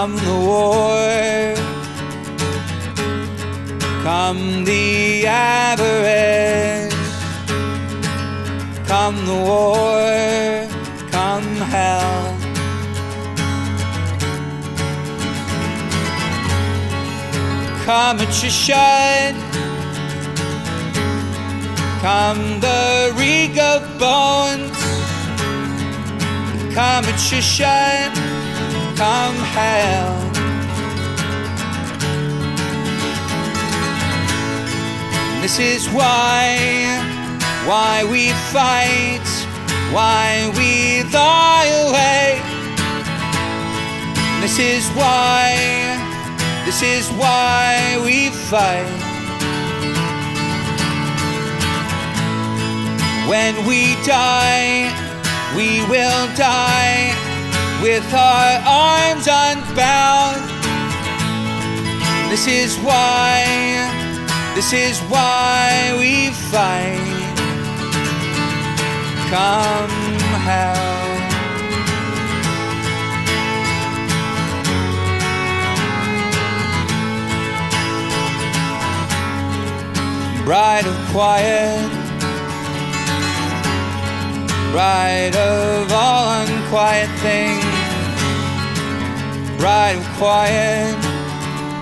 come 0.00 0.16
the 0.16 0.38
war, 0.48 1.54
come 4.02 4.64
the 4.64 5.26
avarice, 5.26 6.94
come 8.88 9.16
the 9.26 9.38
war, 9.48 10.66
come 11.10 11.44
hell. 11.72 12.34
Come 17.84 18.20
at 18.20 18.42
your 18.42 18.50
shed, 18.50 19.34
come 22.00 22.58
the 22.60 23.12
reek 23.18 23.58
of 23.58 23.82
bones, 23.98 24.80
come 26.74 27.04
at 27.04 27.20
your 27.30 27.42
shed, 27.42 28.19
come 29.00 29.36
hell. 29.56 30.12
This 35.40 35.58
is 35.58 35.88
why, 35.88 36.44
why 37.64 38.04
we 38.12 38.28
fight, 38.52 39.28
why 39.94 40.52
we 40.58 41.02
lie 41.14 41.70
awake. 41.84 42.44
This 44.42 44.58
is 44.58 44.86
why, 44.90 45.56
this 46.66 46.82
is 46.82 47.08
why 47.12 47.98
we 48.04 48.28
fight. 48.28 48.84
When 53.30 53.54
we 53.66 53.94
die, 54.04 54.92
we 55.56 55.80
will 55.88 56.26
die 56.36 57.19
with 57.82 58.12
our 58.12 58.60
arms 58.66 59.26
unbound. 59.26 60.36
This 62.30 62.46
is 62.46 62.76
why, 62.78 63.44
this 64.54 64.72
is 64.72 65.00
why 65.08 65.96
we 65.98 66.30
fight. 66.30 67.00
Come 69.30 69.90
hell. 70.44 70.90
Bride 80.44 80.86
of 80.86 80.96
quiet, 81.12 81.90
bride 84.72 85.36
of 85.36 85.92
all 85.92 86.42
unquiet 86.42 87.08
things, 87.20 87.69
bride 89.60 89.98
of 89.98 90.06
quiet, 90.16 90.96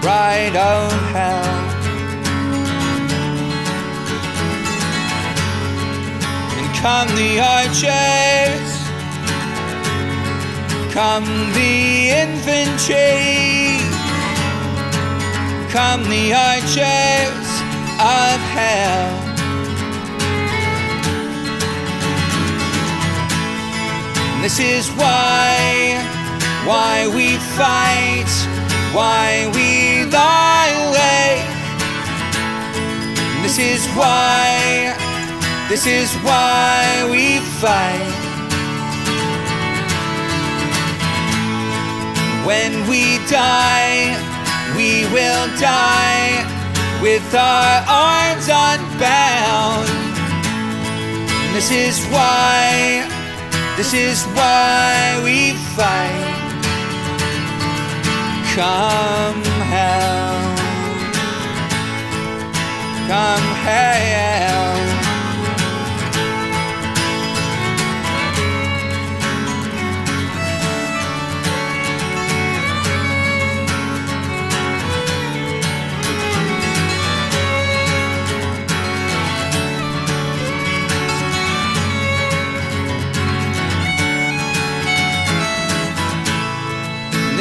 bride 0.02 0.56
of 0.56 0.90
hell. 1.14 1.54
And 6.58 6.68
come 6.82 7.08
the 7.14 7.38
archers, 7.38 8.70
come 10.92 11.28
the 11.54 12.10
infantry, 12.24 13.78
come 15.70 16.02
the 16.10 16.34
archers 16.34 17.48
of 18.00 18.38
hell. 18.56 19.28
This 24.42 24.58
is 24.58 24.88
why, 24.90 26.17
why 26.68 27.08
we 27.16 27.38
fight, 27.56 28.28
why 28.92 29.50
we 29.56 30.04
lie 30.12 30.68
awake. 30.84 31.48
This 33.42 33.58
is 33.58 33.86
why, 33.96 34.92
this 35.70 35.86
is 35.86 36.12
why 36.16 37.08
we 37.10 37.38
fight. 37.62 38.12
When 42.44 42.86
we 42.86 43.16
die, 43.30 44.12
we 44.76 45.08
will 45.14 45.48
die 45.56 46.44
with 47.00 47.34
our 47.34 47.80
arms 47.88 48.46
unbound. 48.46 49.88
This 51.54 51.70
is 51.70 52.04
why, 52.12 53.08
this 53.78 53.94
is 53.94 54.22
why 54.36 55.18
we 55.24 55.54
fight. 55.74 56.37
Come 58.58 59.44
hell, 59.70 60.56
come 63.06 63.50
hell. 63.62 65.17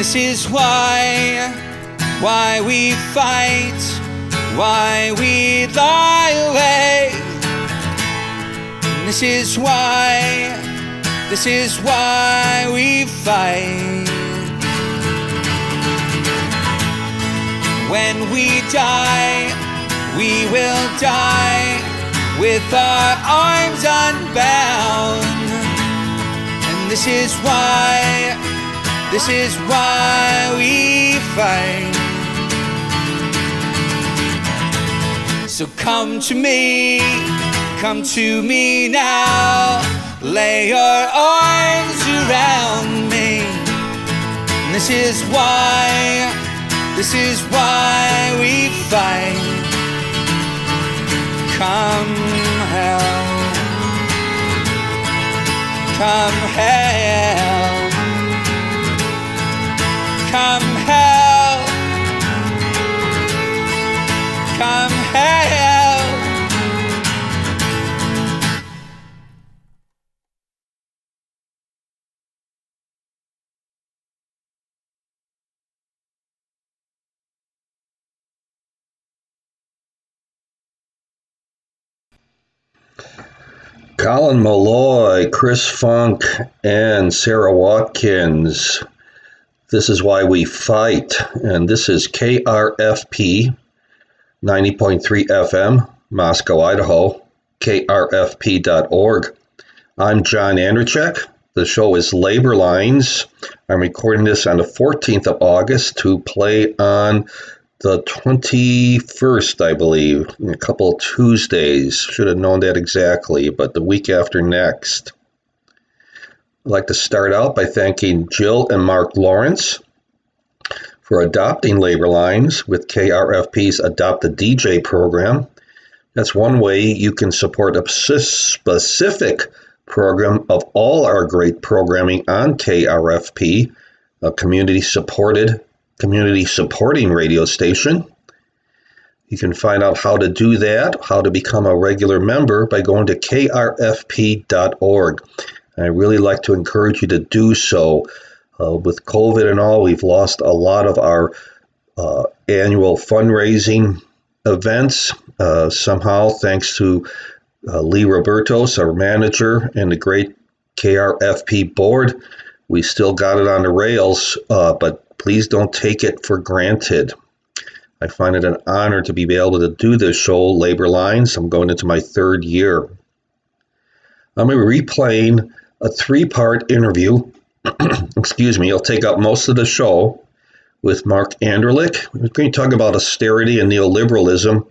This 0.08 0.46
is 0.46 0.48
why, 0.50 1.52
why 2.20 2.62
we 2.62 2.92
fight, 3.12 3.78
why 4.56 5.12
we 5.18 5.66
lie 5.76 6.32
awake. 6.48 7.12
This 9.04 9.22
is 9.22 9.58
why, 9.58 10.56
this 11.28 11.44
is 11.44 11.78
why 11.82 12.70
we 12.72 13.04
fight. 13.04 14.08
When 17.90 18.32
we 18.32 18.62
die, 18.72 19.52
we 20.16 20.48
will 20.50 20.88
die 20.98 21.84
with 22.40 22.64
our 22.72 23.12
arms 23.28 23.84
unbound. 23.84 25.20
And 26.64 26.90
this 26.90 27.06
is 27.06 27.34
why, 27.40 28.57
this 29.10 29.28
is 29.28 29.56
why 29.70 30.52
we 30.56 31.18
fight. 31.34 31.94
So 35.48 35.66
come 35.76 36.20
to 36.20 36.34
me, 36.34 37.00
come 37.80 38.02
to 38.02 38.42
me 38.42 38.88
now. 38.88 39.82
Lay 40.20 40.68
your 40.68 40.78
arms 40.78 42.00
around 42.06 43.08
me. 43.08 43.42
This 44.72 44.90
is 44.90 45.22
why, 45.30 46.30
this 46.96 47.14
is 47.14 47.40
why 47.50 48.36
we 48.40 48.68
fight. 48.90 49.38
Come 51.56 52.14
hell, 52.74 53.00
come 55.98 56.38
hell. 56.54 57.77
Come 60.30 60.62
hell, 60.84 61.66
come 64.58 64.92
hell. 65.14 66.18
Colin 83.96 84.42
Meloy, 84.42 85.30
Chris 85.30 85.66
Funk, 85.66 86.24
and 86.62 87.14
Sara 87.14 87.50
Watkins. 87.52 88.82
This 89.70 89.90
is 89.90 90.02
why 90.02 90.24
we 90.24 90.46
fight, 90.46 91.14
and 91.34 91.68
this 91.68 91.90
is 91.90 92.08
KRFP 92.08 93.54
90.3 94.42 95.26
FM, 95.26 95.90
Moscow, 96.08 96.60
Idaho, 96.62 97.22
krfp.org. 97.60 99.36
I'm 99.98 100.22
John 100.22 100.56
Andrzejczyk. 100.56 101.22
The 101.52 101.66
show 101.66 101.96
is 101.96 102.14
Labor 102.14 102.56
Lines. 102.56 103.26
I'm 103.68 103.80
recording 103.80 104.24
this 104.24 104.46
on 104.46 104.56
the 104.56 104.62
14th 104.62 105.26
of 105.26 105.42
August 105.42 105.98
to 105.98 106.20
play 106.20 106.74
on 106.78 107.26
the 107.80 108.02
21st, 108.04 109.60
I 109.62 109.74
believe, 109.74 110.34
in 110.40 110.48
a 110.48 110.56
couple 110.56 110.94
Tuesdays. 110.94 112.00
Should 112.00 112.28
have 112.28 112.38
known 112.38 112.60
that 112.60 112.78
exactly, 112.78 113.50
but 113.50 113.74
the 113.74 113.82
week 113.82 114.08
after 114.08 114.40
next. 114.40 115.12
I'd 116.68 116.72
like 116.72 116.88
to 116.88 116.94
start 116.94 117.32
out 117.32 117.56
by 117.56 117.64
thanking 117.64 118.28
Jill 118.30 118.68
and 118.68 118.84
Mark 118.84 119.16
Lawrence 119.16 119.80
for 121.00 121.22
adopting 121.22 121.78
labor 121.78 122.08
lines 122.08 122.68
with 122.68 122.88
KRFP's 122.88 123.80
Adopt 123.80 124.26
a 124.26 124.28
DJ 124.28 124.84
program. 124.84 125.46
That's 126.12 126.34
one 126.34 126.60
way 126.60 126.82
you 126.82 127.12
can 127.12 127.32
support 127.32 127.74
a 127.78 127.88
specific 127.88 129.46
program 129.86 130.44
of 130.50 130.62
all 130.74 131.06
our 131.06 131.24
great 131.24 131.62
programming 131.62 132.28
on 132.28 132.58
KRFP, 132.58 133.74
a 134.20 134.30
community 134.30 134.82
supported, 134.82 135.64
community 135.98 136.44
supporting 136.44 137.08
radio 137.10 137.46
station. 137.46 138.04
You 139.28 139.38
can 139.38 139.54
find 139.54 139.82
out 139.82 139.96
how 139.96 140.18
to 140.18 140.28
do 140.28 140.58
that, 140.58 141.02
how 141.02 141.22
to 141.22 141.30
become 141.30 141.64
a 141.64 141.74
regular 141.74 142.20
member 142.20 142.66
by 142.66 142.82
going 142.82 143.06
to 143.06 143.14
krfp.org. 143.14 143.62
I 145.82 145.86
really 145.86 146.18
like 146.18 146.42
to 146.42 146.54
encourage 146.54 147.02
you 147.02 147.08
to 147.08 147.18
do 147.18 147.54
so. 147.54 148.06
Uh, 148.60 148.74
with 148.74 149.04
COVID 149.04 149.48
and 149.48 149.60
all, 149.60 149.82
we've 149.82 150.02
lost 150.02 150.40
a 150.40 150.52
lot 150.52 150.86
of 150.86 150.98
our 150.98 151.32
uh, 151.96 152.24
annual 152.48 152.96
fundraising 152.96 154.02
events. 154.44 155.12
Uh, 155.38 155.70
somehow, 155.70 156.30
thanks 156.30 156.76
to 156.78 157.06
uh, 157.68 157.80
Lee 157.80 158.04
Robertos, 158.04 158.78
our 158.78 158.92
manager, 158.92 159.70
and 159.74 159.92
the 159.92 159.96
great 159.96 160.34
KRFP 160.76 161.74
board, 161.74 162.22
we 162.68 162.82
still 162.82 163.14
got 163.14 163.38
it 163.38 163.48
on 163.48 163.62
the 163.62 163.70
rails, 163.70 164.38
uh, 164.50 164.74
but 164.74 165.18
please 165.18 165.48
don't 165.48 165.72
take 165.72 166.04
it 166.04 166.24
for 166.24 166.38
granted. 166.38 167.12
I 168.00 168.06
find 168.06 168.36
it 168.36 168.44
an 168.44 168.58
honor 168.66 169.02
to 169.02 169.12
be 169.12 169.22
able 169.34 169.58
to 169.58 169.74
do 169.74 169.96
this 169.96 170.16
show, 170.16 170.52
Labor 170.52 170.88
Lines. 170.88 171.36
I'm 171.36 171.48
going 171.48 171.70
into 171.70 171.86
my 171.86 171.98
third 171.98 172.44
year. 172.44 172.88
I'm 174.36 174.48
replaying 174.48 175.50
a 175.80 175.88
three 175.88 176.24
part 176.24 176.70
interview. 176.70 177.30
Excuse 178.16 178.58
me, 178.58 178.72
I'll 178.72 178.80
take 178.80 179.04
up 179.04 179.18
most 179.18 179.48
of 179.48 179.56
the 179.56 179.66
show 179.66 180.22
with 180.82 181.06
Mark 181.06 181.34
Anderlik. 181.40 182.12
We're 182.14 182.28
going 182.28 182.52
to 182.52 182.56
talk 182.56 182.72
about 182.72 182.94
austerity 182.94 183.60
and 183.60 183.70
neoliberalism. 183.70 184.66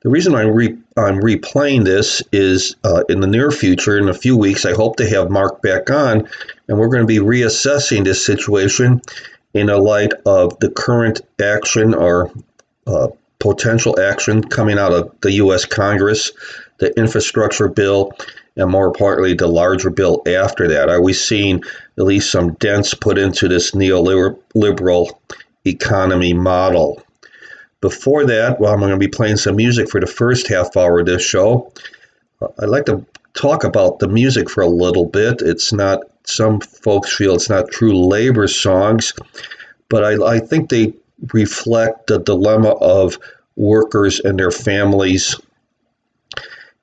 The 0.00 0.10
reason 0.10 0.34
I'm, 0.34 0.50
re- 0.50 0.78
I'm 0.96 1.20
replaying 1.20 1.84
this 1.84 2.22
is 2.32 2.76
uh, 2.84 3.04
in 3.08 3.20
the 3.20 3.26
near 3.26 3.50
future, 3.50 3.98
in 3.98 4.08
a 4.08 4.14
few 4.14 4.36
weeks, 4.36 4.66
I 4.66 4.74
hope 4.74 4.96
to 4.96 5.08
have 5.08 5.30
Mark 5.30 5.62
back 5.62 5.90
on, 5.90 6.28
and 6.68 6.78
we're 6.78 6.88
going 6.88 7.02
to 7.02 7.06
be 7.06 7.18
reassessing 7.18 8.04
this 8.04 8.24
situation 8.24 9.00
in 9.54 9.70
a 9.70 9.78
light 9.78 10.12
of 10.26 10.58
the 10.58 10.70
current 10.70 11.22
action 11.40 11.94
or 11.94 12.30
uh, 12.86 13.08
potential 13.38 13.98
action 13.98 14.42
coming 14.42 14.78
out 14.78 14.92
of 14.92 15.14
the 15.20 15.32
U.S. 15.32 15.64
Congress, 15.64 16.32
the 16.78 16.96
infrastructure 16.98 17.68
bill, 17.68 18.12
and 18.56 18.70
more 18.70 18.86
importantly, 18.86 19.34
the 19.34 19.46
larger 19.46 19.90
bill 19.90 20.22
after 20.26 20.68
that? 20.68 20.88
Are 20.88 21.02
we 21.02 21.12
seeing 21.12 21.62
at 21.98 22.04
least 22.04 22.30
some 22.30 22.54
dents 22.54 22.94
put 22.94 23.18
into 23.18 23.48
this 23.48 23.72
neoliberal 23.72 25.10
economy 25.66 26.32
model? 26.32 27.02
Before 27.80 28.24
that, 28.24 28.60
well, 28.60 28.72
I'm 28.72 28.80
going 28.80 28.92
to 28.92 28.96
be 28.96 29.08
playing 29.08 29.36
some 29.36 29.56
music 29.56 29.90
for 29.90 30.00
the 30.00 30.06
first 30.06 30.46
half 30.48 30.76
hour 30.76 31.00
of 31.00 31.06
this 31.06 31.22
show. 31.22 31.72
Uh, 32.40 32.48
I'd 32.60 32.68
like 32.68 32.86
to 32.86 33.04
talk 33.34 33.64
about 33.64 33.98
the 33.98 34.08
music 34.08 34.48
for 34.48 34.62
a 34.62 34.68
little 34.68 35.06
bit. 35.06 35.42
It's 35.42 35.72
not, 35.72 36.00
some 36.24 36.60
folks 36.60 37.14
feel 37.14 37.34
it's 37.34 37.50
not 37.50 37.70
true 37.70 38.06
labor 38.06 38.48
songs, 38.48 39.12
but 39.88 40.04
I, 40.04 40.36
I 40.36 40.38
think 40.38 40.70
they 40.70 40.94
reflect 41.32 42.06
the 42.06 42.18
dilemma 42.18 42.70
of 42.70 43.18
workers 43.56 44.20
and 44.20 44.38
their 44.38 44.50
families 44.50 45.38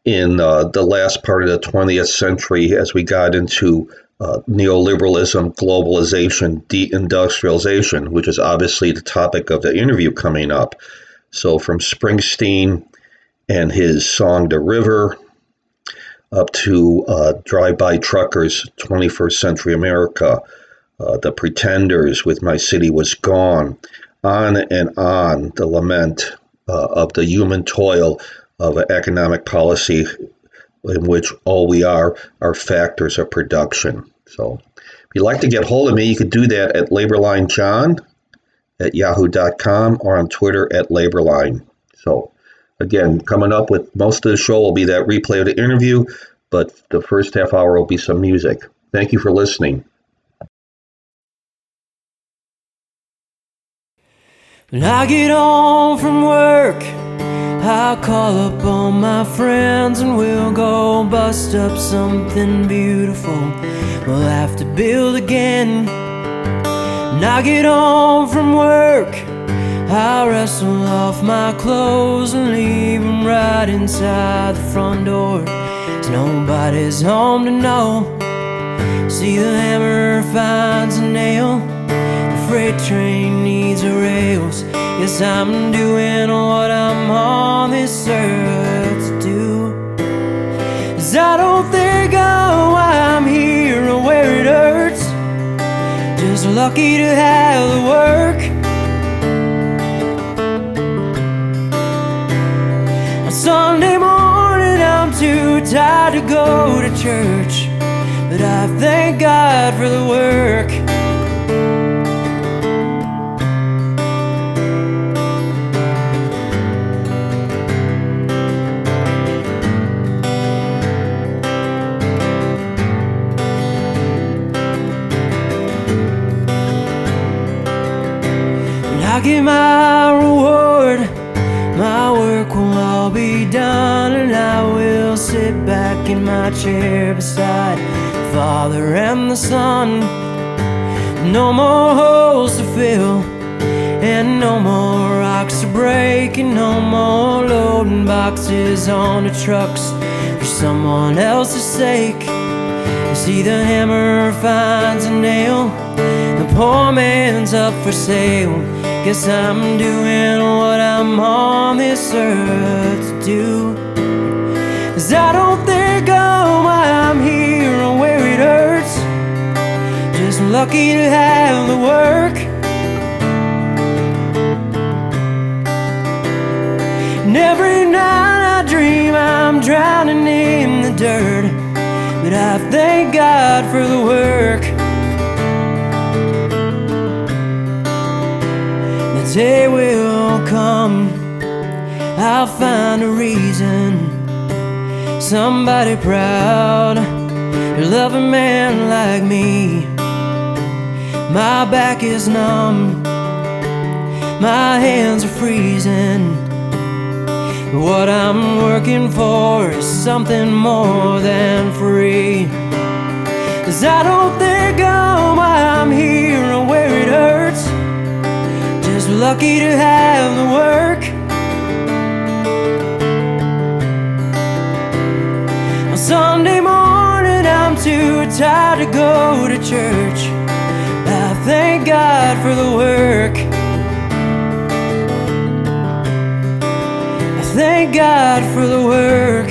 in 0.06 0.40
uh, 0.40 0.66
the 0.66 0.84
last 0.84 1.24
part 1.24 1.44
of 1.44 1.50
the 1.50 1.60
20th 1.60 2.08
century 2.08 2.76
as 2.76 2.94
we 2.94 3.04
got 3.04 3.36
into 3.36 3.90
uh, 4.20 4.40
neoliberalism, 4.48 5.56
globalization, 5.56 6.64
deindustrialization, 6.66 8.10
which 8.10 8.28
is 8.28 8.40
obviously 8.40 8.92
the 8.92 9.02
topic 9.02 9.50
of 9.50 9.62
the 9.62 9.76
interview 9.76 10.12
coming 10.12 10.52
up. 10.52 10.76
So, 11.32 11.60
from 11.60 11.80
Springsteen 11.80 12.86
and 13.50 13.72
his 13.72 14.08
song 14.08 14.50
The 14.50 14.60
River 14.60 15.18
up 16.32 16.52
to 16.52 17.04
uh, 17.08 17.34
Drive 17.46 17.78
By 17.78 17.98
Truckers, 17.98 18.70
21st 18.78 19.34
Century 19.34 19.74
America, 19.74 20.42
uh, 21.00 21.18
The 21.18 21.32
Pretenders 21.32 22.24
with 22.24 22.42
My 22.42 22.58
City 22.58 22.90
Was 22.90 23.14
Gone, 23.16 23.78
on 24.24 24.56
and 24.56 24.98
on 24.98 25.52
the 25.56 25.68
lament 25.68 26.32
uh, 26.68 26.86
of 26.86 27.14
the 27.14 27.26
human 27.26 27.64
toil 27.64 28.20
of 28.62 28.78
an 28.78 28.86
economic 28.92 29.44
policy 29.44 30.06
in 30.86 31.04
which 31.06 31.34
all 31.46 31.68
we 31.68 31.84
are 31.84 32.16
are 32.42 32.54
factors 32.54 33.18
of 33.18 33.32
production. 33.32 34.10
So 34.28 34.60
if 34.78 35.08
you'd 35.16 35.24
like 35.24 35.42
to 35.42 35.48
get 35.48 35.66
hold 35.66 35.90
of 35.90 35.96
me, 35.96 36.06
you 36.06 36.16
could 36.16 36.30
do 36.30 36.46
that 36.48 36.76
at 36.76 36.92
laborlinejohn 36.92 38.00
at 38.80 38.96
yahoo.com 38.96 39.98
or 40.02 40.18
on 40.18 40.30
Twitter 40.30 40.72
at 40.72 40.90
laborline. 40.90 41.66
So 41.98 42.32
again, 42.80 43.20
coming 43.22 43.52
up 43.52 43.72
with 43.72 43.94
most 43.96 44.26
of 44.26 44.32
the 44.32 44.38
show 44.38 44.62
will 44.62 44.74
be 44.74 44.86
that 44.86 45.08
replay 45.08 45.40
of 45.40 45.48
the 45.48 45.58
interview, 45.58 46.06
but 46.52 46.72
the 46.90 47.02
first 47.02 47.34
half 47.34 47.54
hour 47.54 47.78
will 47.78 47.88
be 47.88 47.98
some 47.98 48.22
music. 48.22 48.62
Thank 48.92 49.12
you 49.12 49.20
for 49.20 49.32
listening. 49.32 49.86
When 54.70 54.84
I 54.84 55.06
get 55.08 55.32
home 55.32 55.98
from 55.98 56.24
work, 56.24 57.11
I'll 57.64 57.96
call 57.98 58.40
up 58.40 58.66
all 58.66 58.92
my 58.92 59.24
friends 59.24 60.00
and 60.00 60.18
we'll 60.18 60.52
go 60.52 61.04
bust 61.04 61.54
up 61.54 61.78
something 61.78 62.68
beautiful. 62.68 63.40
We'll 64.08 64.22
have 64.22 64.56
to 64.56 64.66
build 64.66 65.16
again. 65.16 65.86
When 65.86 67.24
I 67.24 67.44
get 67.44 67.66
home 67.66 68.28
from 68.30 68.56
work, 68.56 69.14
I'll 69.92 70.28
wrestle 70.30 70.82
off 70.88 71.22
my 71.22 71.54
clothes 71.60 72.34
and 72.34 72.52
leave 72.52 73.02
them 73.02 73.28
right 73.28 73.70
inside 73.70 74.56
the 74.56 74.72
front 74.74 75.06
door. 75.06 75.46
Cause 75.46 76.10
nobody's 76.10 77.00
home 77.04 77.46
to 77.46 77.52
know. 77.52 78.08
See 79.08 79.38
the 79.38 79.46
hammer 79.46 80.24
finds 80.34 80.98
a 80.98 81.04
nail 81.04 81.60
The 81.60 82.46
freight 82.50 82.80
train 82.88 83.44
needs 83.44 83.84
a 83.84 83.94
rails. 83.94 84.64
Yes, 85.00 85.22
I'm 85.22 85.72
doing 85.72 86.30
what 86.30 86.72
I'm 86.72 87.10
on 87.10 87.72
this 87.72 88.08
earth 88.08 89.22
to 89.22 89.22
do. 89.22 89.96
Cause 90.96 91.16
I 91.16 91.38
don't 91.38 91.70
think 91.72 92.14
why 92.14 93.00
I'm 93.00 93.26
here 93.26 93.90
or 93.90 94.02
where 94.04 94.40
it 94.40 94.46
hurts. 94.46 95.04
Just 96.22 96.46
lucky 96.46 96.98
to 96.98 97.10
have 97.26 97.70
the 97.74 97.82
work. 97.96 98.42
On 103.26 103.32
Sunday 103.32 103.98
morning, 103.98 104.82
I'm 104.82 105.12
too 105.14 105.62
tired 105.72 106.14
to 106.14 106.22
go 106.28 106.82
to 106.82 106.90
church. 106.98 107.70
But 108.30 108.42
I 108.42 108.68
thank 108.80 109.20
God 109.20 109.74
for 109.76 109.90
the 109.90 110.06
work. 110.06 110.81
Get 129.20 129.42
my 129.42 130.14
reward, 130.18 131.00
my 131.78 132.12
work 132.12 132.56
will 132.56 132.78
all 132.78 133.10
be 133.10 133.46
done, 133.50 134.14
and 134.14 134.34
I 134.34 134.64
will 134.64 135.18
sit 135.18 135.66
back 135.66 136.10
in 136.10 136.24
my 136.24 136.50
chair 136.52 137.14
beside 137.14 137.78
the 137.78 138.32
Father 138.32 138.96
and 138.96 139.30
the 139.30 139.36
Son. 139.36 140.00
No 141.32 141.52
more 141.52 141.94
holes 141.94 142.58
to 142.58 142.64
fill, 142.74 143.22
and 144.02 144.40
no 144.40 144.60
more 144.60 145.20
rocks 145.20 145.60
to 145.60 145.68
break, 145.68 146.38
and 146.38 146.56
no 146.56 146.80
more 146.80 147.46
loading 147.46 148.06
boxes 148.06 148.88
on 148.88 149.26
the 149.26 149.34
trucks 149.44 149.92
for 150.40 150.46
someone 150.46 151.18
else's 151.18 151.64
sake. 151.64 152.22
See, 153.14 153.42
the 153.42 153.64
hammer 153.66 154.32
finds 154.42 155.04
a 155.06 155.12
nail, 155.12 155.68
the 156.40 156.50
poor 156.56 156.94
man's 156.94 157.54
up 157.54 157.74
for 157.84 157.92
sale. 157.92 158.81
Guess 159.04 159.28
I'm 159.28 159.80
doing 159.80 160.40
what 160.60 160.80
I'm 160.80 161.20
on 161.20 161.78
this 161.78 162.14
earth 162.14 163.26
to 163.26 163.26
do. 163.26 163.74
Cause 164.94 165.12
I 165.12 165.34
don't 165.34 165.66
think 165.66 166.08
oh 166.08 166.14
I'm 166.14 166.64
why 166.66 166.86
I'm 166.88 167.20
here 167.20 167.82
or 167.82 167.98
where 167.98 168.20
it 168.20 168.38
hurts. 168.38 168.96
Just 170.20 170.40
lucky 170.42 170.94
to 170.94 171.10
have 171.10 171.68
the 171.68 171.78
work. 171.80 172.38
And 177.26 177.36
every 177.36 177.86
night 177.86 178.60
I 178.60 178.64
dream 178.70 179.16
I'm 179.16 179.62
drowning 179.62 180.28
in 180.28 180.84
the 180.84 180.92
dirt. 180.96 181.52
But 182.24 182.34
I 182.36 182.60
thank 182.70 183.16
God 183.16 183.66
for 183.72 183.84
the 183.84 184.04
work. 184.04 184.81
Day 189.34 189.68
will 189.68 190.46
come, 190.46 191.08
I'll 192.18 192.48
find 192.48 193.02
a 193.02 193.08
reason. 193.08 194.10
Somebody 195.22 195.96
proud 195.96 196.98
love 197.78 198.14
a 198.14 198.20
man 198.20 198.90
like 198.90 199.24
me. 199.24 199.86
My 201.34 201.66
back 201.66 202.04
is 202.04 202.28
numb, 202.28 203.02
my 204.42 204.80
hands 204.80 205.24
are 205.24 205.36
freezing. 205.40 206.36
What 207.80 208.10
I'm 208.10 208.58
working 208.58 209.10
for 209.10 209.72
is 209.72 209.86
something 209.86 210.52
more 210.52 211.22
than 211.22 211.72
free. 211.74 212.48
Cause 213.64 213.82
I 213.84 214.04
don't 214.04 214.38
think 214.38 214.82
I'm 214.82 215.38
why 215.38 215.64
I'm 215.64 215.90
here 215.90 216.52
or 216.52 216.66
where 216.66 216.94
it 217.02 217.08
hurts. 217.08 217.71
Just 219.12 219.24
lucky 219.24 219.60
to 219.60 219.76
have 219.76 220.38
the 220.38 220.46
work. 220.56 221.04
On 225.92 225.98
Sunday 225.98 226.62
morning, 226.62 227.46
I'm 227.46 227.76
too 227.76 228.26
tired 228.38 228.80
to 228.80 228.92
go 228.94 229.50
to 229.50 229.58
church. 229.58 230.22
I 231.08 231.34
thank 231.44 231.88
God 231.88 232.38
for 232.42 232.56
the 232.56 232.72
work. 232.74 233.36
I 236.64 237.44
thank 237.54 237.94
God 237.94 238.44
for 238.54 238.66
the 238.66 238.82
work. 238.82 239.51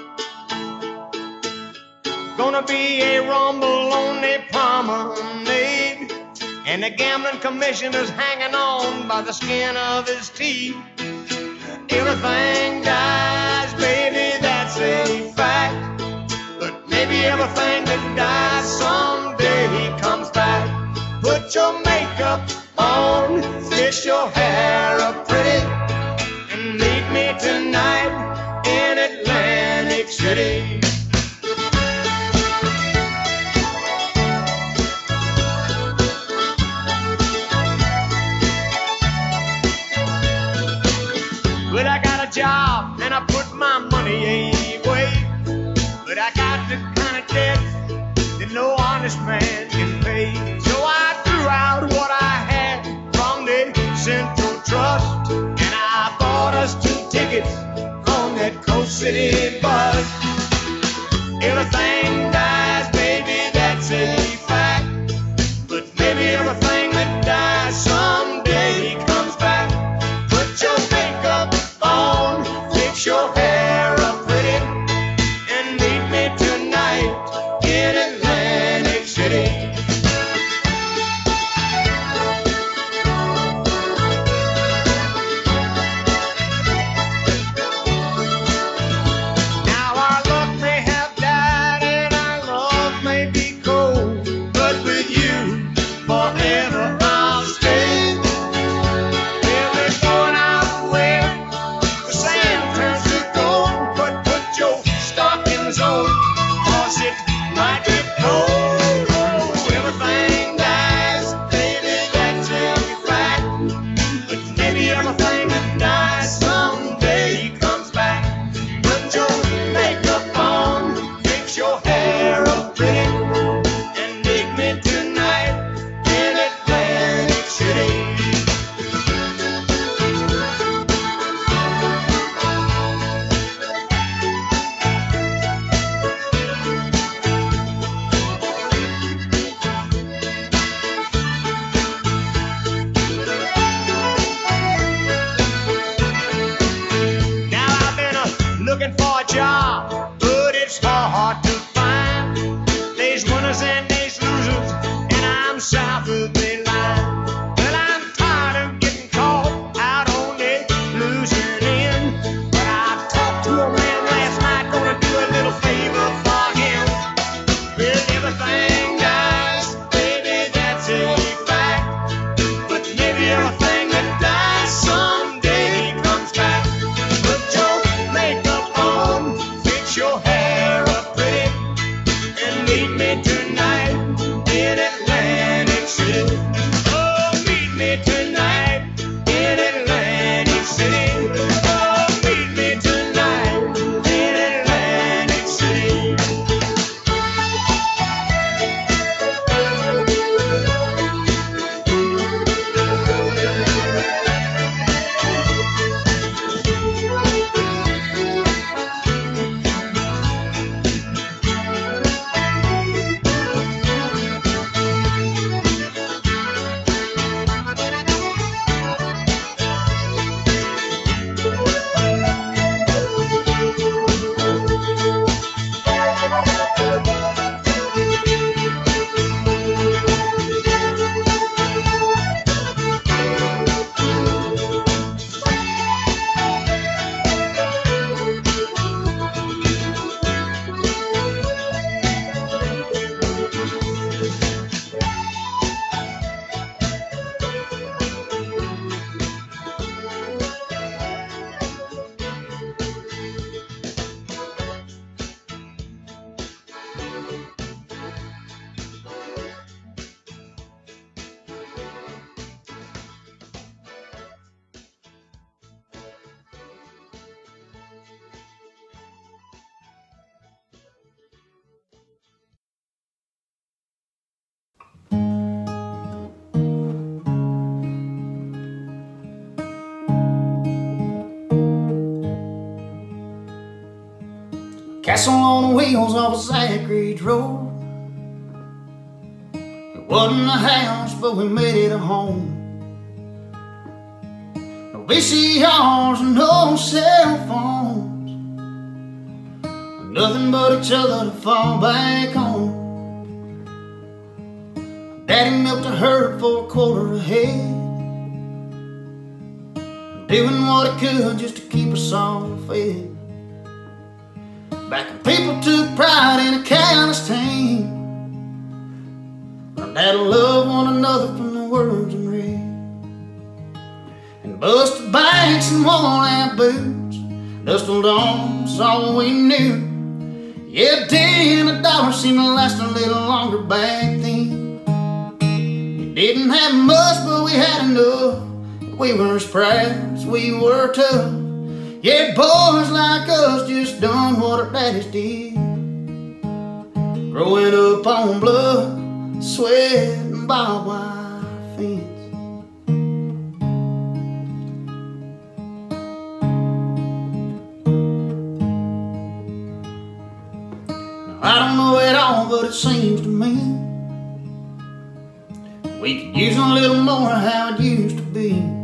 Gonna 2.41 2.63
be 2.63 3.03
a 3.03 3.19
rumble 3.19 3.93
on 3.93 4.19
the 4.19 4.41
promenade. 4.51 6.11
And 6.65 6.81
the 6.81 6.89
gambling 6.89 7.39
commissioner's 7.39 8.09
hanging 8.09 8.55
on 8.55 9.07
by 9.07 9.21
the 9.21 9.31
skin 9.31 9.77
of 9.77 10.07
his 10.07 10.29
teeth. 10.29 10.75
Everything 11.89 12.81
dies, 12.81 13.71
baby, 13.75 14.41
that's 14.41 14.75
a 14.79 15.31
fact. 15.33 16.01
But 16.59 16.89
maybe 16.89 17.17
everything 17.25 17.85
that 17.85 18.03
dies 18.17 18.67
someday 18.79 19.95
comes 20.01 20.31
back. 20.31 20.65
Put 21.21 21.53
your 21.53 21.73
makeup 21.85 22.41
on, 22.75 23.43
fix 23.69 24.03
your 24.03 24.27
hair 24.31 24.99
up 24.99 25.27
pretty, 25.27 25.63
and 26.51 26.79
meet 26.79 27.05
me 27.13 27.37
tonight 27.39 28.63
in 28.65 28.97
Atlantic 28.97 30.09
City. 30.09 30.80
Man 49.19 49.50
Axle 285.21 285.35
on 285.35 285.69
the 285.69 285.75
wheels 285.75 286.15
of 286.15 286.33
a 286.33 286.85
Ridge 286.87 287.21
road. 287.21 287.69
It 289.53 290.07
wasn't 290.07 290.47
a 290.47 290.57
house, 290.57 291.13
but 291.13 291.37
we 291.37 291.47
made 291.47 291.75
it 291.75 291.91
a 291.91 291.97
home. 291.99 292.49
No 294.91 295.05
VCRs, 295.05 296.21
no 296.33 296.75
cell 296.75 297.37
phones. 297.47 298.31
Nothing 300.09 300.49
but 300.49 300.83
each 300.83 300.91
other 300.91 301.29
to 301.29 301.37
fall 301.37 301.79
back 301.79 302.35
on. 302.35 302.81
Daddy 305.27 305.55
milked 305.55 305.85
a 305.85 305.91
herd 305.91 306.39
for 306.39 306.65
a 306.65 306.67
quarter 306.67 307.13
a 307.13 307.19
head. 307.19 307.77
Doing 310.27 310.65
what 310.65 310.99
he 310.99 311.07
could 311.07 311.37
just 311.37 311.57
to 311.57 311.61
keep 311.69 311.93
us 311.93 312.11
all 312.11 312.57
fed. 312.67 313.10
Back 314.91 315.07
when 315.07 315.19
people 315.19 315.61
took 315.61 315.95
pride 315.95 316.45
in 316.45 316.59
a 316.59 316.63
callous 316.65 317.25
team. 317.25 317.87
Learned 319.77 319.97
how 319.97 320.11
to 320.11 320.21
love 320.21 320.67
one 320.67 320.97
another 320.97 321.27
from 321.27 321.53
the 321.53 321.63
words 321.63 322.13
in 322.13 322.29
red. 322.29 322.59
And 324.43 324.59
busted 324.59 325.13
banks 325.13 325.71
and 325.71 325.85
worn 325.85 325.95
out 325.95 326.57
boots. 326.57 327.15
Dustled 327.63 328.05
arms, 328.05 328.81
all 328.81 329.15
we 329.15 329.31
knew. 329.31 330.67
Yeah, 330.67 331.07
and 331.09 331.69
a 331.69 331.81
dollar 331.81 332.11
seemed 332.11 332.39
to 332.39 332.47
last 332.47 332.81
a 332.81 332.87
little 332.87 333.13
longer 333.13 333.61
back 333.61 334.19
then. 334.19 334.83
We 335.39 336.13
didn't 336.13 336.49
have 336.49 336.73
much, 336.75 337.25
but 337.25 337.45
we 337.45 337.53
had 337.53 337.89
enough. 337.89 338.43
We 338.99 339.13
were 339.13 339.37
as 339.37 339.47
proud 339.47 340.17
as 340.17 340.25
we 340.25 340.51
were 340.51 340.91
tough. 340.91 341.40
Yeah, 342.03 342.33
boys 342.33 342.89
like 342.89 343.29
us 343.29 343.69
just 343.69 344.01
done 344.01 344.39
what 344.39 344.59
our 344.59 344.71
daddies 344.71 345.05
did. 345.05 345.53
Growing 347.31 347.75
up 347.75 348.07
on 348.07 348.39
blood, 348.39 349.43
sweat, 349.43 350.17
and 350.17 350.47
barbed 350.47 350.87
wire 350.87 351.43
fence. 351.77 352.33
Now, 361.13 361.39
I 361.43 361.59
don't 361.59 361.77
know 361.77 361.99
it 361.99 362.15
all, 362.15 362.49
but 362.49 362.65
it 362.65 362.73
seems 362.73 363.21
to 363.21 363.27
me 363.27 363.77
we 366.01 366.25
could 366.25 366.35
use 366.35 366.57
a 366.57 366.65
little 366.65 367.03
more 367.03 367.29
how 367.29 367.75
it 367.75 367.79
used 367.79 368.17
to 368.17 368.23
be. 368.23 368.80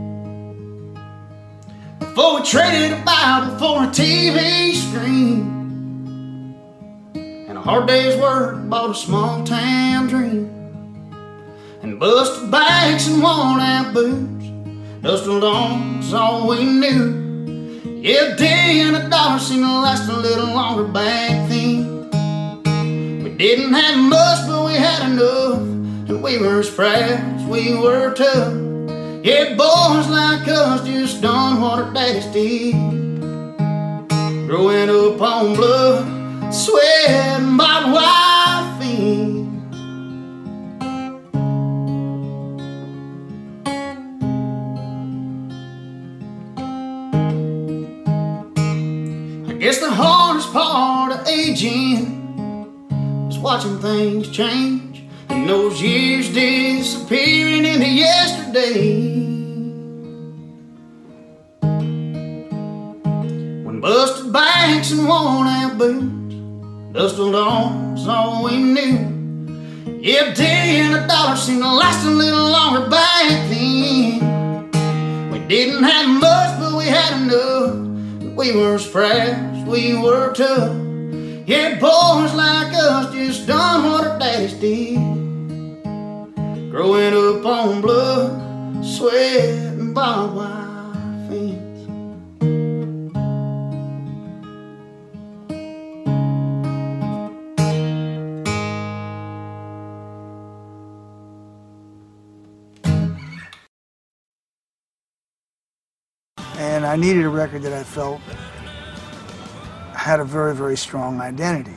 Before 2.17 2.39
we 2.39 2.45
traded 2.47 2.93
a 2.93 3.03
Bible 3.03 3.59
for 3.59 3.83
a 3.83 3.87
TV 3.89 4.73
screen. 4.73 6.55
And 7.13 7.55
a 7.55 7.61
hard 7.61 7.87
day's 7.87 8.19
work 8.19 8.67
bought 8.67 8.89
a 8.89 8.95
small 8.95 9.43
town 9.43 10.07
dream. 10.07 10.49
And 11.83 11.99
busted 11.99 12.49
backs 12.49 13.07
and 13.07 13.21
worn 13.21 13.59
out 13.59 13.93
boots. 13.93 14.47
Dusted 15.03 15.43
arms, 15.43 16.11
all 16.11 16.47
we 16.47 16.65
knew. 16.65 17.83
Yeah, 18.01 18.33
a 18.33 18.35
day 18.35 18.79
and 18.79 18.95
a 18.95 19.07
dollar 19.09 19.37
seemed 19.37 19.65
to 19.65 19.71
last 19.71 20.09
a 20.09 20.17
little 20.17 20.47
longer 20.47 20.85
back 20.85 21.47
then. 21.49 22.09
We 23.21 23.29
didn't 23.29 23.73
have 23.73 23.99
much, 23.99 24.47
but 24.47 24.65
we 24.65 24.73
had 24.73 25.11
enough. 25.11 25.59
And 26.09 26.23
we 26.23 26.39
were 26.39 26.61
as 26.61 26.69
proud 26.71 26.95
as 26.99 27.45
we 27.45 27.77
were 27.77 28.11
tough. 28.15 28.66
Yeah, 29.27 29.55
boys 29.55 30.07
like 30.07 30.47
us 30.47 30.87
just 30.87 31.21
done 31.21 31.59
what 31.59 31.79
our 31.79 31.93
daddies 31.93 32.27
did. 32.27 32.71
Growing 34.47 34.89
up 34.89 35.21
on 35.21 35.53
blood, 35.53 36.53
sweat, 36.53 37.09
and 37.09 37.57
barbed 37.57 37.91
wire 37.91 38.79
fence. 38.79 39.49
I 49.49 49.53
guess 49.59 49.79
the 49.79 49.91
hardest 49.91 50.53
part 50.53 51.11
of 51.11 51.27
aging 51.27 52.23
is 53.29 53.37
watching 53.39 53.77
things 53.79 54.29
change 54.29 54.86
those 55.45 55.81
years 55.81 56.33
disappearing 56.33 57.65
into 57.65 57.87
yesterday. 57.89 59.17
When 63.65 63.81
busted 63.81 64.31
backs 64.31 64.91
and 64.91 65.07
worn 65.07 65.47
out 65.47 65.77
boots, 65.77 66.93
dusted 66.93 67.35
arms, 67.35 68.07
all 68.07 68.45
we 68.45 68.57
knew. 68.57 69.99
Yeah, 70.01 70.33
and 70.39 70.95
a 70.95 71.07
dollar 71.07 71.35
seemed 71.35 71.61
to 71.61 71.67
last 71.69 72.05
a 72.05 72.09
little 72.09 72.49
longer 72.49 72.89
back 72.89 73.27
then. 73.49 74.71
We 75.31 75.39
didn't 75.47 75.83
have 75.83 76.09
much, 76.09 76.59
but 76.59 76.77
we 76.77 76.85
had 76.85 77.21
enough. 77.21 78.37
We 78.37 78.55
were 78.55 78.75
as 78.75 78.87
proud 78.87 79.57
we 79.67 79.97
were 79.97 80.33
tough. 80.33 80.75
Yeah, 81.45 81.77
boys 81.77 82.33
like 82.33 82.73
us 82.73 83.13
just 83.13 83.47
done 83.47 83.91
what 83.91 84.07
our 84.07 84.17
daddies 84.17 84.53
did. 84.53 85.26
Growing 86.77 87.11
up 87.15 87.43
on 87.43 87.81
blood, 87.81 88.85
sweat, 88.85 89.49
and 89.49 89.95
barbed 89.95 90.35
wire 90.35 90.93
fence. 91.27 91.89
and 106.59 106.85
I 106.85 106.95
needed 106.95 107.25
a 107.25 107.29
record 107.29 107.63
that 107.63 107.73
I 107.73 107.83
felt 107.83 108.21
had 109.95 110.19
a 110.19 110.23
very, 110.23 110.53
very 110.53 110.77
strong 110.77 111.21
identity. 111.21 111.73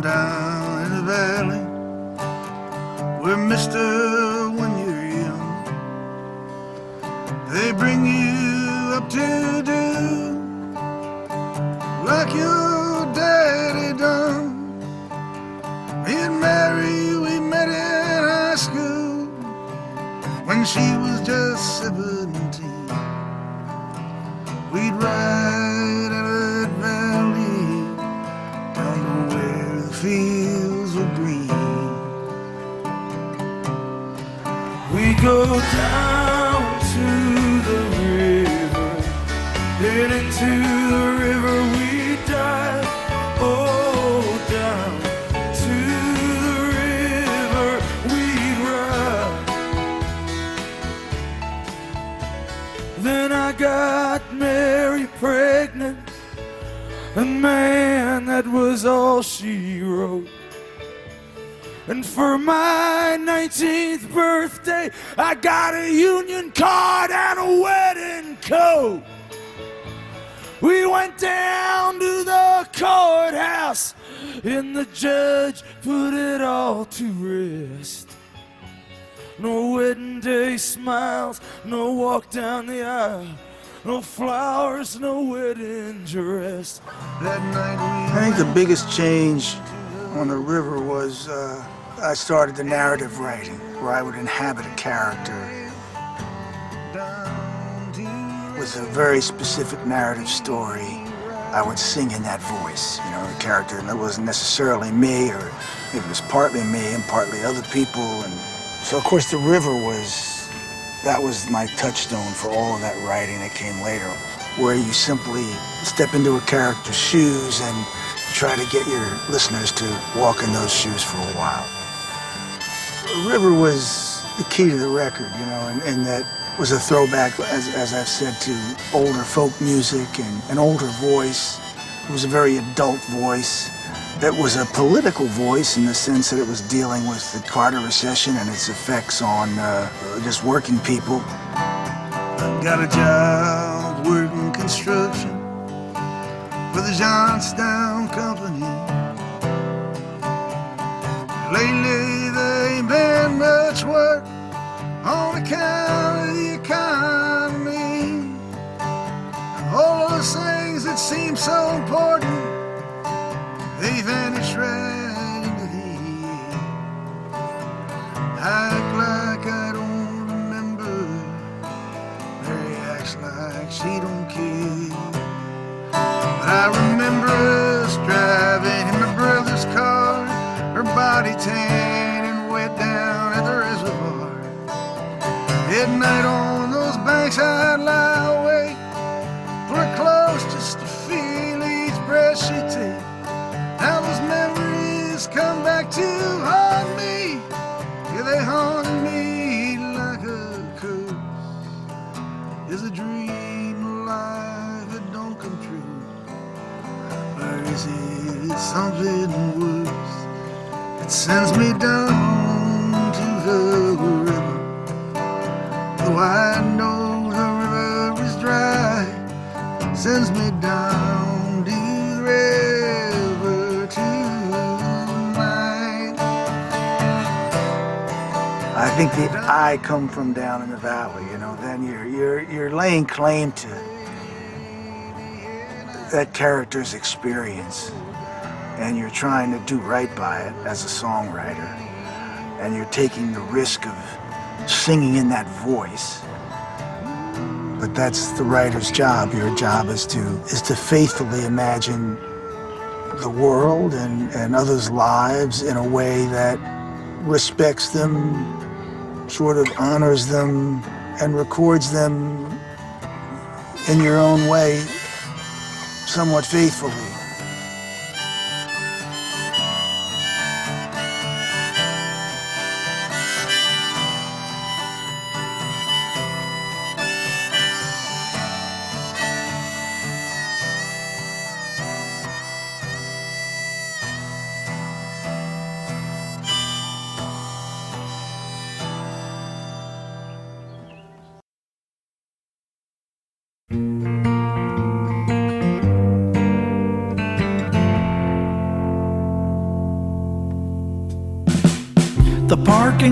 Down 0.00 0.82
in 0.86 0.90
the 0.96 1.02
valley 1.02 1.64
where 3.22 3.36
Mister, 3.36 4.48
when 4.50 4.70
you're 4.78 5.08
young, 5.22 5.64
they 7.50 7.72
bring 7.72 8.04
you 8.06 8.94
up 8.94 9.08
to 9.10 9.62
do 9.64 9.84
like 12.04 12.32
your 12.34 12.65
that 58.46 58.52
was 58.52 58.84
all 58.84 59.22
she 59.22 59.80
wrote. 59.80 60.28
And 61.88 62.04
for 62.04 62.36
my 62.38 63.16
19th 63.18 64.12
birthday, 64.12 64.90
I 65.16 65.34
got 65.34 65.74
a 65.74 65.92
union 65.92 66.50
card 66.50 67.10
and 67.10 67.38
a 67.38 67.62
wedding 67.62 68.36
coat. 68.42 69.02
We 70.60 70.86
went 70.86 71.18
down 71.18 71.94
to 72.00 72.24
the 72.24 72.68
courthouse, 72.72 73.94
and 74.42 74.76
the 74.76 74.86
judge 74.94 75.62
put 75.82 76.14
it 76.14 76.40
all 76.40 76.84
to 76.84 77.12
rest. 77.12 78.16
No 79.38 79.72
wedding 79.72 80.20
day 80.20 80.56
smiles, 80.56 81.40
no 81.64 81.92
walk 81.92 82.30
down 82.30 82.66
the 82.66 82.82
aisle. 82.82 83.28
No 83.86 84.00
flowers, 84.00 84.98
no 84.98 85.22
wedding 85.22 86.04
dress. 86.04 86.80
That 87.22 87.40
night 87.54 87.78
I 88.12 88.24
think 88.24 88.36
the 88.36 88.52
biggest 88.52 88.90
change 88.90 89.54
on 90.18 90.26
the 90.26 90.36
river 90.36 90.80
was 90.80 91.28
uh, 91.28 91.64
I 92.02 92.14
started 92.14 92.56
the 92.56 92.64
narrative 92.64 93.20
writing, 93.20 93.58
where 93.80 93.92
I 93.92 94.02
would 94.02 94.16
inhabit 94.16 94.66
a 94.66 94.74
character 94.74 95.52
with 98.58 98.76
a 98.76 98.86
very 98.92 99.20
specific 99.20 99.86
narrative 99.86 100.28
story. 100.28 101.02
I 101.52 101.62
would 101.64 101.78
sing 101.78 102.10
in 102.10 102.22
that 102.24 102.40
voice, 102.42 102.98
you 102.98 103.10
know, 103.12 103.32
the 103.32 103.38
character, 103.38 103.78
and 103.78 103.88
it 103.88 103.94
wasn't 103.94 104.26
necessarily 104.26 104.90
me, 104.90 105.30
or 105.30 105.52
it 105.94 106.06
was 106.08 106.20
partly 106.22 106.64
me 106.64 106.84
and 106.92 107.04
partly 107.04 107.40
other 107.44 107.62
people, 107.72 108.02
and 108.02 108.32
so 108.82 108.98
of 108.98 109.04
course 109.04 109.30
the 109.30 109.38
river 109.38 109.72
was 109.72 110.35
that 111.06 111.22
was 111.22 111.48
my 111.48 111.66
touchstone 111.78 112.32
for 112.32 112.50
all 112.50 112.74
of 112.74 112.80
that 112.80 113.00
writing 113.06 113.38
that 113.38 113.54
came 113.54 113.80
later, 113.80 114.10
where 114.58 114.74
you 114.74 114.92
simply 114.92 115.44
step 115.86 116.14
into 116.14 116.34
a 116.36 116.40
character's 116.40 116.98
shoes 116.98 117.60
and 117.60 117.86
try 118.34 118.56
to 118.56 118.66
get 118.72 118.84
your 118.88 119.06
listeners 119.30 119.70
to 119.70 119.84
walk 120.16 120.42
in 120.42 120.52
those 120.52 120.74
shoes 120.74 121.04
for 121.04 121.18
a 121.18 121.32
while. 121.38 121.64
River 123.24 123.54
was 123.54 124.20
the 124.36 124.42
key 124.50 124.68
to 124.68 124.76
the 124.76 124.88
record, 124.88 125.30
you 125.38 125.46
know, 125.46 125.68
and, 125.68 125.80
and 125.82 126.04
that 126.04 126.26
was 126.58 126.72
a 126.72 126.78
throwback, 126.78 127.38
as, 127.38 127.72
as 127.76 127.94
I've 127.94 128.08
said, 128.08 128.34
to 128.40 128.76
older 128.92 129.22
folk 129.22 129.52
music 129.60 130.08
and 130.18 130.42
an 130.50 130.58
older 130.58 130.90
voice. 130.98 131.60
It 132.08 132.10
was 132.10 132.24
a 132.24 132.28
very 132.28 132.56
adult 132.56 132.98
voice. 133.04 133.70
It 134.22 134.32
was 134.34 134.56
a 134.56 134.64
political 134.64 135.26
voice 135.26 135.76
in 135.76 135.84
the 135.84 135.92
sense 135.92 136.30
that 136.30 136.40
it 136.40 136.48
was 136.48 136.62
dealing 136.62 137.06
with 137.06 137.30
the 137.34 137.46
Carter 137.46 137.80
recession 137.80 138.34
and 138.36 138.48
its 138.48 138.70
effects 138.70 139.20
on 139.20 139.50
uh, 139.58 139.90
just 140.24 140.42
working 140.42 140.78
people. 140.78 141.20
I 141.20 142.60
got 142.64 142.82
a 142.82 142.88
job 142.88 144.06
working 144.06 144.52
construction 144.54 145.28
for 146.72 146.80
the 146.80 146.94
Johnstown 146.98 148.08
Company. 148.08 148.64
Lately, 151.52 152.30
there 152.30 152.78
ain't 152.78 152.88
been 152.88 153.38
much 153.38 153.84
work 153.84 154.24
on 155.04 155.42
account 155.42 156.30
of 156.30 156.36
the 156.36 156.54
economy. 156.54 158.34
All 159.74 160.08
those 160.08 160.34
things 160.34 160.84
that 160.84 160.98
seem 160.98 161.36
so 161.36 161.76
important 161.76 162.35
they 163.86 164.00
vanish 164.00 164.54
right 164.54 165.44
into 165.46 165.66
the 165.74 165.86
air. 166.26 166.58
Act 168.40 168.88
like 169.02 169.46
I 169.46 169.70
don't 169.78 170.26
remember. 170.34 170.94
Mary 172.42 172.74
acts 172.90 173.14
like 173.22 173.70
she 173.70 173.92
don't 174.04 174.26
care. 174.28 174.90
But 176.38 176.48
I 176.62 176.66
remember 176.80 177.28
us 177.28 177.94
driving 178.08 178.84
in 178.92 178.96
my 179.04 179.14
brother's 179.14 179.64
car, 179.66 180.26
her 180.74 180.82
body 180.82 181.34
tan 181.46 182.24
and 182.30 182.50
wet 182.50 182.76
down 182.76 183.34
at 183.34 183.44
the 183.48 183.56
reservoir. 183.66 184.32
At 185.78 185.90
night 186.04 186.24
on 186.24 186.72
those 186.72 186.96
banks 187.06 187.38
I'd 187.38 187.80
lie 187.80 188.45
something 208.76 209.32
worse 209.58 210.16
that 211.00 211.10
sends 211.10 211.50
me 211.56 211.72
down 211.78 212.92
to 213.18 213.26
the 213.48 213.60
river? 214.28 214.58
Though 215.96 216.18
I 216.18 216.60
know 216.76 217.32
the 217.40 217.48
river 217.62 218.22
is 218.22 218.36
dry, 218.36 219.04
sends 219.94 220.30
me 220.30 220.50
down 220.60 221.64
to 221.64 221.70
the 221.70 222.22
river 222.22 223.86
tonight. 223.86 225.16
I 228.76 228.88
think 228.96 229.10
the 229.12 229.26
I 229.40 229.78
come 229.82 230.06
from 230.06 230.34
down 230.34 230.60
in 230.60 230.68
the 230.70 230.76
valley, 230.76 231.24
you 231.32 231.38
know, 231.38 231.56
then 231.62 231.82
you're 231.82 232.06
you're 232.06 232.42
you're 232.42 232.70
laying 232.70 233.06
claim 233.06 233.52
to 233.52 233.68
that 236.12 236.34
character's 236.34 236.92
experience 236.92 237.90
and 238.78 238.96
you're 238.96 239.10
trying 239.10 239.50
to 239.52 239.58
do 239.66 239.78
right 239.80 240.14
by 240.14 240.40
it 240.40 240.54
as 240.66 240.84
a 240.84 240.88
songwriter 240.88 241.86
and 242.60 242.74
you're 242.74 242.84
taking 242.86 243.32
the 243.32 243.40
risk 243.40 243.86
of 243.86 244.70
singing 244.70 245.16
in 245.16 245.28
that 245.28 245.46
voice. 245.64 246.20
But 247.78 247.94
that's 247.94 248.32
the 248.32 248.42
writer's 248.42 248.90
job. 248.90 249.34
Your 249.34 249.54
job 249.54 249.88
is 249.88 250.06
to 250.06 250.20
is 250.46 250.62
to 250.62 250.74
faithfully 250.74 251.44
imagine 251.44 252.16
the 253.20 253.28
world 253.28 253.94
and, 253.94 254.30
and 254.32 254.54
others' 254.54 254.90
lives 254.90 255.62
in 255.62 255.76
a 255.76 255.86
way 255.86 256.26
that 256.26 256.58
respects 257.22 257.90
them, 257.90 259.28
sort 259.28 259.58
of 259.58 259.66
honors 259.78 260.26
them, 260.26 260.82
and 261.20 261.36
records 261.36 261.92
them 261.92 262.46
in 263.88 264.00
your 264.02 264.18
own 264.18 264.48
way, 264.48 264.78
somewhat 266.06 266.44
faithfully. 266.44 267.15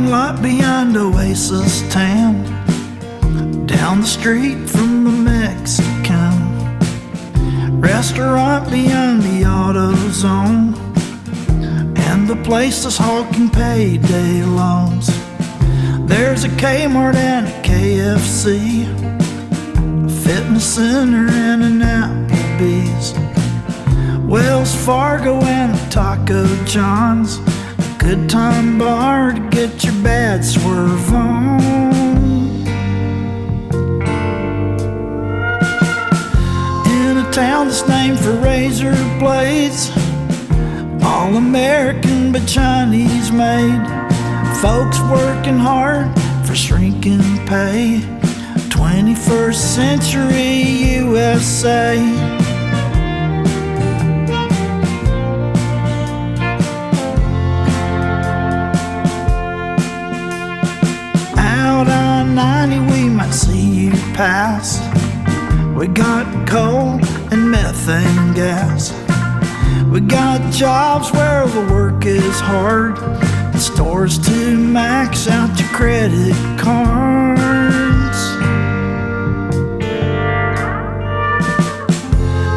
Lot 0.09 0.43
behind 0.43 0.97
Oasis 0.97 1.83
Town, 1.93 2.45
down 3.67 4.01
the 4.01 4.07
street 4.07 4.69
from 4.69 5.05
the 5.05 5.11
Mexican 5.11 6.35
restaurant 7.81 8.71
beyond 8.71 9.23
the 9.23 9.45
auto 9.45 9.95
zone, 10.11 10.75
and 11.97 12.29
the 12.29 12.37
place 12.45 12.85
is 12.85 12.97
hawking 12.97 13.51
payday 13.51 14.43
loans. 14.43 15.07
There's 16.07 16.45
a 16.45 16.49
Kmart 16.49 17.15
and 17.15 17.47
a 17.47 17.63
KFC, 17.63 18.87
a 20.07 20.09
fitness 20.09 20.75
center 20.75 21.29
and 21.31 21.63
an 21.63 21.81
Applebee's, 21.81 23.15
Wells 24.21 24.75
Fargo 24.85 25.41
and 25.43 25.75
a 25.75 25.91
Taco 25.91 26.47
John's. 26.65 27.44
Good 28.05 28.29
time 28.29 28.79
bar 28.79 29.33
to 29.33 29.41
get 29.49 29.83
your 29.83 29.95
bad 30.03 30.45
swerve 30.45 31.11
on. 31.11 31.59
In 36.87 37.17
a 37.17 37.33
town 37.33 37.69
that's 37.69 37.89
named 37.89 38.21
for 38.21 38.33
razor 38.33 38.93
blades, 39.19 39.91
all 41.03 41.35
American 41.37 42.31
but 42.31 42.47
Chinese 42.47 43.33
made. 43.33 43.83
Folks 44.61 45.01
working 45.11 45.57
hard 45.57 46.15
for 46.47 46.55
shrinking 46.55 47.23
pay. 47.47 48.03
21st 48.69 49.55
century 49.55 50.61
USA. 51.01 52.34
We 64.15 65.89
got 65.89 66.47
coal 66.47 67.01
and 67.33 67.51
methane 67.51 68.33
gas. 68.33 68.93
We 69.91 69.99
got 70.01 70.53
jobs 70.53 71.11
where 71.11 71.45
the 71.49 71.73
work 71.73 72.07
is 72.07 72.39
hard. 72.39 72.97
and 72.99 73.61
stores 73.61 74.19
to 74.19 74.57
max 74.57 75.27
out 75.27 75.59
your 75.59 75.69
credit 75.71 76.33
cards. 76.61 78.19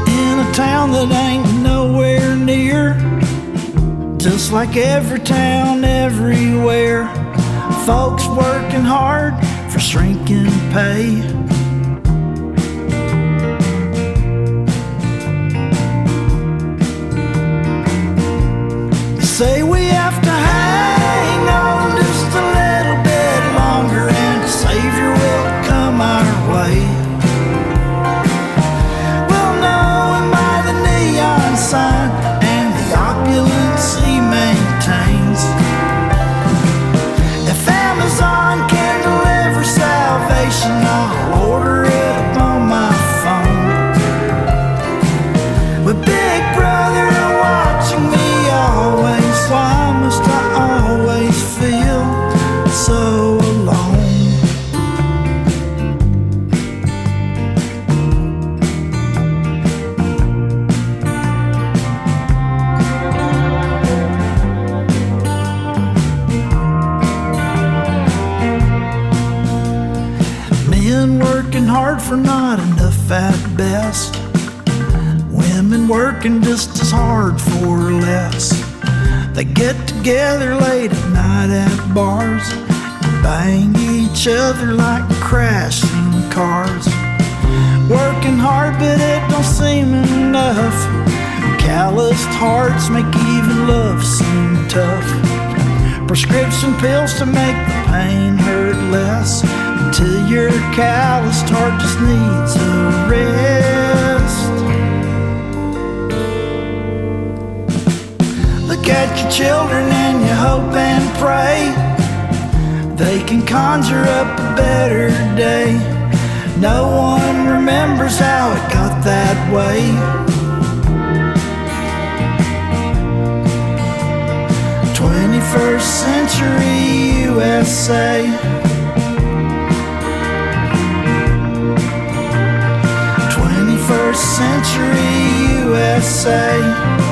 In 0.08 0.40
a 0.40 0.52
town 0.54 0.92
that 0.92 1.10
ain't 1.12 1.64
nowhere 1.64 2.36
near. 2.36 2.94
Just 4.20 4.52
like 4.52 4.78
every 4.78 5.22
town 5.22 5.84
everywhere. 5.84 7.08
Folks 7.88 8.28
working 8.28 8.82
hard 8.82 9.34
for 9.72 9.80
shrinking 9.80 10.52
pay. 10.72 11.37
Say 19.38 19.62
we 19.62 19.77
hard 71.68 72.02
for 72.02 72.16
not 72.16 72.60
enough 72.60 73.12
at 73.12 73.58
best. 73.58 74.16
Women 75.32 75.88
working 75.88 76.42
just 76.42 76.80
as 76.82 76.92
hard 76.92 77.40
for 77.42 77.92
less. 77.92 78.52
They 79.34 79.44
get 79.44 79.76
together 79.88 80.56
late 80.56 80.92
at 80.92 81.10
night 81.12 81.50
at 81.50 81.94
bars 81.94 82.44
and 82.52 83.24
bang 83.24 83.76
each 83.78 84.28
other 84.28 84.74
like 84.74 85.08
crashing 85.20 86.30
cars. 86.30 86.88
Working 87.90 88.38
hard, 88.38 88.80
but 88.80 89.00
it 89.00 89.22
don't 89.30 89.44
seem 89.44 89.94
enough. 89.94 90.78
Calloused 91.60 92.34
hearts 92.40 92.90
make 92.90 93.06
even 93.06 93.68
love 93.68 94.04
seem 94.06 94.68
tough. 94.70 95.08
Prescription 96.08 96.74
pills 96.76 97.14
to 97.20 97.26
make 97.26 97.58
the 97.68 97.84
pain 97.88 98.38
hurt 98.38 98.78
less. 98.92 99.67
Until 100.00 100.28
your 100.28 100.52
calloused 100.76 101.50
heart 101.50 101.82
just 101.82 102.00
needs 102.00 102.56
a 102.56 103.08
rest. 103.10 104.52
Look 108.68 108.88
at 108.90 109.20
your 109.20 109.32
children 109.32 109.90
and 109.90 110.22
you 110.22 110.36
hope 110.36 110.72
and 110.76 111.04
pray 111.18 111.74
they 112.96 113.24
can 113.24 113.44
conjure 113.44 114.04
up 114.04 114.40
a 114.40 114.56
better 114.56 115.10
day. 115.36 115.74
No 116.60 116.88
one 116.92 117.48
remembers 117.48 118.20
how 118.20 118.52
it 118.52 118.72
got 118.72 119.04
that 119.04 119.52
way. 119.52 119.82
21st 124.94 125.82
century 125.82 127.24
USA. 127.24 128.57
Century 134.18 135.62
USA. 135.70 137.07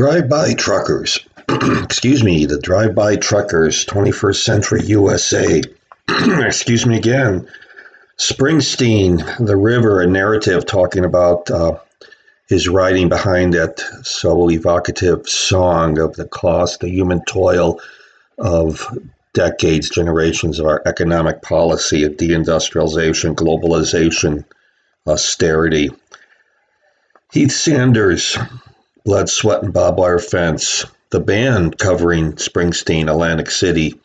Drive-by 0.00 0.54
truckers. 0.54 1.18
Excuse 1.50 2.24
me, 2.24 2.46
the 2.46 2.58
drive-by 2.58 3.16
truckers, 3.16 3.84
21st 3.84 4.36
century 4.36 4.82
USA. 4.84 5.60
Excuse 6.08 6.86
me 6.86 6.96
again. 6.96 7.46
Springsteen, 8.16 9.46
the 9.46 9.58
river, 9.58 10.00
a 10.00 10.06
narrative 10.06 10.64
talking 10.64 11.04
about 11.04 11.50
uh, 11.50 11.78
his 12.48 12.66
writing 12.66 13.10
behind 13.10 13.52
that 13.52 13.80
so 14.02 14.50
evocative 14.50 15.28
song 15.28 15.98
of 15.98 16.16
the 16.16 16.26
cost, 16.26 16.80
the 16.80 16.88
human 16.88 17.22
toil 17.26 17.78
of 18.38 18.86
decades, 19.34 19.90
generations 19.90 20.58
of 20.58 20.64
our 20.64 20.80
economic 20.86 21.42
policy 21.42 22.04
of 22.04 22.12
deindustrialization, 22.12 23.34
globalization, 23.34 24.46
austerity. 25.06 25.90
Heath 27.32 27.52
Sanders, 27.52 28.38
Blood, 29.04 29.28
Sweat, 29.28 29.62
and 29.62 29.72
Barbed 29.72 29.98
Wire 29.98 30.18
Fence, 30.18 30.84
the 31.10 31.20
band 31.20 31.78
covering 31.78 32.34
Springsteen, 32.34 33.08
Atlantic 33.08 33.50
City, 33.50 33.98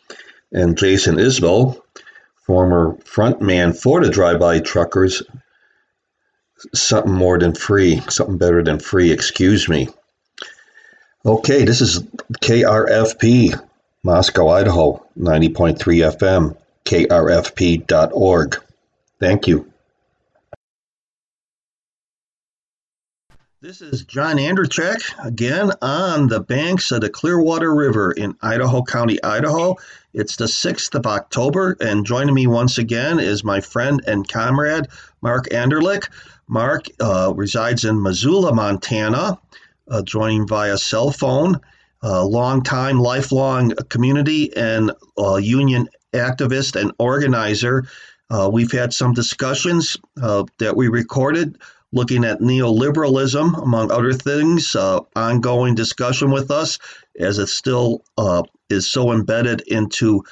and 0.51 0.77
Jason 0.77 1.15
Isbell, 1.15 1.81
former 2.45 2.95
frontman 3.03 3.79
for 3.79 4.03
the 4.03 4.10
Drive 4.10 4.39
By 4.39 4.60
Truckers, 4.60 5.23
something 6.73 7.13
more 7.13 7.38
than 7.38 7.53
free, 7.53 8.01
something 8.10 8.38
better 8.38 8.63
than 8.63 8.79
free, 8.79 9.12
excuse 9.12 9.67
me. 9.67 9.89
Okay, 11.25 11.65
this 11.65 11.81
is 11.81 12.01
KRFP, 12.41 13.60
Moscow, 14.03 14.49
Idaho, 14.49 15.05
90.3 15.17 15.75
FM, 16.15 16.55
krfp.org. 16.86 18.63
Thank 19.19 19.47
you. 19.47 19.71
This 23.65 23.82
is 23.82 24.04
John 24.04 24.38
Andrzejczyk 24.38 25.25
again 25.25 25.71
on 25.82 26.28
the 26.28 26.39
banks 26.39 26.91
of 26.91 27.01
the 27.01 27.10
Clearwater 27.10 27.73
River 27.73 28.12
in 28.12 28.38
Idaho 28.43 28.84
County, 28.84 29.17
Idaho. 29.23 29.75
It's 30.13 30.36
the 30.36 30.45
6th 30.45 30.93
of 30.93 31.08
October, 31.08 31.75
and 31.82 32.06
joining 32.06 32.36
me 32.36 32.45
once 32.45 32.78
again 32.78 33.19
is 33.19 33.43
my 33.43 33.62
friend 33.62 34.04
and 34.06 34.30
comrade, 34.30 34.86
Mark 35.23 35.49
Anderlik. 35.49 36.08
Mark 36.47 36.86
uh, 36.99 37.34
resides 37.36 37.86
in 37.86 38.04
Missoula, 38.04 38.54
Montana, 38.54 39.39
uh, 39.89 40.04
joining 40.04 40.47
via 40.47 40.78
cell 40.78 41.10
phone. 41.10 41.60
A 42.04 42.23
long-time, 42.23 42.99
lifelong 42.99 43.71
community 43.89 44.56
and 44.56 44.91
uh, 45.17 45.38
union 45.38 45.89
activist 46.13 46.80
and 46.80 46.91
organizer. 46.99 47.88
Uh, 48.30 48.47
we've 48.54 48.71
had 48.71 48.93
some 48.93 49.13
discussions 49.13 49.97
uh, 50.21 50.43
that 50.60 50.78
we 50.78 50.88
recorded 50.88 51.58
looking 51.91 52.26
at 52.26 52.39
neoliberalism, 52.39 53.62
among 53.62 53.91
other 53.91 54.13
things, 54.13 54.76
uh, 54.76 55.00
ongoing 55.15 55.76
discussion 55.76 56.32
with 56.32 56.52
us 56.52 56.80
as 57.19 57.39
it 57.39 57.48
still 57.48 58.04
uh, 58.17 58.43
is 58.69 58.91
so 58.91 59.12
embedded 59.12 59.62
into 59.62 60.24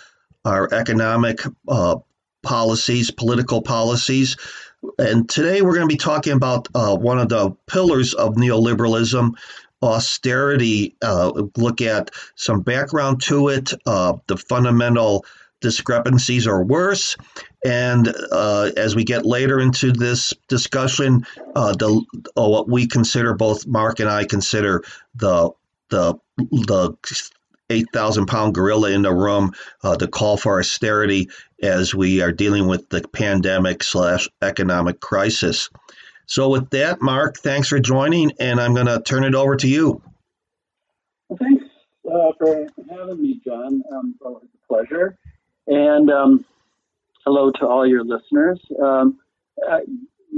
our 0.45 0.71
economic 0.73 1.39
uh, 1.67 1.95
policies, 2.41 3.11
political 3.11 3.61
policies. 3.61 4.35
And 4.99 5.29
today 5.29 5.61
we're 5.61 5.75
going 5.75 5.87
to 5.87 5.93
be 5.93 5.97
talking 5.97 6.33
about 6.33 6.67
uh, 6.75 6.95
one 6.95 7.19
of 7.19 7.29
the 7.29 7.51
pillars 7.67 8.13
of 8.13 8.35
neoliberalism, 8.35 9.31
austerity, 9.81 10.95
uh, 11.01 11.31
look 11.57 11.81
at 11.81 12.11
some 12.35 12.61
background 12.61 13.21
to 13.23 13.49
it, 13.49 13.71
uh, 13.85 14.13
the 14.27 14.37
fundamental 14.37 15.25
discrepancies 15.63 16.45
are 16.45 16.63
worse. 16.63 17.17
And 17.65 18.13
uh, 18.31 18.71
as 18.77 18.95
we 18.95 19.05
get 19.05 19.25
later 19.25 19.59
into 19.59 19.91
this 19.91 20.33
discussion, 20.47 21.25
uh, 21.55 21.73
the 21.73 22.05
uh, 22.37 22.47
what 22.47 22.69
we 22.69 22.85
consider 22.85 23.33
both 23.33 23.65
Mark 23.65 23.99
and 23.99 24.09
I 24.09 24.25
consider 24.25 24.83
the 25.15 25.51
the 25.89 26.15
the 26.37 26.93
eight 27.69 27.87
thousand 27.93 28.27
pound 28.27 28.53
gorilla 28.53 28.91
in 28.91 29.01
the 29.01 29.13
room, 29.13 29.53
uh, 29.81 29.95
the 29.95 30.09
call 30.09 30.37
for 30.37 30.59
austerity 30.59 31.29
as 31.63 31.95
we 31.95 32.21
are 32.21 32.33
dealing 32.33 32.67
with 32.67 32.89
the 32.89 33.01
pandemic 33.07 33.81
slash 33.81 34.27
economic 34.41 34.99
crisis. 34.99 35.69
So 36.25 36.49
with 36.49 36.69
that, 36.71 37.01
Mark, 37.01 37.37
thanks 37.37 37.69
for 37.69 37.79
joining, 37.79 38.33
and 38.39 38.59
I'm 38.59 38.73
going 38.73 38.87
to 38.87 39.01
turn 39.01 39.23
it 39.23 39.35
over 39.35 39.55
to 39.55 39.67
you. 39.67 40.01
Well, 41.29 41.37
thanks 41.39 41.63
uh, 42.05 42.31
for 42.37 42.67
having 42.89 43.21
me, 43.21 43.41
John. 43.45 43.81
Um, 43.91 44.15
it's 44.43 44.53
a 44.53 44.67
pleasure. 44.67 45.17
And 45.67 46.09
um, 46.09 46.45
hello 47.25 47.51
to 47.51 47.67
all 47.67 47.87
your 47.87 48.03
listeners. 48.03 48.59
Um, 48.81 49.19
uh, 49.69 49.79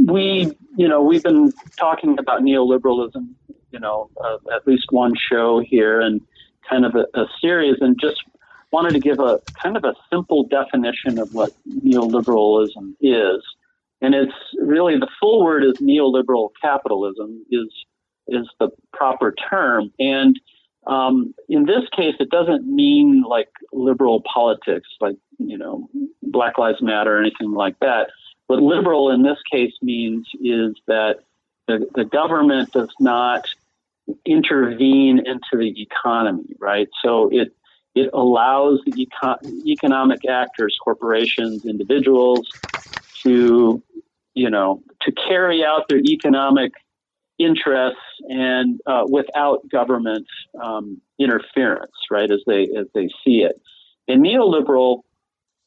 we, 0.08 0.52
you 0.76 0.88
know, 0.88 1.02
we've 1.02 1.24
been 1.24 1.52
talking 1.78 2.20
about 2.20 2.42
neoliberalism, 2.42 3.28
you 3.72 3.80
know, 3.80 4.10
uh, 4.24 4.38
at 4.56 4.68
least 4.68 4.88
one 4.92 5.14
show 5.16 5.62
here 5.66 6.00
and 6.02 6.22
kind 6.70 6.86
of 6.86 6.96
a, 6.96 7.06
a 7.20 7.26
series, 7.42 7.78
and 7.82 8.00
just 8.00 8.24
wanted 8.72 8.92
to 8.92 9.00
give 9.00 9.20
a 9.20 9.40
kind 9.62 9.78
of 9.78 9.84
a 9.84 9.94
simple 10.12 10.44
definition 10.44 11.18
of 11.18 11.34
what 11.34 11.52
neoliberalism 11.68 12.94
is. 13.02 13.44
And 14.02 14.14
it's 14.14 14.34
really 14.60 15.00
the 15.00 15.10
full 15.20 15.44
word 15.44 15.64
is 15.64 15.74
neoliberal 15.76 16.50
capitalism 16.62 17.46
is 17.50 17.68
is 18.28 18.48
the 18.60 18.70
proper 18.92 19.34
term. 19.50 19.92
And 20.00 20.40
um, 20.88 21.34
in 21.50 21.66
this 21.66 21.84
case, 21.96 22.16
it 22.20 22.30
doesn't 22.30 22.68
mean 22.68 23.24
like 23.24 23.50
liberal 23.74 24.22
politics, 24.22 24.88
like 25.02 25.18
you 25.38 25.58
know 25.58 25.90
Black 26.22 26.58
Lives 26.58 26.82
Matter 26.82 27.18
or 27.18 27.20
anything 27.20 27.52
like 27.52 27.80
that. 27.80 28.10
What 28.48 28.62
liberal 28.62 29.10
in 29.10 29.24
this 29.24 29.40
case 29.52 29.74
means 29.82 30.28
is 30.36 30.76
that 30.88 31.18
the, 31.68 31.88
the 31.96 32.06
government 32.06 32.72
does 32.72 32.94
not 33.00 33.48
intervene 34.26 35.20
into 35.20 35.58
the 35.58 35.82
economy, 35.82 36.56
right? 36.60 36.88
So 37.04 37.30
it 37.32 37.54
it 37.96 38.10
allows 38.14 38.82
the 38.86 38.92
econ- 38.92 39.66
economic 39.66 40.28
actors, 40.28 40.78
corporations, 40.84 41.66
individuals, 41.66 42.48
to 43.24 43.82
you 44.36 44.50
know 44.50 44.84
to 45.02 45.12
carry 45.12 45.64
out 45.64 45.88
their 45.90 46.00
economic 46.00 46.74
interests 47.38 48.00
and 48.30 48.80
uh, 48.86 49.04
without 49.08 49.68
government 49.70 50.28
um, 50.62 51.02
interference, 51.20 51.92
right? 52.10 52.32
As 52.32 52.42
they 52.48 52.64
as 52.78 52.88
they 52.94 53.10
see 53.24 53.44
it, 53.44 53.62
and 54.08 54.24
neoliberal 54.24 55.02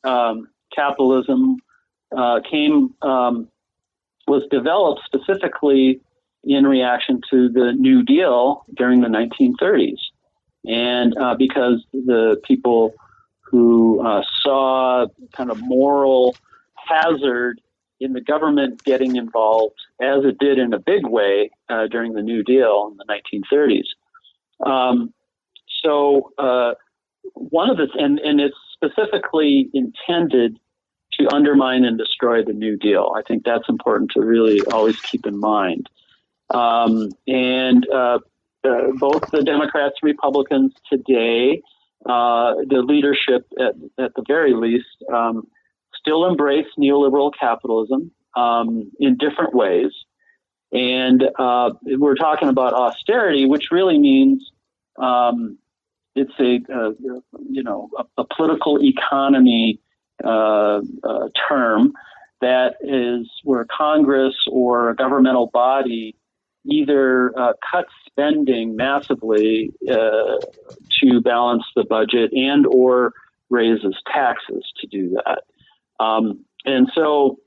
um, 0.05 0.49
capitalism 0.75 1.57
uh, 2.17 2.41
came 2.49 2.95
um, 3.03 3.49
was 4.27 4.43
developed 4.51 5.03
specifically 5.05 6.01
in 6.45 6.67
reaction 6.67 7.21
to 7.31 7.49
the 7.49 7.73
New 7.73 8.03
Deal 8.03 8.65
during 8.75 9.01
the 9.01 9.09
1930s, 9.09 9.99
and 10.67 11.17
uh, 11.19 11.35
because 11.35 11.85
the 11.93 12.41
people 12.45 12.95
who 13.41 14.07
uh, 14.07 14.23
saw 14.43 15.07
kind 15.33 15.51
of 15.51 15.59
moral 15.61 16.37
hazard 16.75 17.61
in 18.01 18.13
the 18.13 18.21
government 18.21 18.83
getting 18.85 19.17
involved, 19.17 19.77
as 20.01 20.25
it 20.25 20.39
did 20.39 20.59
in 20.59 20.73
a 20.73 20.79
big 20.79 21.07
way 21.07 21.51
uh, 21.69 21.87
during 21.89 22.13
the 22.13 22.23
New 22.23 22.43
Deal 22.43 22.91
in 22.93 22.97
the 22.97 23.05
1930s. 23.05 24.69
Um, 24.69 25.13
so 25.83 26.33
uh, 26.39 26.75
one 27.35 27.71
of 27.71 27.77
the 27.77 27.89
and 27.99 28.19
and 28.19 28.41
it's 28.41 28.57
specifically 28.75 29.69
intended 29.75 30.59
to 31.13 31.35
undermine 31.35 31.85
and 31.85 31.99
destroy 31.99 32.45
the 32.45 32.53
New 32.53 32.77
Deal. 32.77 33.13
I 33.17 33.23
think 33.23 33.45
that's 33.45 33.69
important 33.69 34.13
to 34.13 34.21
really 34.21 34.61
always 34.73 35.01
keep 35.01 35.27
in 35.27 35.39
mind. 35.39 35.89
Um, 36.51 37.11
and 37.27 37.87
uh, 37.91 38.19
uh, 38.65 38.93
both 38.95 39.31
the 39.31 39.43
Democrats, 39.43 39.97
and 40.03 40.09
Republicans 40.09 40.73
today, 40.91 41.63
uh, 42.07 42.55
the 42.69 42.83
leadership 42.87 43.47
at, 43.59 43.75
at 44.03 44.15
the 44.15 44.25
very 44.27 44.55
least, 44.55 44.87
um, 45.13 45.47
still 46.09 46.25
embrace 46.27 46.67
neoliberal 46.79 47.31
capitalism 47.39 48.11
um, 48.35 48.91
in 48.99 49.17
different 49.17 49.55
ways. 49.55 49.93
And 50.73 51.23
uh, 51.39 51.71
we're 51.83 52.15
talking 52.15 52.49
about 52.49 52.73
austerity, 52.73 53.47
which 53.47 53.67
really 53.71 53.99
means 53.99 54.51
um, 54.99 55.59
it's 56.15 56.33
a, 56.41 56.61
you 57.49 57.63
know 57.63 57.91
a, 57.99 58.23
a 58.23 58.25
political 58.37 58.83
economy 58.83 59.81
uh, 60.25 60.81
uh, 61.05 61.29
term 61.49 61.93
that 62.41 62.75
is 62.81 63.29
where 63.45 63.67
Congress 63.77 64.35
or 64.51 64.91
a 64.91 64.97
governmental 64.97 65.47
body 65.47 66.17
either 66.65 67.33
uh, 67.39 67.53
cuts 67.71 67.91
spending 68.07 68.77
massively 68.77 69.73
uh, 69.91 70.37
to 71.01 71.21
balance 71.21 71.65
the 71.75 71.85
budget 71.85 72.33
and 72.33 72.67
or 72.67 73.13
raises 73.49 73.97
taxes 74.13 74.65
to 74.81 74.87
do 74.87 75.11
that. 75.11 75.43
Um, 76.01 76.45
and 76.65 76.89
so, 76.95 77.39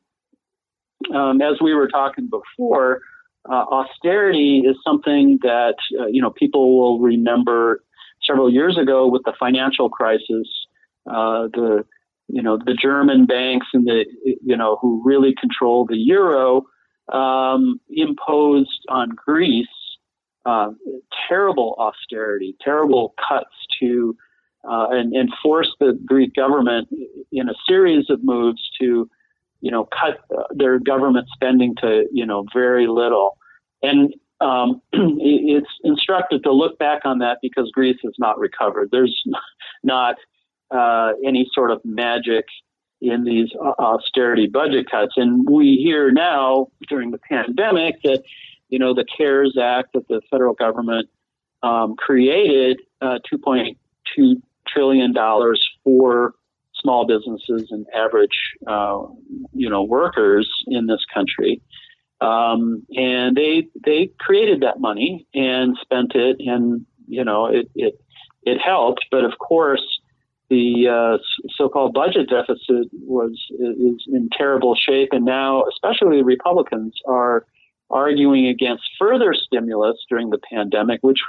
um, 1.13 1.41
as 1.41 1.59
we 1.61 1.73
were 1.73 1.87
talking 1.87 2.29
before, 2.29 3.01
uh, 3.49 3.65
austerity 3.71 4.63
is 4.65 4.75
something 4.85 5.39
that 5.41 5.75
uh, 5.99 6.05
you 6.07 6.21
know 6.21 6.29
people 6.29 6.77
will 6.77 6.99
remember 6.99 7.83
several 8.23 8.51
years 8.51 8.77
ago 8.77 9.07
with 9.07 9.23
the 9.25 9.33
financial 9.39 9.89
crisis. 9.89 10.47
Uh, 11.07 11.47
the 11.53 11.83
you 12.27 12.41
know 12.41 12.57
the 12.57 12.77
German 12.79 13.25
banks 13.25 13.67
and 13.73 13.85
the 13.85 14.05
you 14.23 14.55
know 14.55 14.77
who 14.81 15.01
really 15.03 15.33
control 15.39 15.85
the 15.85 15.97
euro 15.97 16.63
um, 17.11 17.79
imposed 17.89 18.85
on 18.89 19.09
Greece 19.09 19.67
uh, 20.45 20.69
terrible 21.27 21.75
austerity, 21.77 22.55
terrible 22.61 23.13
cuts 23.27 23.53
to 23.79 24.15
uh, 24.63 24.87
and, 24.91 25.13
and 25.13 25.29
force 25.41 25.73
the 25.79 25.97
Greek 26.05 26.33
government 26.35 26.87
in 27.31 27.49
a 27.49 27.53
series 27.67 28.09
of 28.09 28.23
moves 28.23 28.61
to, 28.79 29.09
you 29.61 29.71
know, 29.71 29.85
cut 29.85 30.19
uh, 30.37 30.43
their 30.51 30.79
government 30.79 31.27
spending 31.33 31.75
to, 31.77 32.05
you 32.11 32.25
know, 32.25 32.45
very 32.53 32.87
little. 32.87 33.37
And 33.81 34.13
um, 34.39 34.81
it's 34.93 35.69
instructive 35.83 36.43
to 36.43 36.51
look 36.51 36.77
back 36.77 37.01
on 37.05 37.19
that 37.19 37.39
because 37.41 37.71
Greece 37.71 37.97
has 38.03 38.13
not 38.19 38.39
recovered. 38.39 38.89
There's 38.91 39.23
not 39.83 40.15
uh, 40.69 41.13
any 41.25 41.47
sort 41.53 41.71
of 41.71 41.81
magic 41.83 42.45
in 43.01 43.23
these 43.23 43.49
austerity 43.55 44.47
budget 44.47 44.89
cuts. 44.89 45.13
And 45.17 45.49
we 45.49 45.77
hear 45.83 46.11
now 46.11 46.67
during 46.87 47.09
the 47.09 47.17
pandemic 47.17 48.01
that, 48.03 48.21
you 48.69 48.77
know, 48.77 48.93
the 48.93 49.05
CARES 49.17 49.57
Act 49.59 49.93
that 49.93 50.07
the 50.07 50.21
federal 50.29 50.53
government 50.53 51.09
um, 51.63 51.95
created, 51.95 52.79
uh, 53.01 53.17
2.2 53.31 53.75
trillion 54.73 55.13
dollars 55.13 55.61
for 55.83 56.33
small 56.81 57.05
businesses 57.05 57.67
and 57.71 57.85
average, 57.95 58.55
uh, 58.67 59.03
you 59.53 59.69
know, 59.69 59.83
workers 59.83 60.49
in 60.67 60.87
this 60.87 61.03
country. 61.13 61.61
Um, 62.19 62.83
and 62.95 63.35
they 63.35 63.67
they 63.83 64.11
created 64.19 64.61
that 64.61 64.79
money 64.79 65.27
and 65.33 65.75
spent 65.81 66.13
it, 66.15 66.37
and 66.39 66.85
you 67.07 67.23
know, 67.23 67.47
it 67.47 67.69
it 67.75 67.99
it 68.43 68.59
helped. 68.59 69.05
But 69.09 69.23
of 69.23 69.37
course, 69.39 69.83
the 70.49 70.87
uh, 70.87 71.17
so-called 71.57 71.93
budget 71.93 72.29
deficit 72.29 72.89
was 72.93 73.31
is 73.51 74.03
in 74.07 74.29
terrible 74.37 74.75
shape, 74.75 75.09
and 75.13 75.25
now, 75.25 75.63
especially 75.63 76.21
Republicans 76.21 76.93
are 77.07 77.45
arguing 77.89 78.47
against 78.47 78.83
further 78.99 79.33
stimulus 79.33 79.97
during 80.09 80.29
the 80.29 80.39
pandemic, 80.51 80.99
which 81.01 81.19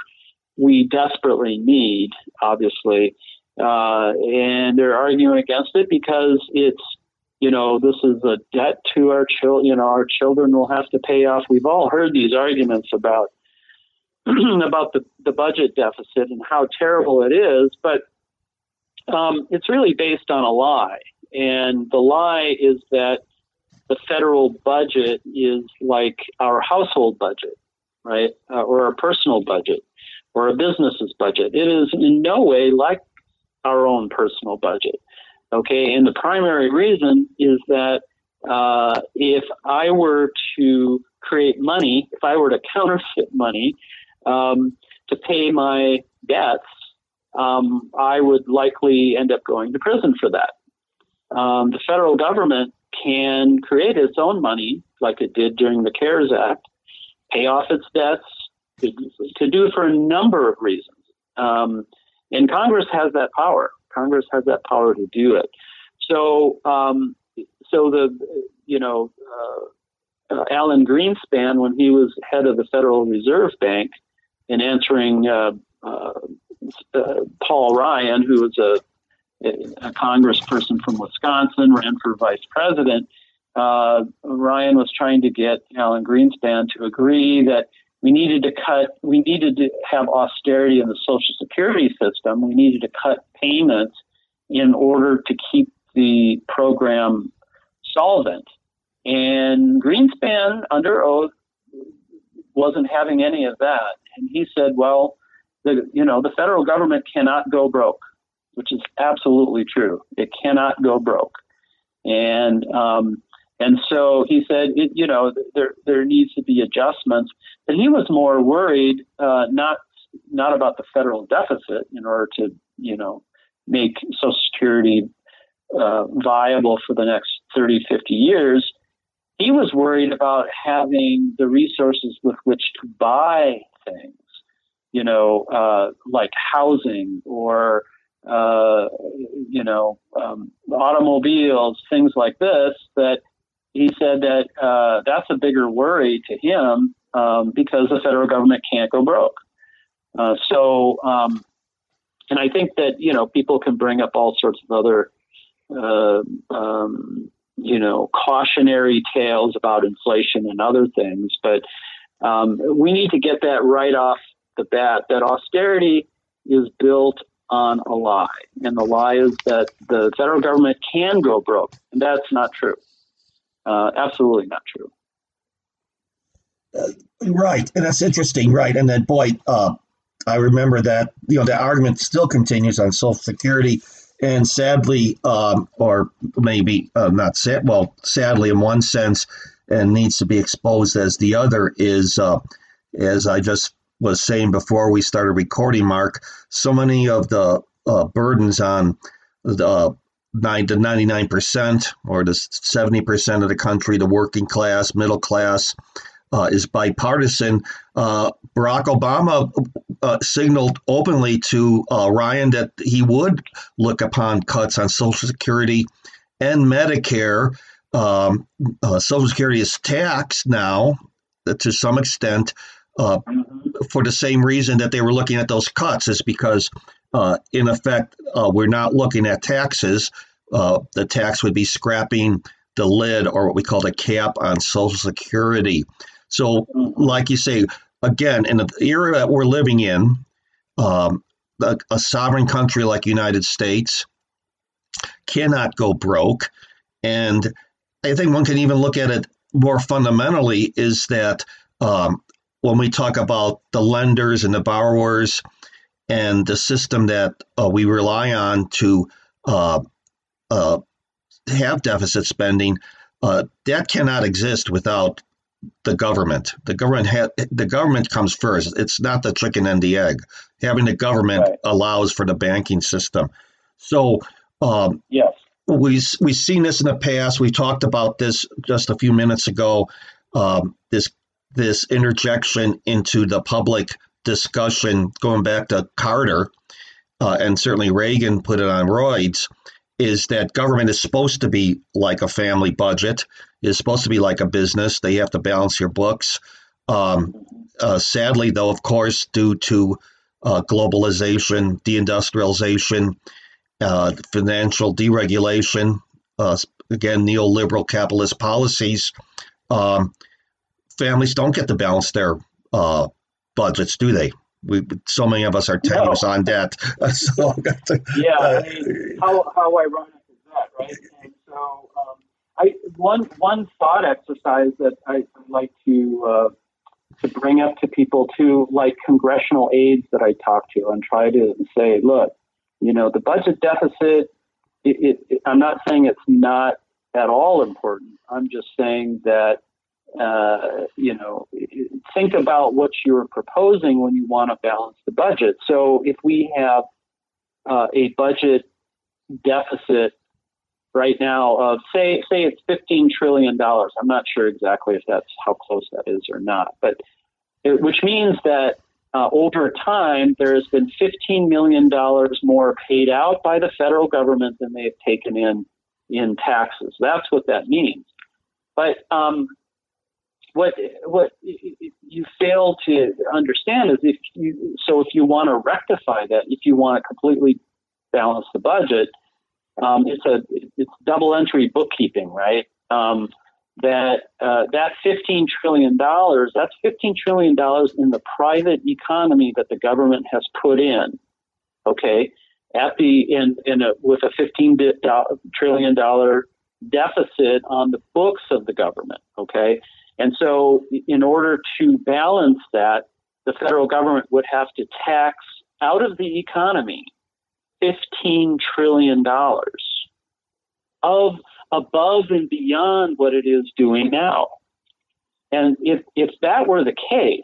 we 0.57 0.87
desperately 0.87 1.57
need, 1.57 2.11
obviously. 2.41 3.15
Uh, 3.59 4.13
and 4.13 4.77
they're 4.77 4.95
arguing 4.95 5.37
against 5.37 5.71
it 5.75 5.87
because 5.89 6.39
it's, 6.53 6.81
you 7.39 7.51
know, 7.51 7.79
this 7.79 7.95
is 8.03 8.23
a 8.23 8.37
debt 8.55 8.77
to 8.95 9.09
our 9.09 9.25
children, 9.25 9.65
you 9.65 9.75
know, 9.75 9.87
our 9.87 10.05
children 10.05 10.51
will 10.51 10.67
have 10.67 10.87
to 10.89 10.99
pay 10.99 11.25
off. 11.25 11.43
We've 11.49 11.65
all 11.65 11.89
heard 11.89 12.13
these 12.13 12.33
arguments 12.33 12.89
about, 12.93 13.31
about 14.25 14.93
the, 14.93 15.05
the 15.23 15.31
budget 15.31 15.75
deficit 15.75 16.29
and 16.29 16.41
how 16.49 16.67
terrible 16.79 17.23
it 17.23 17.33
is, 17.33 17.71
but 17.83 18.03
um, 19.13 19.47
it's 19.51 19.69
really 19.69 19.93
based 19.93 20.31
on 20.31 20.43
a 20.43 20.49
lie. 20.51 20.99
And 21.33 21.89
the 21.91 21.97
lie 21.97 22.55
is 22.59 22.81
that 22.91 23.19
the 23.89 23.97
federal 24.07 24.49
budget 24.49 25.21
is 25.35 25.63
like 25.81 26.19
our 26.39 26.61
household 26.61 27.19
budget, 27.19 27.57
right? 28.03 28.31
Uh, 28.49 28.61
or 28.61 28.85
our 28.85 28.95
personal 28.95 29.43
budget 29.43 29.83
or 30.33 30.47
a 30.47 30.55
business's 30.55 31.13
budget. 31.17 31.53
It 31.53 31.67
is 31.67 31.89
in 31.93 32.21
no 32.21 32.41
way 32.41 32.71
like 32.71 33.01
our 33.63 33.85
own 33.85 34.09
personal 34.09 34.57
budget. 34.57 34.95
Okay, 35.51 35.93
and 35.93 36.05
the 36.07 36.13
primary 36.13 36.71
reason 36.71 37.29
is 37.37 37.59
that 37.67 38.01
uh, 38.49 39.01
if 39.15 39.43
I 39.63 39.91
were 39.91 40.31
to 40.57 41.01
create 41.21 41.59
money, 41.59 42.09
if 42.11 42.23
I 42.23 42.35
were 42.37 42.49
to 42.49 42.59
counterfeit 42.73 43.29
money 43.33 43.75
um, 44.25 44.75
to 45.09 45.15
pay 45.15 45.51
my 45.51 45.99
debts, 46.27 46.63
um, 47.37 47.89
I 47.97 48.21
would 48.21 48.47
likely 48.47 49.15
end 49.17 49.31
up 49.31 49.43
going 49.45 49.73
to 49.73 49.79
prison 49.79 50.13
for 50.19 50.29
that. 50.31 51.35
Um, 51.35 51.71
the 51.71 51.79
federal 51.87 52.15
government 52.15 52.73
can 53.03 53.59
create 53.59 53.97
its 53.97 54.15
own 54.17 54.41
money, 54.41 54.83
like 55.01 55.19
it 55.21 55.33
did 55.33 55.55
during 55.55 55.83
the 55.83 55.91
CARES 55.91 56.31
Act, 56.31 56.67
pay 57.31 57.47
off 57.47 57.65
its 57.71 57.85
debts, 57.95 58.21
to, 58.81 58.91
to 59.37 59.49
do 59.49 59.69
for 59.73 59.85
a 59.85 59.93
number 59.93 60.49
of 60.49 60.55
reasons. 60.59 60.97
Um, 61.37 61.85
and 62.31 62.49
Congress 62.49 62.85
has 62.91 63.13
that 63.13 63.29
power. 63.37 63.71
Congress 63.93 64.25
has 64.31 64.45
that 64.45 64.63
power 64.63 64.93
to 64.93 65.07
do 65.11 65.35
it. 65.35 65.49
So, 66.09 66.59
um, 66.65 67.15
so 67.69 67.89
the 67.89 68.17
you 68.65 68.79
know 68.79 69.11
uh, 70.31 70.35
uh, 70.35 70.45
Alan 70.51 70.85
Greenspan, 70.85 71.55
when 71.57 71.77
he 71.77 71.89
was 71.89 72.13
head 72.29 72.45
of 72.45 72.57
the 72.57 72.65
Federal 72.71 73.05
Reserve 73.05 73.51
Bank, 73.59 73.91
in 74.49 74.61
answering 74.61 75.27
uh, 75.27 75.51
uh 75.83 76.13
uh, 76.93 77.15
Paul 77.45 77.75
Ryan, 77.75 78.23
who 78.23 78.41
was 78.41 78.57
a, 78.57 78.79
a 79.85 79.91
congressperson 79.91 80.81
from 80.81 80.97
Wisconsin, 80.97 81.73
ran 81.73 81.97
for 82.01 82.15
vice 82.15 82.45
president. 82.49 83.09
Uh, 83.55 84.03
Ryan 84.23 84.77
was 84.77 84.91
trying 84.91 85.21
to 85.23 85.29
get 85.29 85.59
Alan 85.77 86.03
Greenspan 86.03 86.69
to 86.69 86.85
agree 86.85 87.45
that 87.45 87.69
we 88.03 88.11
needed 88.11 88.43
to 88.43 88.51
cut, 88.51 88.97
we 89.01 89.21
needed 89.21 89.55
to 89.57 89.69
have 89.89 90.09
austerity 90.09 90.81
in 90.81 90.89
the 90.89 90.99
Social 91.07 91.33
Security 91.41 91.89
system. 92.01 92.45
We 92.45 92.53
needed 92.53 92.81
to 92.81 92.89
cut 93.01 93.25
payments 93.41 93.95
in 94.49 94.73
order 94.73 95.23
to 95.25 95.35
keep 95.49 95.71
the 95.95 96.41
program 96.49 97.31
solvent. 97.95 98.45
And 99.05 99.81
Greenspan, 99.81 100.63
under 100.69 101.01
oath, 101.01 101.31
wasn't 102.53 102.91
having 102.91 103.23
any 103.23 103.45
of 103.45 103.57
that. 103.59 103.95
And 104.17 104.29
he 104.31 104.45
said, 104.53 104.73
well, 104.75 105.17
the, 105.63 105.89
you 105.93 106.03
know, 106.03 106.21
the 106.21 106.31
federal 106.35 106.65
government 106.65 107.05
cannot 107.11 107.49
go 107.49 107.69
broke, 107.69 108.01
which 108.55 108.73
is 108.73 108.81
absolutely 108.99 109.63
true. 109.63 110.01
It 110.17 110.29
cannot 110.41 110.83
go 110.83 110.99
broke. 110.99 111.35
And, 112.03 112.65
um, 112.73 113.23
and 113.63 113.79
so 113.87 114.25
he 114.27 114.43
said, 114.47 114.71
it, 114.75 114.91
you 114.93 115.07
know, 115.07 115.31
there, 115.55 115.75
there 115.85 116.03
needs 116.03 116.33
to 116.33 116.43
be 116.43 116.61
adjustments. 116.61 117.31
But 117.65 117.75
he 117.75 117.87
was 117.87 118.07
more 118.09 118.41
worried, 118.41 118.97
uh, 119.19 119.45
not, 119.49 119.77
not 120.29 120.53
about 120.53 120.75
the 120.75 120.83
federal 120.93 121.25
deficit 121.25 121.87
in 121.95 122.05
order 122.05 122.27
to, 122.39 122.49
you 122.77 122.97
know, 122.97 123.23
make 123.65 123.93
Social 124.19 124.37
Security 124.51 125.09
uh, 125.73 126.05
viable 126.23 126.77
for 126.85 126.93
the 126.93 127.05
next 127.05 127.29
30, 127.55 127.85
50 127.89 128.13
years. 128.13 128.69
He 129.37 129.51
was 129.51 129.71
worried 129.73 130.11
about 130.11 130.47
having 130.65 131.33
the 131.37 131.47
resources 131.47 132.19
with 132.21 132.35
which 132.43 132.63
to 132.81 132.87
buy 132.99 133.59
things, 133.85 134.13
you 134.91 135.05
know, 135.05 135.45
uh, 135.45 135.91
like 136.05 136.31
housing 136.53 137.21
or, 137.25 137.83
uh, 138.29 138.87
you 139.49 139.63
know, 139.63 139.99
um, 140.21 140.51
automobiles, 140.69 141.81
things 141.89 142.11
like 142.15 142.37
this, 142.39 142.73
that 142.95 143.19
he 143.73 143.89
said 143.99 144.21
that 144.21 144.47
uh, 144.61 145.01
that's 145.05 145.25
a 145.29 145.37
bigger 145.37 145.69
worry 145.69 146.21
to 146.27 146.37
him 146.37 146.95
um, 147.13 147.51
because 147.53 147.89
the 147.89 147.99
federal 148.03 148.27
government 148.27 148.63
can't 148.71 148.91
go 148.91 149.03
broke. 149.03 149.37
Uh, 150.17 150.35
so, 150.47 150.97
um, 151.03 151.43
and 152.29 152.39
I 152.39 152.49
think 152.49 152.71
that 152.77 152.95
you 152.99 153.13
know 153.13 153.25
people 153.25 153.59
can 153.59 153.75
bring 153.77 153.99
up 153.99 154.11
all 154.13 154.35
sorts 154.39 154.59
of 154.69 154.85
other, 154.85 155.11
uh, 155.75 156.21
um, 156.53 157.31
you 157.57 157.79
know, 157.79 158.09
cautionary 158.13 159.01
tales 159.13 159.55
about 159.55 159.85
inflation 159.85 160.47
and 160.47 160.61
other 160.61 160.87
things, 160.87 161.35
but 161.41 161.63
um, 162.25 162.59
we 162.77 162.93
need 162.93 163.09
to 163.11 163.19
get 163.19 163.41
that 163.41 163.63
right 163.63 163.95
off 163.95 164.19
the 164.55 164.65
bat. 164.65 165.05
That 165.09 165.23
austerity 165.23 166.07
is 166.45 166.69
built 166.79 167.17
on 167.49 167.79
a 167.87 167.95
lie, 167.95 168.27
and 168.61 168.77
the 168.77 168.85
lie 168.85 169.15
is 169.15 169.35
that 169.45 169.69
the 169.89 170.11
federal 170.15 170.41
government 170.41 170.77
can 170.93 171.21
go 171.21 171.41
broke, 171.41 171.73
and 171.91 172.01
that's 172.01 172.31
not 172.31 172.51
true. 172.53 172.75
Uh, 173.65 173.91
absolutely 173.95 174.47
not 174.47 174.61
true. 174.65 174.91
Uh, 176.75 177.31
right, 177.31 177.71
and 177.75 177.85
that's 177.85 178.01
interesting, 178.01 178.51
right? 178.51 178.75
And 178.75 178.89
then, 178.89 179.03
boy, 179.03 179.29
uh, 179.47 179.75
I 180.25 180.35
remember 180.35 180.81
that 180.81 181.13
you 181.29 181.37
know 181.37 181.45
the 181.45 181.59
argument 181.59 181.99
still 181.99 182.27
continues 182.27 182.79
on 182.79 182.91
Social 182.91 183.13
Security, 183.13 183.81
and 184.21 184.47
sadly, 184.47 185.17
um, 185.23 185.67
or 185.73 186.09
maybe 186.37 186.89
uh, 186.95 187.09
not 187.09 187.37
sad, 187.37 187.67
well, 187.67 187.95
sadly 188.03 188.49
in 188.49 188.59
one 188.59 188.81
sense, 188.81 189.27
and 189.69 189.93
needs 189.93 190.17
to 190.17 190.25
be 190.25 190.37
exposed 190.39 190.95
as 190.95 191.17
the 191.17 191.35
other 191.35 191.73
is, 191.77 192.17
uh, 192.19 192.39
as 192.97 193.27
I 193.27 193.39
just 193.39 193.73
was 193.99 194.21
saying 194.21 194.51
before 194.51 194.91
we 194.91 195.01
started 195.01 195.31
recording, 195.33 195.85
Mark. 195.85 196.21
So 196.49 196.73
many 196.73 197.07
of 197.07 197.29
the 197.29 197.61
uh, 197.85 198.05
burdens 198.05 198.59
on 198.59 198.97
the 199.43 199.95
nine 200.33 200.67
to 200.67 200.75
ninety 200.75 201.05
nine 201.05 201.27
percent, 201.27 201.93
or 202.07 202.23
the 202.23 202.33
seventy 202.33 203.01
percent 203.01 203.43
of 203.43 203.49
the 203.49 203.55
country, 203.55 203.97
the 203.97 204.05
working 204.05 204.45
class, 204.45 204.95
middle 204.95 205.19
class 205.19 205.75
uh, 206.31 206.49
is 206.51 206.65
bipartisan. 206.65 207.61
Uh, 207.95 208.31
Barack 208.55 208.85
Obama 208.85 209.51
uh, 210.01 210.17
signaled 210.21 210.79
openly 210.87 211.39
to 211.39 211.83
uh, 211.91 212.09
Ryan 212.11 212.49
that 212.51 212.71
he 212.79 213.01
would 213.01 213.43
look 213.77 214.01
upon 214.01 214.41
cuts 214.43 214.77
on 214.77 214.89
Social 214.89 215.27
Security 215.27 215.85
and 216.39 216.65
Medicare. 216.65 217.55
Um, 217.93 218.47
uh, 218.81 218.99
Social 218.99 219.27
Security 219.27 219.61
is 219.61 219.77
taxed 219.79 220.47
now 220.47 220.95
to 221.59 221.71
some 221.71 221.97
extent 221.97 222.53
uh, 222.97 223.19
for 223.89 224.03
the 224.03 224.11
same 224.11 224.43
reason 224.43 224.77
that 224.77 224.91
they 224.91 225.01
were 225.01 225.13
looking 225.13 225.37
at 225.37 225.47
those 225.47 225.67
cuts, 225.67 226.07
is 226.07 226.21
because, 226.21 226.69
in 227.51 227.67
effect, 227.67 228.15
we're 228.35 228.67
not 228.67 228.93
looking 228.93 229.25
at 229.25 229.41
taxes. 229.41 230.11
the 230.51 231.07
tax 231.09 231.43
would 231.43 231.53
be 231.53 231.65
scrapping 231.65 232.43
the 232.75 232.85
lid 232.85 233.27
or 233.27 233.47
what 233.47 233.55
we 233.55 233.63
call 233.63 233.81
the 233.81 233.93
cap 233.93 234.33
on 234.39 234.59
Social 234.59 234.97
Security. 234.97 235.83
So, 236.27 236.65
like 236.73 237.29
you 237.29 237.37
say, 237.37 237.65
again, 238.01 238.45
in 238.45 238.57
the 238.57 238.67
era 238.81 239.13
that 239.13 239.29
we're 239.29 239.45
living 239.45 239.79
in, 239.79 240.25
um, 240.77 241.23
a, 241.61 241.77
a 241.91 241.99
sovereign 241.99 242.47
country 242.47 242.83
like 242.83 243.05
United 243.05 243.45
States 243.45 244.05
cannot 245.27 245.75
go 245.75 245.93
broke. 245.93 246.49
And 247.03 247.51
I 248.03 248.15
think 248.15 248.33
one 248.33 248.45
can 248.45 248.57
even 248.57 248.77
look 248.77 248.97
at 248.97 249.11
it 249.11 249.27
more 249.53 249.79
fundamentally 249.79 250.73
is 250.75 251.05
that 251.07 251.45
um, 251.79 252.23
when 252.61 252.77
we 252.77 252.89
talk 252.89 253.17
about 253.17 253.61
the 253.71 253.81
lenders 253.81 254.43
and 254.43 254.53
the 254.53 254.61
borrowers 254.61 255.41
and 256.09 256.45
the 256.45 256.57
system 256.57 257.07
that 257.07 257.35
uh, 257.57 257.69
we 257.69 257.85
rely 257.85 258.33
on 258.33 258.69
to 258.69 259.07
uh, 259.45 259.81
uh, 260.49 260.79
have 261.47 261.81
deficit 261.81 262.25
spending, 262.25 262.77
uh, 263.21 263.43
that 263.65 263.87
cannot 263.87 264.23
exist 264.23 264.69
without 264.69 265.21
the 265.83 265.95
government. 265.95 266.53
The 266.65 266.73
government 266.73 267.07
ha- 267.07 267.29
the 267.51 267.65
government 267.65 268.09
comes 268.09 268.35
first. 268.35 268.77
It's 268.77 268.99
not 268.99 269.23
the 269.23 269.33
chicken 269.33 269.65
and 269.65 269.81
the 269.81 269.97
egg. 269.97 270.21
Having 270.61 270.85
the 270.85 270.95
government 270.95 271.41
right. 271.47 271.59
allows 271.63 272.11
for 272.11 272.25
the 272.25 272.35
banking 272.35 272.81
system. 272.81 273.29
So 273.77 274.19
um, 274.61 275.01
yes, 275.09 275.33
we 275.67 276.01
we've 276.19 276.35
seen 276.35 276.63
this 276.63 276.81
in 276.81 276.87
the 276.87 276.97
past. 276.97 277.39
We 277.39 277.51
talked 277.51 277.83
about 277.83 278.17
this 278.17 278.45
just 278.65 278.89
a 278.89 278.97
few 278.97 279.13
minutes 279.13 279.47
ago. 279.47 279.87
Um, 280.35 280.75
this 280.91 281.09
this 281.53 281.85
interjection 281.89 282.81
into 282.85 283.25
the 283.25 283.41
public 283.41 283.89
discussion, 284.23 285.11
going 285.21 285.43
back 285.43 285.69
to 285.69 285.87
Carter, 285.95 286.49
uh, 287.19 287.37
and 287.39 287.57
certainly 287.57 287.91
Reagan 287.91 288.41
put 288.41 288.59
it 288.59 288.67
on 288.67 288.87
roids, 288.87 289.49
is 289.99 290.27
that 290.27 290.53
government 290.53 290.89
is 290.89 290.99
supposed 290.99 291.41
to 291.41 291.49
be 291.49 291.81
like 291.93 292.21
a 292.21 292.27
family 292.27 292.71
budget 292.71 293.25
is 293.63 293.77
supposed 293.77 294.03
to 294.03 294.09
be 294.09 294.19
like 294.19 294.41
a 294.41 294.45
business. 294.45 294.99
They 294.99 295.15
have 295.15 295.31
to 295.31 295.39
balance 295.39 295.79
your 295.79 295.89
books. 295.89 296.39
Um, 296.87 297.33
uh, 297.79 297.97
sadly, 297.97 298.51
though, 298.51 298.69
of 298.69 298.83
course, 298.83 299.25
due 299.27 299.55
to 299.55 299.97
uh, 300.43 300.61
globalization, 300.61 301.81
deindustrialization, 301.83 303.15
uh, 303.79 304.11
financial 304.31 304.93
deregulation, 304.93 305.99
uh, 306.37 306.57
again, 306.91 307.25
neoliberal 307.25 307.87
capitalist 307.87 308.37
policies, 308.37 309.13
um, 309.69 310.13
families 310.97 311.33
don't 311.33 311.55
get 311.55 311.69
to 311.69 311.75
balance 311.75 312.11
their 312.11 312.35
uh, 312.73 313.07
budgets, 313.55 313.97
do 313.97 314.11
they? 314.11 314.31
We, 314.65 314.87
so 315.07 315.27
many 315.27 315.43
of 315.43 315.55
us 315.55 315.69
are 315.69 315.77
tenuous 315.77 316.23
no. 316.23 316.29
on 316.29 316.43
debt. 316.43 316.75
so 317.11 317.53
to, 317.53 318.01
yeah, 318.17 318.37
I 318.39 318.61
mean, 318.61 319.17
how, 319.21 319.51
how 319.55 319.77
ironic 319.77 320.13
is 320.29 320.37
that, 320.45 320.69
right? 320.79 320.95
And 321.23 321.33
so, 321.47 321.89
um, 321.97 322.15
I 322.57 322.73
one 322.95 323.23
one 323.39 323.67
thought 323.79 324.05
exercise 324.05 324.71
that 324.79 324.95
I 325.07 325.23
like 325.49 325.71
to 325.85 326.23
uh, 326.25 326.49
to 327.21 327.27
bring 327.39 327.61
up 327.61 327.77
to 327.77 327.87
people 327.87 328.29
too, 328.37 328.67
like 328.71 328.95
congressional 329.05 329.69
aides 329.73 330.07
that 330.11 330.21
I 330.21 330.33
talk 330.45 330.63
to, 330.77 330.89
and 330.89 331.03
try 331.03 331.29
to 331.31 331.55
say, 331.77 331.99
look, 332.01 332.31
you 332.79 332.93
know, 332.93 333.09
the 333.13 333.19
budget 333.19 333.59
deficit. 333.59 334.29
It, 334.85 334.97
it, 334.99 335.19
it, 335.29 335.41
I'm 335.45 335.59
not 335.59 335.77
saying 335.87 336.05
it's 336.05 336.19
not 336.27 336.75
at 337.15 337.29
all 337.29 337.63
important. 337.63 338.19
I'm 338.29 338.49
just 338.49 338.67
saying 338.77 339.21
that 339.23 339.59
uh, 340.19 340.85
you 340.95 341.13
know, 341.13 341.47
think 342.13 342.33
about 342.33 342.73
what 342.73 342.91
you're 343.05 343.27
proposing 343.27 344.01
when 344.01 344.15
you 344.15 344.27
want 344.27 344.51
to 344.51 344.57
balance 344.61 344.97
the 345.05 345.11
budget. 345.11 345.55
So 345.67 346.01
if 346.05 346.17
we 346.23 346.53
have 346.55 346.83
uh, 347.69 347.87
a 347.93 348.09
budget 348.17 348.65
deficit 349.43 350.13
right 350.93 351.15
now 351.19 351.55
of 351.57 351.79
say 351.93 352.21
say 352.29 352.43
it's 352.43 352.61
15 352.67 353.09
trillion 353.17 353.57
dollars. 353.57 353.93
I'm 353.99 354.07
not 354.07 354.25
sure 354.31 354.47
exactly 354.47 354.95
if 354.95 355.01
that's 355.07 355.25
how 355.45 355.55
close 355.55 355.87
that 355.91 356.03
is 356.07 356.21
or 356.31 356.39
not, 356.39 356.75
but 356.81 356.95
it, 357.63 357.81
which 357.81 358.03
means 358.03 358.35
that 358.43 358.75
uh, 359.13 359.29
over 359.31 359.71
time 359.83 360.35
there 360.39 360.55
has 360.55 360.65
been 360.71 360.91
15 360.99 361.49
million 361.49 361.89
dollars 361.89 362.39
more 362.43 362.75
paid 362.87 363.09
out 363.09 363.41
by 363.43 363.59
the 363.59 363.71
federal 363.77 364.07
government 364.07 364.57
than 364.59 364.73
they've 364.73 364.97
taken 365.05 365.37
in 365.37 365.65
in 366.09 366.35
taxes. 366.35 366.95
That's 366.99 367.31
what 367.31 367.47
that 367.47 367.67
means. 367.67 368.05
But 368.75 368.97
um, 369.11 369.47
what 370.53 370.73
what 371.05 371.31
you 371.41 372.25
fail 372.39 372.75
to 372.85 373.13
understand 373.33 373.91
is 373.91 373.97
if 374.01 374.17
you 374.35 374.75
so 374.87 375.01
if 375.01 375.07
you 375.13 375.25
want 375.25 375.49
to 375.49 375.57
rectify 375.57 376.27
that, 376.29 376.43
if 376.47 376.59
you 376.63 376.75
want 376.75 377.01
to 377.01 377.07
completely 377.07 377.59
balance 378.11 378.45
the 378.53 378.59
budget, 378.59 379.09
um, 379.81 380.03
it's 380.05 380.25
a 380.25 380.41
it's 380.77 380.91
double 381.05 381.35
entry 381.35 381.69
bookkeeping, 381.73 382.29
right? 382.29 382.65
Um, 382.91 383.29
that 383.81 384.21
uh, 384.39 384.63
that 384.71 384.91
15 385.03 385.47
trillion 385.61 385.97
dollars 385.97 386.51
that's 386.53 386.73
15 386.83 387.15
trillion 387.23 387.55
dollars 387.55 387.93
in 387.97 388.11
the 388.11 388.21
private 388.37 388.81
economy 388.85 389.51
that 389.55 389.67
the 389.69 389.77
government 389.77 390.27
has 390.31 390.45
put 390.61 390.79
in 390.79 391.17
okay 391.87 392.31
at 392.75 392.93
the 392.99 393.21
in 393.21 393.55
in 393.65 393.81
a, 393.81 393.93
with 394.01 394.21
a 394.21 394.29
15 394.37 394.77
trillion 395.55 395.95
dollar 395.95 396.47
deficit 396.87 397.63
on 397.67 397.89
the 397.89 397.99
books 398.13 398.43
of 398.51 398.67
the 398.67 398.73
government 398.73 399.21
okay 399.39 399.81
and 400.19 400.33
so 400.37 400.85
in 401.07 401.23
order 401.23 401.61
to 401.79 401.97
balance 401.99 402.59
that 402.71 403.05
the 403.45 403.53
federal 403.53 403.87
government 403.87 404.27
would 404.31 404.45
have 404.51 404.67
to 404.77 404.85
tax 405.05 405.37
out 405.81 406.03
of 406.03 406.17
the 406.17 406.39
economy 406.39 407.03
15 407.81 408.57
trillion 408.75 409.23
dollars 409.23 410.07
of 411.01 411.35
above 411.71 412.25
and 412.29 412.49
beyond 412.49 413.17
what 413.17 413.33
it 413.33 413.45
is 413.45 413.71
doing 413.75 414.09
now. 414.09 414.47
And 415.51 415.75
if, 415.81 416.01
if 416.15 416.29
that 416.41 416.67
were 416.67 416.83
the 416.83 416.95
case, 417.09 417.41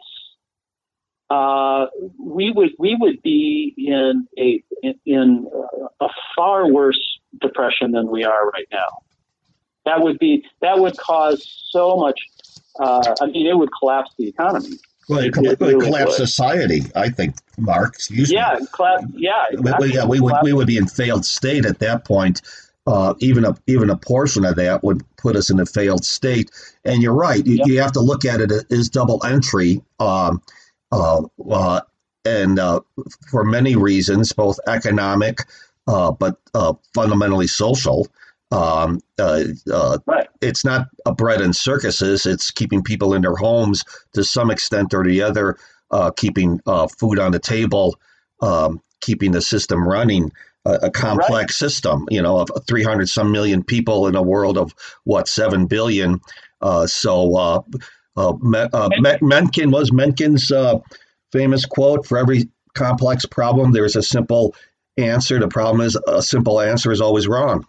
uh, 1.28 1.86
we 2.18 2.50
would 2.50 2.70
we 2.76 2.96
would 2.98 3.22
be 3.22 3.72
in 3.76 4.26
a 4.36 4.64
in 5.06 5.46
a 6.00 6.08
far 6.34 6.66
worse 6.66 7.00
depression 7.40 7.92
than 7.92 8.10
we 8.10 8.24
are 8.24 8.48
right 8.48 8.66
now. 8.72 8.88
That 9.84 10.00
would 10.00 10.18
be 10.18 10.44
that 10.60 10.78
would 10.78 10.96
cause 10.98 11.68
so 11.70 11.96
much. 11.96 12.20
Uh, 12.78 13.14
I 13.20 13.26
mean, 13.26 13.46
it 13.46 13.56
would 13.56 13.70
collapse 13.78 14.10
the 14.18 14.28
economy. 14.28 14.78
Well, 15.08 15.20
it, 15.20 15.36
it, 15.36 15.58
would 15.58 15.80
collapse 15.80 16.16
society. 16.16 16.82
I 16.94 17.08
think, 17.08 17.34
Mark. 17.58 17.94
Excuse 17.94 18.30
yeah, 18.30 18.56
me. 18.60 18.66
Collapse, 18.72 19.04
yeah, 19.16 19.32
exactly. 19.50 19.88
we, 19.88 19.94
yeah. 19.94 20.04
We 20.04 20.20
would 20.20 20.34
we 20.42 20.52
would 20.52 20.66
be 20.66 20.76
in 20.76 20.86
failed 20.86 21.24
state 21.24 21.66
at 21.66 21.80
that 21.80 22.04
point 22.04 22.42
uh, 22.86 23.14
even 23.18 23.44
a 23.44 23.56
even 23.66 23.90
a 23.90 23.96
portion 23.96 24.44
of 24.44 24.56
that 24.56 24.82
would 24.82 25.04
put 25.16 25.36
us 25.36 25.50
in 25.50 25.60
a 25.60 25.66
failed 25.66 26.04
state. 26.04 26.50
And 26.84 27.02
you're 27.02 27.14
right; 27.14 27.44
you, 27.44 27.56
yep. 27.56 27.66
you 27.66 27.80
have 27.80 27.92
to 27.92 28.00
look 28.00 28.24
at 28.24 28.40
it 28.40 28.50
as 28.70 28.88
double 28.88 29.24
entry, 29.24 29.82
um, 29.98 30.42
uh, 30.90 31.22
uh, 31.50 31.80
and 32.24 32.58
uh, 32.58 32.80
for 33.30 33.44
many 33.44 33.76
reasons, 33.76 34.32
both 34.32 34.58
economic, 34.66 35.40
uh, 35.86 36.10
but 36.10 36.36
uh, 36.54 36.74
fundamentally 36.94 37.46
social. 37.46 38.08
Um, 38.50 39.00
Uh. 39.18 39.98
right. 40.06 40.28
It's 40.40 40.64
not 40.64 40.88
a 41.04 41.14
bread 41.14 41.40
and 41.40 41.54
circuses; 41.54 42.26
it's 42.26 42.50
keeping 42.50 42.82
people 42.82 43.14
in 43.14 43.22
their 43.22 43.36
homes 43.36 43.84
to 44.14 44.24
some 44.24 44.50
extent 44.50 44.94
or 44.94 45.04
the 45.04 45.22
other, 45.22 45.56
uh, 45.90 46.10
keeping 46.10 46.60
food 46.98 47.18
on 47.18 47.32
the 47.32 47.38
table, 47.38 47.96
um, 48.40 48.80
keeping 49.00 49.32
the 49.32 49.42
system 49.42 49.86
running 49.86 50.32
a, 50.64 50.72
a 50.82 50.90
complex 50.90 51.30
right. 51.30 51.50
system, 51.50 52.06
you 52.10 52.22
know, 52.22 52.38
of 52.38 52.50
300 52.66 53.08
some 53.08 53.32
million 53.32 53.62
people 53.62 54.06
in 54.06 54.14
a 54.14 54.22
world 54.22 54.58
of 54.58 54.74
what, 55.04 55.28
7 55.28 55.66
billion. 55.66 56.20
Uh, 56.60 56.86
so, 56.86 57.36
uh, 57.36 57.62
uh, 58.16 58.34
uh 58.72 58.88
Mencken 59.22 59.70
was 59.70 59.90
Mencken's 59.90 60.50
uh, 60.50 60.78
famous 61.32 61.64
quote 61.64 62.06
for 62.06 62.18
every 62.18 62.48
complex 62.74 63.26
problem, 63.26 63.72
there's 63.72 63.96
a 63.96 64.02
simple 64.02 64.54
answer. 64.96 65.38
The 65.38 65.48
problem 65.48 65.80
is 65.80 65.98
a 66.06 66.22
simple 66.22 66.60
answer 66.60 66.92
is 66.92 67.00
always 67.00 67.26
wrong. 67.26 67.66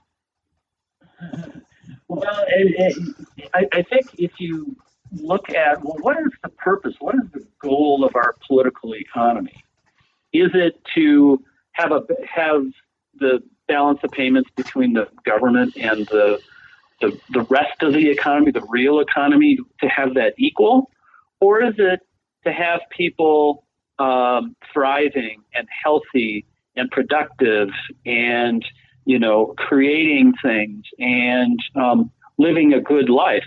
Well, 2.07 2.45
it, 2.47 2.95
it, 3.37 3.49
I, 3.53 3.67
I 3.71 3.81
think 3.83 4.07
if 4.17 4.31
you 4.39 4.75
look 5.13 5.49
at, 5.49 5.83
well, 5.83 5.97
what 6.01 6.17
is 6.17 6.31
the 6.43 6.49
purpose? 6.49 6.95
What 6.99 7.15
is 7.15 7.31
the 7.33 7.45
goal 7.59 8.03
of 8.03 8.15
our 8.15 8.35
political 8.45 8.95
economy? 8.95 9.63
Is 10.33 10.51
it 10.53 10.81
to 10.95 11.43
have 11.73 11.91
a 11.91 12.01
have 12.27 12.63
the 13.19 13.41
balance 13.67 13.99
of 14.03 14.11
payments 14.11 14.49
between 14.55 14.93
the 14.93 15.07
government 15.25 15.75
and 15.77 16.05
the, 16.07 16.39
the 17.01 17.17
the 17.31 17.43
rest 17.43 17.81
of 17.81 17.93
the 17.93 18.09
economy, 18.09 18.51
the 18.51 18.65
real 18.69 18.99
economy, 18.99 19.57
to 19.79 19.87
have 19.87 20.13
that 20.15 20.33
equal, 20.37 20.89
or 21.39 21.63
is 21.63 21.75
it 21.77 21.99
to 22.45 22.51
have 22.51 22.81
people 22.89 23.65
um, 23.99 24.55
thriving 24.73 25.43
and 25.53 25.67
healthy 25.83 26.45
and 26.75 26.89
productive 26.91 27.69
and 28.05 28.65
you 29.05 29.19
know 29.19 29.53
creating 29.57 30.33
things 30.43 30.85
and 30.99 31.59
um, 31.75 32.11
living 32.37 32.73
a 32.73 32.81
good 32.81 33.09
life? 33.09 33.43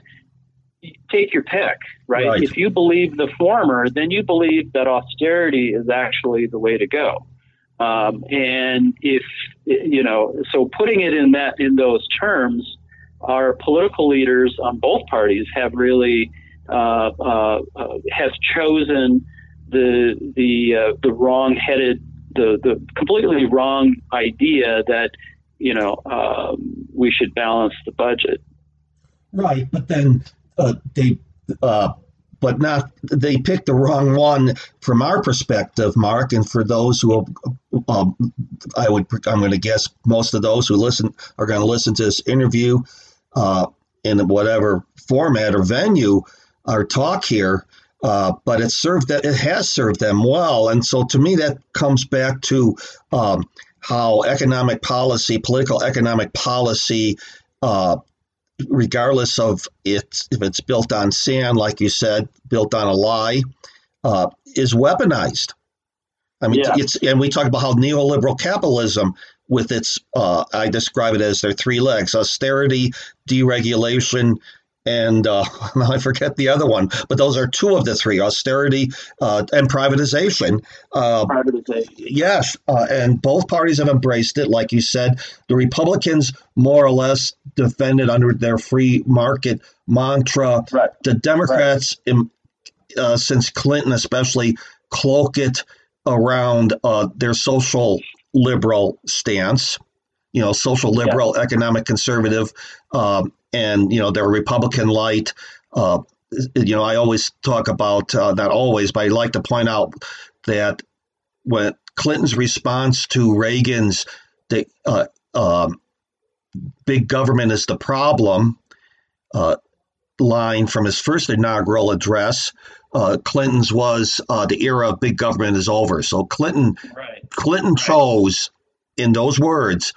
take 1.11 1.33
your 1.33 1.43
pick, 1.43 1.79
right? 2.07 2.27
right? 2.27 2.43
If 2.43 2.57
you 2.57 2.71
believe 2.71 3.17
the 3.17 3.29
former, 3.39 3.89
then 3.89 4.11
you 4.11 4.23
believe 4.23 4.73
that 4.73 4.87
austerity 4.87 5.73
is 5.75 5.89
actually 5.89 6.47
the 6.47 6.59
way 6.59 6.77
to 6.77 6.87
go. 6.87 7.27
Um, 7.81 8.25
and 8.31 8.95
if 9.01 9.23
you 9.65 10.03
know, 10.03 10.35
so 10.53 10.71
putting 10.77 11.01
it 11.01 11.15
in 11.15 11.33
that 11.33 11.55
in 11.59 11.77
those 11.77 12.07
terms, 12.09 12.77
our 13.21 13.55
political 13.55 14.09
leaders 14.09 14.57
on 14.63 14.79
both 14.79 15.07
parties 15.07 15.47
have 15.55 15.73
really 15.75 16.31
uh, 16.69 17.11
uh, 17.19 17.61
uh, 17.75 17.89
have 18.13 18.31
chosen 18.55 19.27
the 19.71 20.15
the 20.37 20.77
uh, 20.77 20.97
the 21.03 21.13
wrong 21.13 21.57
headed 21.57 22.01
the 22.35 22.59
the 22.63 22.81
completely 22.95 23.47
wrong 23.47 23.97
idea 24.13 24.83
that 24.87 25.11
you 25.65 25.73
know 25.73 25.97
um, 26.05 26.87
we 26.95 27.11
should 27.11 27.35
balance 27.35 27.73
the 27.87 27.93
budget. 27.93 28.43
Right, 29.33 29.69
but 29.73 29.89
then 29.89 30.23
uh, 30.59 30.75
they 30.95 31.19
uh, 31.63 31.95
but 32.39 32.61
not 32.61 32.91
they 33.11 33.39
picked 33.39 33.65
the 33.65 33.75
wrong 33.75 34.15
one 34.15 34.55
from 34.83 35.01
our 35.01 35.23
perspective, 35.23 35.97
Mark, 35.97 36.35
and 36.35 36.49
for 36.49 36.63
those 36.63 37.01
who, 37.01 37.25
um, 37.89 38.15
I 38.77 38.91
would, 38.91 39.07
I'm 39.27 39.39
going 39.39 39.53
to 39.53 39.59
guess 39.59 39.89
most 40.05 40.35
of 40.35 40.43
those 40.43 40.69
who 40.69 40.77
listen 40.77 41.15
are 41.39 41.47
going 41.47 41.61
to 41.61 41.67
listen 41.67 41.95
to 41.95 42.05
this 42.05 42.21
interview 42.27 42.81
uh, 43.35 43.67
in 44.05 44.29
whatever 44.29 44.85
format 45.09 45.55
or 45.55 45.63
venue 45.63 46.21
our 46.67 46.85
talk 46.85 47.25
here. 47.25 47.65
Uh, 48.03 48.35
but 48.45 48.61
it 48.61 48.71
served 48.71 49.09
that 49.09 49.25
it 49.25 49.35
has 49.35 49.73
served 49.73 49.99
them 49.99 50.23
well, 50.23 50.69
and 50.69 50.85
so 50.85 51.05
to 51.05 51.19
me 51.19 51.37
that 51.37 51.57
comes 51.73 52.05
back 52.05 52.43
to 52.43 52.77
um, 53.13 53.49
how 53.85 54.23
economic 54.23 54.81
policy, 54.81 55.39
political 55.39 55.85
economic 55.85 56.33
policy, 56.33 57.19
uh, 57.61 57.99
regardless 58.69 59.39
of 59.39 59.69
it, 59.85 60.23
if 60.31 60.41
it's 60.43 60.61
built 60.61 60.91
on 60.91 61.13
sand, 61.13 61.59
like 61.59 61.81
you 61.81 61.91
said, 61.91 62.29
built 62.49 62.73
on 62.73 62.87
a 62.87 62.93
lie, 62.93 63.43
uh, 64.03 64.29
is 64.57 64.73
weaponized. 64.75 65.53
I 66.41 66.49
mean, 66.49 66.61
yeah. 66.61 66.73
it's 66.77 66.97
and 66.97 67.21
we 67.21 67.29
talk 67.29 67.47
about 67.47 67.61
how 67.61 67.75
neoliberal 67.75 68.39
capitalism, 68.39 69.15
with 69.49 69.71
its, 69.71 69.99
uh, 70.17 70.45
I 70.55 70.69
describe 70.69 71.15
it 71.15 71.21
as 71.21 71.43
their 71.43 71.53
three 71.53 71.81
legs: 71.81 72.15
austerity, 72.15 72.93
deregulation, 73.29 74.37
and 74.87 75.27
uh, 75.27 75.45
I 75.77 75.99
forget 75.99 76.37
the 76.37 76.49
other 76.49 76.67
one, 76.67 76.91
but 77.09 77.19
those 77.19 77.37
are 77.37 77.47
two 77.47 77.77
of 77.77 77.85
the 77.85 77.95
three: 77.95 78.21
austerity 78.21 78.91
uh, 79.21 79.45
and 79.53 79.69
privatization. 79.69 80.65
Uh, 80.93 81.27
privatization. 81.27 81.93
Yes, 81.97 82.57
uh, 82.69 82.87
and 82.91 83.21
both 83.21 83.49
parties 83.49 83.79
have 83.79 83.89
embraced 83.89 84.39
it. 84.39 84.49
Like 84.49 84.73
you 84.73 84.81
said, 84.81 85.21
the 85.49 85.57
Republicans 85.57 86.33
more 86.57 86.85
or 86.85 86.91
less 86.91 87.35
defended 87.55 88.11
under 88.11 88.33
their 88.33 88.59
free 88.59 89.03
market 89.07 89.61
mantra. 89.87 90.65
Right. 90.73 90.91
The 91.03 91.15
Democrats, 91.15 91.97
right. 92.07 92.27
uh, 92.97 93.17
since 93.17 93.51
Clinton 93.51 93.93
especially, 93.93 94.57
cloak 94.91 95.39
it 95.39 95.65
around 96.07 96.75
uh, 96.85 97.09
their 97.15 97.35
social 97.35 98.01
liberal 98.33 98.99
stance. 99.07 99.79
You 100.33 100.41
know, 100.41 100.53
social 100.53 100.91
liberal, 100.91 101.35
yeah. 101.37 101.43
economic 101.43 101.85
conservative. 101.85 102.53
Um, 102.93 103.33
and 103.55 103.93
you 103.93 104.01
know 104.01 104.11
they're 104.11 104.29
Republican 104.29 104.89
light. 104.89 105.33
Uh, 105.73 106.01
you 106.55 106.75
know, 106.75 106.83
I 106.83 106.97
always 106.97 107.31
talk 107.43 107.69
about 107.69 108.15
uh, 108.15 108.35
not 108.35 108.51
always, 108.51 108.93
but 108.93 109.05
I 109.05 109.09
like 109.09 109.33
to 109.33 109.43
point 109.43 109.69
out 109.69 109.95
that 110.47 110.83
when 111.45 111.75
Clinton's 111.95 112.37
response 112.37 113.07
to 113.09 113.37
Reagan's 113.37 114.07
the 114.49 114.67
uh, 114.85 115.07
um, 115.35 115.81
big 116.85 117.09
government 117.09 117.53
is 117.53 117.67
the 117.67 117.77
problem 117.77 118.59
uh, 119.33 119.57
line 120.19 120.67
from 120.67 120.85
his 120.85 121.01
first 121.01 121.31
inaugural 121.31 121.91
address. 121.91 122.53
Uh, 122.93 123.17
Clinton's 123.25 123.73
was 123.73 124.21
uh, 124.29 124.47
the 124.47 124.63
era 124.65 124.91
of 124.91 125.01
big 125.01 125.17
government 125.17 125.57
is 125.57 125.69
over. 125.69 126.03
So 126.03 126.25
Clinton, 126.25 126.77
right. 126.97 127.29
Clinton 127.31 127.73
right. 127.73 127.79
chose 127.79 128.51
in 128.97 129.13
those 129.13 129.41
words 129.41 129.93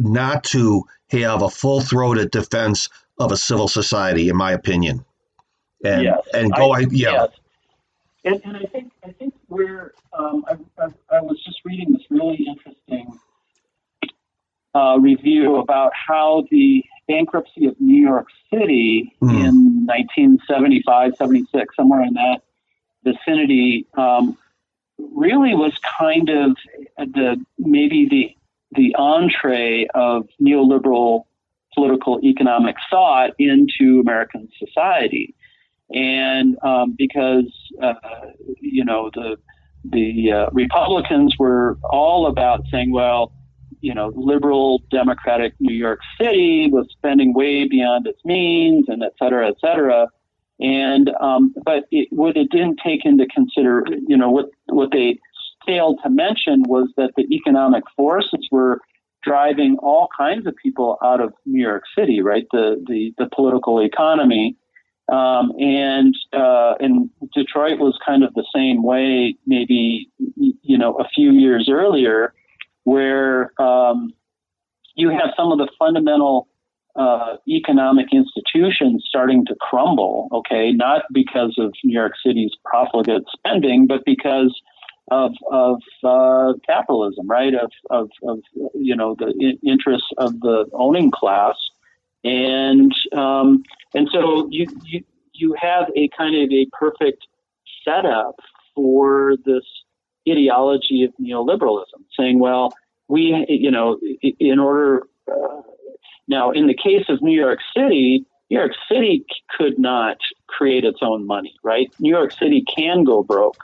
not 0.00 0.42
to 0.44 0.84
have 1.10 1.42
a 1.42 1.50
full 1.50 1.80
throated 1.80 2.30
defense 2.30 2.88
of 3.18 3.30
a 3.30 3.36
civil 3.36 3.68
society, 3.68 4.28
in 4.28 4.36
my 4.36 4.52
opinion. 4.52 5.04
And 5.84 6.02
yes. 6.02 6.18
and 6.34 6.52
go, 6.52 6.72
I, 6.72 6.80
I 6.80 6.86
yeah. 6.90 7.12
Yes. 7.12 7.28
And, 8.24 8.40
and 8.44 8.56
I 8.56 8.64
think 8.64 8.92
I 9.04 9.12
think 9.12 9.34
we're 9.48 9.94
um, 10.12 10.44
I, 10.48 10.82
I, 10.82 11.16
I, 11.16 11.20
was 11.20 11.42
just 11.44 11.60
reading 11.64 11.92
this 11.92 12.02
really 12.10 12.46
interesting 12.46 13.18
uh, 14.74 14.98
review 15.00 15.56
about 15.56 15.92
how 15.94 16.44
the 16.50 16.84
bankruptcy 17.08 17.66
of 17.66 17.80
New 17.80 18.00
York 18.00 18.26
City 18.52 19.14
Hmm. 19.20 19.30
in 19.30 19.86
1975, 19.86 21.16
76, 21.16 21.76
somewhere 21.76 22.02
in 22.02 22.14
that 22.14 22.42
vicinity, 23.04 23.86
um, 23.96 24.36
really 24.98 25.54
was 25.54 25.72
kind 25.98 26.28
of 26.28 26.56
the 26.98 27.42
maybe 27.58 28.06
the 28.06 28.36
the 28.72 28.94
entree 28.96 29.86
of 29.94 30.28
neoliberal 30.40 31.24
political 31.74 32.20
economic 32.24 32.76
thought 32.90 33.30
into 33.38 34.00
American 34.00 34.48
society, 34.58 35.34
and 35.90 36.56
um, 36.62 36.94
because 36.96 37.52
uh, 37.82 37.94
you 38.60 38.84
know 38.84 39.10
the 39.14 39.36
the 39.84 40.32
uh, 40.32 40.50
Republicans 40.52 41.34
were 41.38 41.78
all 41.84 42.26
about 42.26 42.64
saying, 42.70 42.92
well, 42.92 43.32
you 43.80 43.94
know, 43.94 44.12
liberal 44.14 44.82
democratic 44.90 45.54
New 45.58 45.74
York 45.74 46.00
City 46.20 46.68
was 46.70 46.86
spending 46.90 47.32
way 47.32 47.66
beyond 47.66 48.06
its 48.06 48.22
means, 48.24 48.86
and 48.88 49.02
et 49.02 49.12
cetera, 49.18 49.48
et 49.48 49.54
cetera. 49.60 50.08
And 50.60 51.10
um, 51.20 51.54
but 51.64 51.84
it, 51.90 52.08
what 52.10 52.36
it 52.36 52.50
didn't 52.50 52.80
take 52.84 53.06
into 53.06 53.26
consider, 53.26 53.84
you 54.06 54.16
know, 54.16 54.30
what 54.30 54.50
what 54.66 54.90
they 54.92 55.18
failed 55.66 56.00
to 56.02 56.10
mention 56.10 56.64
was 56.66 56.88
that 56.96 57.12
the 57.16 57.26
economic 57.34 57.84
forces 57.96 58.48
were 58.50 58.80
driving 59.22 59.76
all 59.82 60.08
kinds 60.16 60.46
of 60.46 60.54
people 60.56 60.98
out 61.02 61.20
of 61.20 61.32
New 61.44 61.60
York 61.60 61.84
City, 61.96 62.20
right? 62.22 62.46
The 62.52 62.82
the, 62.86 63.12
the 63.18 63.28
political 63.34 63.80
economy, 63.80 64.56
um, 65.10 65.52
and 65.58 66.14
uh, 66.32 66.74
and 66.80 67.10
Detroit 67.34 67.78
was 67.78 67.98
kind 68.04 68.24
of 68.24 68.32
the 68.34 68.46
same 68.54 68.82
way, 68.82 69.36
maybe 69.46 70.10
you 70.36 70.78
know 70.78 70.94
a 70.96 71.08
few 71.14 71.32
years 71.32 71.68
earlier, 71.70 72.32
where 72.84 73.52
um, 73.60 74.12
you 74.94 75.10
have 75.10 75.30
some 75.36 75.52
of 75.52 75.58
the 75.58 75.68
fundamental 75.78 76.48
uh, 76.96 77.36
economic 77.48 78.06
institutions 78.12 79.04
starting 79.08 79.44
to 79.46 79.54
crumble. 79.60 80.28
Okay, 80.32 80.72
not 80.72 81.02
because 81.12 81.54
of 81.58 81.74
New 81.84 81.94
York 81.94 82.12
City's 82.24 82.52
profligate 82.64 83.24
spending, 83.32 83.86
but 83.86 84.04
because 84.04 84.58
of 85.10 85.32
of 85.50 85.80
uh, 86.04 86.52
capitalism, 86.66 87.28
right? 87.28 87.54
Of, 87.54 87.70
of 87.90 88.10
of 88.22 88.40
you 88.74 88.94
know 88.94 89.16
the 89.18 89.56
interests 89.66 90.08
of 90.18 90.40
the 90.40 90.66
owning 90.72 91.10
class, 91.10 91.56
and 92.24 92.92
um, 93.12 93.62
and 93.94 94.08
so 94.12 94.48
you 94.50 94.66
you 94.84 95.04
you 95.32 95.56
have 95.60 95.86
a 95.96 96.08
kind 96.16 96.36
of 96.36 96.50
a 96.52 96.66
perfect 96.72 97.26
setup 97.84 98.36
for 98.74 99.36
this 99.44 99.64
ideology 100.28 101.02
of 101.04 101.12
neoliberalism, 101.20 102.04
saying, 102.16 102.38
well, 102.38 102.72
we 103.08 103.44
you 103.48 103.70
know 103.70 103.98
in 104.22 104.58
order 104.58 105.02
uh, 105.30 105.62
now 106.28 106.52
in 106.52 106.66
the 106.68 106.74
case 106.74 107.06
of 107.08 107.22
New 107.22 107.38
York 107.38 107.58
City. 107.76 108.24
New 108.52 108.58
York 108.58 108.72
City 108.90 109.24
could 109.56 109.78
not 109.78 110.16
create 110.48 110.84
its 110.84 110.98
own 111.02 111.24
money, 111.24 111.54
right? 111.62 111.88
New 112.00 112.10
York 112.10 112.32
City 112.32 112.64
can 112.76 113.04
go 113.04 113.22
broke 113.22 113.62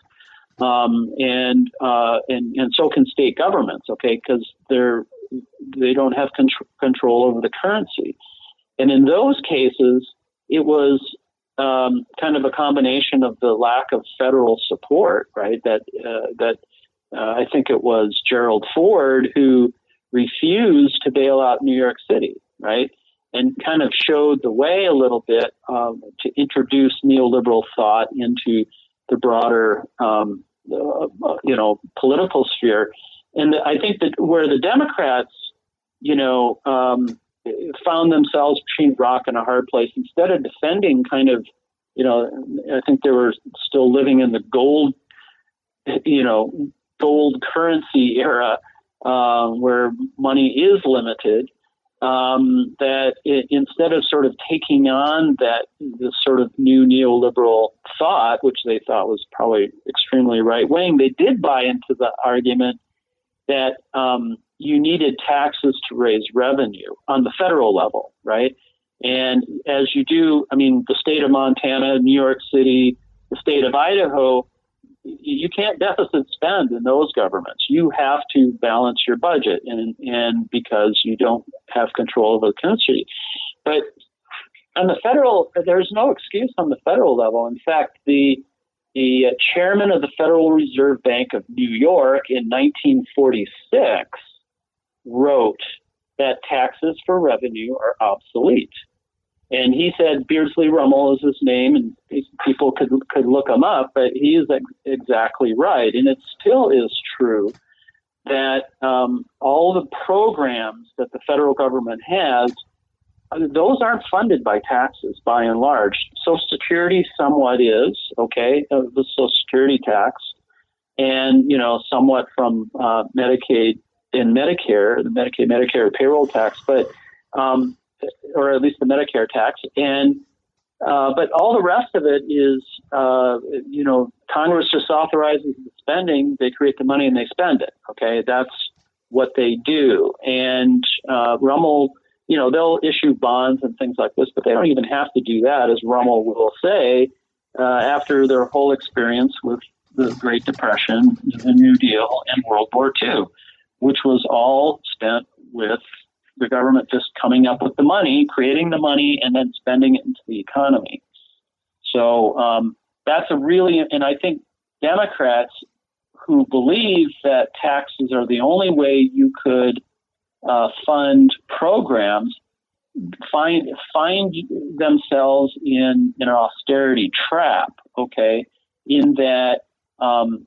um, 0.60 1.12
and 1.18 1.70
uh, 1.80 2.18
and 2.28 2.54
and 2.56 2.72
so 2.74 2.88
can 2.88 3.06
state 3.06 3.36
governments, 3.36 3.86
okay, 3.90 4.16
because 4.16 4.46
they're 4.70 5.04
they 5.76 5.92
don't 5.92 6.12
have 6.12 6.30
contr- 6.38 6.66
control 6.80 7.24
over 7.24 7.40
the 7.40 7.50
currency, 7.62 8.16
and 8.78 8.90
in 8.90 9.04
those 9.04 9.40
cases, 9.48 10.08
it 10.48 10.64
was 10.64 11.00
um, 11.58 12.06
kind 12.20 12.36
of 12.36 12.44
a 12.44 12.50
combination 12.50 13.22
of 13.22 13.38
the 13.40 13.52
lack 13.52 13.86
of 13.92 14.04
federal 14.18 14.60
support, 14.66 15.28
right? 15.36 15.60
That 15.64 15.82
uh, 15.98 16.32
that 16.38 16.56
uh, 17.16 17.20
I 17.20 17.46
think 17.50 17.70
it 17.70 17.82
was 17.82 18.20
Gerald 18.28 18.66
Ford 18.74 19.28
who 19.34 19.72
refused 20.12 21.02
to 21.04 21.10
bail 21.10 21.40
out 21.40 21.62
New 21.62 21.76
York 21.76 21.96
City, 22.10 22.36
right? 22.60 22.90
And 23.32 23.56
kind 23.62 23.82
of 23.82 23.92
showed 23.92 24.40
the 24.42 24.50
way 24.50 24.86
a 24.86 24.94
little 24.94 25.24
bit 25.26 25.52
um, 25.68 26.00
to 26.20 26.30
introduce 26.36 26.94
neoliberal 27.04 27.64
thought 27.74 28.08
into 28.16 28.64
the 29.08 29.16
broader, 29.16 29.84
um, 29.98 30.44
you 30.68 31.56
know, 31.56 31.80
political 31.98 32.44
sphere. 32.44 32.92
And 33.34 33.54
I 33.54 33.78
think 33.78 34.00
that 34.00 34.14
where 34.18 34.48
the 34.48 34.58
Democrats, 34.58 35.32
you 36.00 36.16
know, 36.16 36.60
um, 36.64 37.18
found 37.84 38.12
themselves 38.12 38.60
between 38.62 38.96
rock 38.98 39.22
and 39.26 39.36
a 39.36 39.44
hard 39.44 39.66
place, 39.68 39.90
instead 39.96 40.30
of 40.30 40.42
defending 40.42 41.04
kind 41.04 41.28
of, 41.28 41.46
you 41.94 42.04
know, 42.04 42.28
I 42.72 42.80
think 42.86 43.00
they 43.02 43.10
were 43.10 43.34
still 43.66 43.92
living 43.92 44.20
in 44.20 44.32
the 44.32 44.40
gold, 44.40 44.94
you 46.04 46.24
know, 46.24 46.70
gold 47.00 47.42
currency 47.52 48.16
era 48.18 48.58
um, 49.04 49.60
where 49.60 49.92
money 50.18 50.48
is 50.48 50.80
limited. 50.84 51.50
Um, 52.06 52.76
that 52.78 53.14
it, 53.24 53.46
instead 53.50 53.92
of 53.92 54.04
sort 54.08 54.26
of 54.26 54.36
taking 54.48 54.86
on 54.86 55.36
that 55.40 55.66
this 55.80 56.14
sort 56.22 56.40
of 56.40 56.50
new 56.56 56.86
neoliberal 56.86 57.70
thought, 57.98 58.44
which 58.44 58.58
they 58.64 58.80
thought 58.86 59.08
was 59.08 59.26
probably 59.32 59.72
extremely 59.88 60.40
right 60.40 60.68
wing, 60.68 60.98
they 60.98 61.08
did 61.08 61.42
buy 61.42 61.62
into 61.62 61.96
the 61.98 62.12
argument 62.24 62.80
that 63.48 63.78
um, 63.94 64.36
you 64.58 64.80
needed 64.80 65.18
taxes 65.26 65.78
to 65.88 65.96
raise 65.96 66.24
revenue 66.34 66.92
on 67.08 67.24
the 67.24 67.32
federal 67.38 67.74
level, 67.74 68.12
right? 68.24 68.54
And 69.02 69.44
as 69.66 69.94
you 69.94 70.04
do, 70.04 70.46
I 70.50 70.54
mean, 70.54 70.84
the 70.88 70.96
state 70.98 71.22
of 71.22 71.30
Montana, 71.30 71.98
New 71.98 72.14
York 72.14 72.38
City, 72.52 72.96
the 73.30 73.36
state 73.36 73.64
of 73.64 73.74
Idaho, 73.74 74.46
you 75.20 75.48
can't 75.48 75.78
deficit 75.78 76.26
spend 76.30 76.72
in 76.72 76.82
those 76.82 77.12
governments. 77.12 77.66
You 77.68 77.90
have 77.96 78.20
to 78.34 78.52
balance 78.60 79.04
your 79.06 79.16
budget, 79.16 79.62
and 79.64 79.94
and 80.00 80.48
because 80.50 81.00
you 81.04 81.16
don't 81.16 81.44
have 81.70 81.88
control 81.94 82.36
of 82.36 82.40
the 82.42 82.52
country. 82.60 83.06
But 83.64 83.82
on 84.76 84.88
the 84.88 84.98
federal, 85.02 85.52
there's 85.64 85.90
no 85.92 86.10
excuse 86.10 86.52
on 86.58 86.68
the 86.68 86.76
federal 86.84 87.16
level. 87.16 87.46
In 87.46 87.58
fact, 87.64 87.98
the 88.06 88.36
the 88.94 89.26
chairman 89.54 89.90
of 89.92 90.00
the 90.00 90.08
Federal 90.16 90.52
Reserve 90.52 91.02
Bank 91.02 91.28
of 91.34 91.44
New 91.50 91.68
York 91.68 92.24
in 92.30 92.48
1946 92.48 94.08
wrote 95.04 95.60
that 96.18 96.38
taxes 96.48 96.98
for 97.04 97.20
revenue 97.20 97.74
are 97.74 97.94
obsolete. 98.00 98.72
And 99.50 99.72
he 99.72 99.92
said 99.96 100.26
Beardsley 100.26 100.66
Ruml 100.66 101.14
is 101.14 101.22
his 101.22 101.38
name, 101.40 101.76
and 101.76 101.96
people 102.44 102.72
could 102.72 102.90
could 103.08 103.26
look 103.26 103.48
him 103.48 103.62
up, 103.62 103.92
but 103.94 104.12
he 104.12 104.36
is 104.36 104.48
ex- 104.50 104.64
exactly 104.84 105.54
right. 105.56 105.94
And 105.94 106.08
it 106.08 106.18
still 106.40 106.70
is 106.70 106.92
true 107.16 107.52
that 108.24 108.70
um, 108.82 109.24
all 109.40 109.72
the 109.72 109.86
programs 110.04 110.88
that 110.98 111.12
the 111.12 111.20
federal 111.26 111.54
government 111.54 112.00
has, 112.04 112.52
uh, 113.30 113.38
those 113.48 113.78
aren't 113.80 114.02
funded 114.10 114.42
by 114.42 114.60
taxes 114.68 115.20
by 115.24 115.44
and 115.44 115.60
large. 115.60 115.96
Social 116.24 116.44
Security 116.50 117.06
somewhat 117.16 117.60
is 117.60 117.96
okay, 118.18 118.66
uh, 118.72 118.82
the 118.94 119.04
Social 119.16 119.30
Security 119.44 119.78
tax, 119.78 120.20
and 120.98 121.48
you 121.48 121.56
know 121.56 121.80
somewhat 121.88 122.26
from 122.34 122.68
uh, 122.74 123.04
Medicaid 123.16 123.78
and 124.12 124.36
Medicare, 124.36 125.04
the 125.04 125.10
Medicaid 125.10 125.48
Medicare 125.48 125.92
payroll 125.92 126.26
tax, 126.26 126.60
but 126.66 126.90
um, 127.32 127.76
or 128.34 128.52
at 128.52 128.60
least 128.60 128.76
the 128.80 128.86
Medicare 128.86 129.28
tax, 129.28 129.60
and 129.76 130.16
uh, 130.84 131.14
but 131.14 131.30
all 131.32 131.54
the 131.54 131.62
rest 131.62 131.94
of 131.94 132.04
it 132.04 132.22
is, 132.30 132.62
uh, 132.92 133.38
you 133.68 133.82
know, 133.82 134.10
Congress 134.30 134.68
just 134.70 134.90
authorizes 134.90 135.54
the 135.64 135.70
spending, 135.78 136.36
they 136.38 136.50
create 136.50 136.76
the 136.76 136.84
money 136.84 137.06
and 137.06 137.16
they 137.16 137.26
spend 137.30 137.62
it. 137.62 137.72
Okay, 137.90 138.22
that's 138.26 138.50
what 139.08 139.30
they 139.36 139.56
do. 139.64 140.12
And 140.24 140.84
uh, 141.08 141.38
Ruml, 141.38 141.88
you 142.26 142.36
know, 142.36 142.50
they'll 142.50 142.78
issue 142.82 143.14
bonds 143.14 143.62
and 143.62 143.76
things 143.78 143.96
like 143.98 144.14
this, 144.16 144.28
but 144.34 144.44
they 144.44 144.52
don't 144.52 144.66
even 144.66 144.84
have 144.84 145.08
to 145.14 145.22
do 145.22 145.40
that, 145.42 145.70
as 145.70 145.80
Ruml 145.82 146.24
will 146.24 146.52
say, 146.62 147.08
uh, 147.58 147.62
after 147.62 148.26
their 148.26 148.44
whole 148.44 148.72
experience 148.72 149.34
with 149.42 149.60
the 149.94 150.14
Great 150.20 150.44
Depression, 150.44 151.16
the 151.24 151.54
New 151.54 151.76
Deal, 151.76 152.22
and 152.28 152.44
World 152.46 152.68
War 152.74 152.92
II, 153.02 153.24
which 153.78 153.98
was 154.04 154.26
all 154.28 154.80
spent 154.92 155.26
with 155.52 155.80
the 156.38 156.48
government 156.48 156.88
just 156.90 157.06
coming 157.20 157.46
up 157.46 157.62
with 157.62 157.76
the 157.76 157.82
money, 157.82 158.26
creating 158.28 158.70
the 158.70 158.78
money, 158.78 159.18
and 159.22 159.34
then 159.34 159.52
spending 159.54 159.96
it 159.96 160.04
into 160.04 160.20
the 160.26 160.40
economy. 160.40 161.02
So 161.94 162.38
um, 162.38 162.76
that's 163.06 163.26
a 163.30 163.36
really, 163.38 163.82
and 163.90 164.04
I 164.04 164.14
think 164.20 164.42
Democrats 164.82 165.52
who 166.26 166.46
believe 166.50 167.08
that 167.22 167.48
taxes 167.60 168.12
are 168.12 168.26
the 168.26 168.40
only 168.40 168.70
way 168.70 169.08
you 169.12 169.32
could 169.44 169.80
uh, 170.46 170.68
fund 170.84 171.34
programs 171.48 172.38
find 173.30 173.68
find 173.92 174.34
themselves 174.76 175.54
in, 175.64 176.14
in 176.18 176.28
an 176.28 176.34
austerity 176.34 177.10
trap. 177.28 177.72
Okay, 177.98 178.46
in 178.86 179.14
that 179.14 179.60
um, 179.98 180.46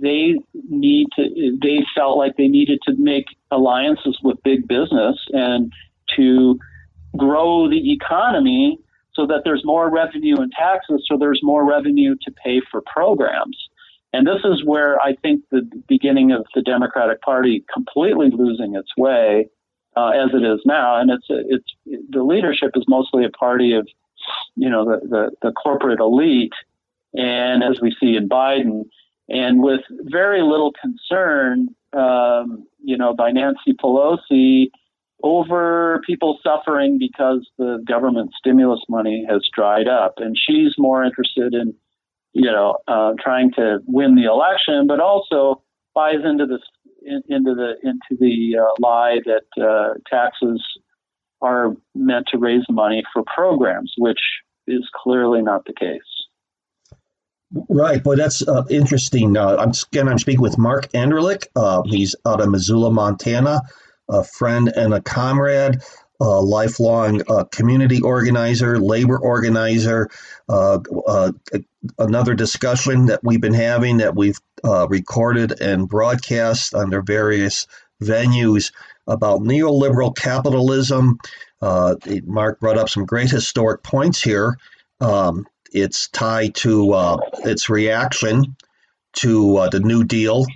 they 0.00 0.34
need 0.68 1.08
to 1.16 1.58
they 1.60 1.80
felt 1.94 2.18
like 2.18 2.36
they 2.36 2.48
needed 2.48 2.80
to 2.86 2.94
make 2.96 3.24
alliances 3.50 4.18
with 4.22 4.42
big 4.44 4.68
business 4.68 5.16
and 5.32 5.72
to 6.16 6.58
grow 7.16 7.68
the 7.68 7.92
economy 7.92 8.78
so 9.14 9.26
that 9.26 9.42
there's 9.44 9.62
more 9.64 9.90
revenue 9.90 10.40
in 10.40 10.50
taxes 10.50 11.04
so 11.08 11.16
there's 11.16 11.40
more 11.42 11.68
revenue 11.68 12.14
to 12.22 12.30
pay 12.44 12.60
for 12.70 12.82
programs. 12.82 13.56
And 14.12 14.26
this 14.26 14.42
is 14.44 14.64
where 14.64 15.00
I 15.00 15.14
think 15.22 15.44
the 15.50 15.68
beginning 15.88 16.32
of 16.32 16.44
the 16.54 16.62
Democratic 16.62 17.20
Party 17.22 17.64
completely 17.72 18.30
losing 18.32 18.74
its 18.74 18.88
way 18.96 19.48
uh, 19.96 20.10
as 20.10 20.30
it 20.32 20.44
is 20.44 20.60
now, 20.64 21.00
and 21.00 21.10
it's 21.10 21.26
it's 21.28 21.64
the 22.10 22.22
leadership 22.22 22.70
is 22.74 22.84
mostly 22.88 23.24
a 23.24 23.30
party 23.30 23.72
of 23.72 23.88
you 24.56 24.70
know 24.70 24.84
the, 24.84 25.06
the, 25.06 25.30
the 25.42 25.52
corporate 25.52 26.00
elite, 26.00 26.52
and 27.14 27.62
as 27.62 27.80
we 27.80 27.94
see 28.00 28.16
in 28.16 28.28
Biden, 28.28 28.84
and 29.28 29.62
with 29.62 29.80
very 29.90 30.42
little 30.42 30.72
concern, 30.80 31.68
um, 31.92 32.66
you 32.82 32.96
know, 32.96 33.14
by 33.14 33.30
Nancy 33.30 33.72
Pelosi 33.72 34.70
over 35.22 36.00
people 36.06 36.38
suffering 36.42 36.98
because 36.98 37.46
the 37.58 37.82
government 37.86 38.30
stimulus 38.38 38.80
money 38.88 39.26
has 39.28 39.46
dried 39.54 39.88
up, 39.88 40.14
and 40.18 40.36
she's 40.36 40.74
more 40.78 41.04
interested 41.04 41.54
in 41.54 41.74
you 42.32 42.50
know 42.50 42.78
uh, 42.88 43.12
trying 43.22 43.52
to 43.52 43.78
win 43.86 44.14
the 44.14 44.24
election, 44.24 44.86
but 44.86 45.00
also 45.00 45.62
buys 45.94 46.24
into 46.24 46.46
this 46.46 46.62
in, 47.02 47.22
into 47.28 47.54
the 47.54 47.74
into 47.82 48.18
the 48.18 48.56
uh, 48.58 48.72
lie 48.80 49.18
that 49.24 49.62
uh, 49.62 49.94
taxes 50.08 50.62
are 51.42 51.74
meant 51.94 52.26
to 52.28 52.38
raise 52.38 52.64
money 52.70 53.02
for 53.12 53.22
programs, 53.34 53.92
which 53.96 54.20
is 54.66 54.88
clearly 54.94 55.42
not 55.42 55.64
the 55.64 55.72
case. 55.72 56.00
Right, 57.52 58.02
but 58.02 58.16
that's 58.16 58.46
uh, 58.46 58.64
interesting. 58.70 59.36
Uh, 59.36 59.56
I'm 59.56 59.72
again, 59.92 60.08
I'm 60.08 60.18
speaking 60.18 60.40
with 60.40 60.56
Mark 60.56 60.88
Anderlik. 60.92 61.48
Uh, 61.56 61.82
he's 61.84 62.14
out 62.24 62.40
of 62.40 62.48
Missoula, 62.48 62.92
Montana, 62.92 63.62
a 64.08 64.22
friend 64.22 64.72
and 64.76 64.94
a 64.94 65.00
comrade, 65.00 65.82
a 66.20 66.40
lifelong 66.40 67.22
uh, 67.28 67.44
community 67.44 68.00
organizer, 68.02 68.78
labor 68.78 69.18
organizer. 69.18 70.08
Uh, 70.48 70.78
uh, 71.08 71.32
another 71.98 72.34
discussion 72.34 73.06
that 73.06 73.20
we've 73.24 73.40
been 73.40 73.54
having 73.54 73.96
that 73.96 74.14
we've 74.14 74.38
recorded 74.88 75.60
and 75.60 75.88
broadcast 75.88 76.72
under 76.72 77.02
various 77.02 77.66
venues 78.00 78.72
about 79.08 79.40
neoliberal 79.40 80.16
capitalism. 80.16 81.18
Mark 81.60 82.60
brought 82.60 82.78
up 82.78 82.88
some 82.88 83.06
great 83.06 83.30
historic 83.30 83.82
points 83.82 84.22
here. 84.22 84.56
Um, 85.00 85.46
it's 85.72 86.08
tied 86.08 86.54
to 86.56 86.92
uh, 86.92 87.18
its 87.44 87.68
reaction 87.68 88.56
to 89.14 89.56
uh, 89.56 89.68
the 89.68 89.80
New 89.80 90.04
Deal. 90.04 90.46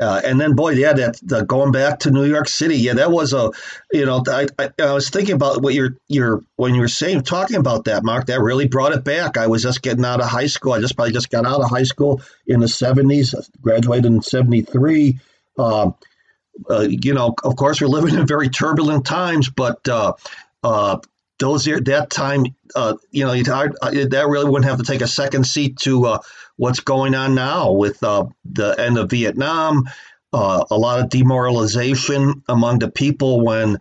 Uh, 0.00 0.20
and 0.24 0.40
then, 0.40 0.54
boy, 0.54 0.70
yeah, 0.70 0.92
that 0.92 1.20
the, 1.22 1.44
going 1.44 1.70
back 1.70 2.00
to 2.00 2.10
New 2.10 2.24
York 2.24 2.48
City, 2.48 2.76
yeah, 2.76 2.94
that 2.94 3.12
was 3.12 3.32
a, 3.32 3.52
you 3.92 4.04
know, 4.04 4.24
I, 4.26 4.48
I, 4.58 4.70
I, 4.80 4.92
was 4.92 5.08
thinking 5.08 5.36
about 5.36 5.62
what 5.62 5.72
you're, 5.72 5.96
you're 6.08 6.44
when 6.56 6.74
you 6.74 6.80
were 6.80 6.88
saying, 6.88 7.22
talking 7.22 7.56
about 7.56 7.84
that, 7.84 8.02
Mark, 8.02 8.26
that 8.26 8.40
really 8.40 8.66
brought 8.66 8.92
it 8.92 9.04
back. 9.04 9.36
I 9.36 9.46
was 9.46 9.62
just 9.62 9.82
getting 9.82 10.04
out 10.04 10.20
of 10.20 10.26
high 10.26 10.48
school. 10.48 10.72
I 10.72 10.80
just 10.80 10.96
probably 10.96 11.12
just 11.12 11.30
got 11.30 11.46
out 11.46 11.60
of 11.60 11.70
high 11.70 11.84
school 11.84 12.20
in 12.44 12.58
the 12.58 12.66
'70s, 12.66 13.34
graduated 13.62 14.06
in 14.06 14.20
'73. 14.20 15.20
Um, 15.58 15.94
uh, 16.68 16.86
you 16.88 17.14
know, 17.14 17.34
of 17.44 17.54
course, 17.54 17.80
we're 17.80 17.86
living 17.86 18.14
in 18.14 18.26
very 18.26 18.48
turbulent 18.48 19.06
times, 19.06 19.48
but 19.48 19.86
uh, 19.88 20.14
uh, 20.64 20.98
those 21.38 21.64
that 21.64 22.10
time, 22.10 22.44
uh, 22.74 22.94
you 23.10 23.24
know, 23.24 23.32
uh, 23.32 23.90
that 23.90 24.26
really 24.28 24.48
wouldn't 24.48 24.68
have 24.68 24.78
to 24.78 24.84
take 24.84 25.00
a 25.00 25.08
second 25.08 25.44
seat 25.46 25.76
to 25.78 26.06
uh, 26.06 26.18
what's 26.56 26.80
going 26.80 27.14
on 27.14 27.34
now 27.34 27.72
with 27.72 28.02
uh, 28.02 28.26
the 28.44 28.74
end 28.78 28.98
of 28.98 29.10
Vietnam, 29.10 29.84
uh, 30.32 30.64
a 30.70 30.76
lot 30.76 31.00
of 31.00 31.08
demoralization 31.08 32.42
among 32.48 32.78
the 32.78 32.90
people 32.90 33.44
when 33.44 33.78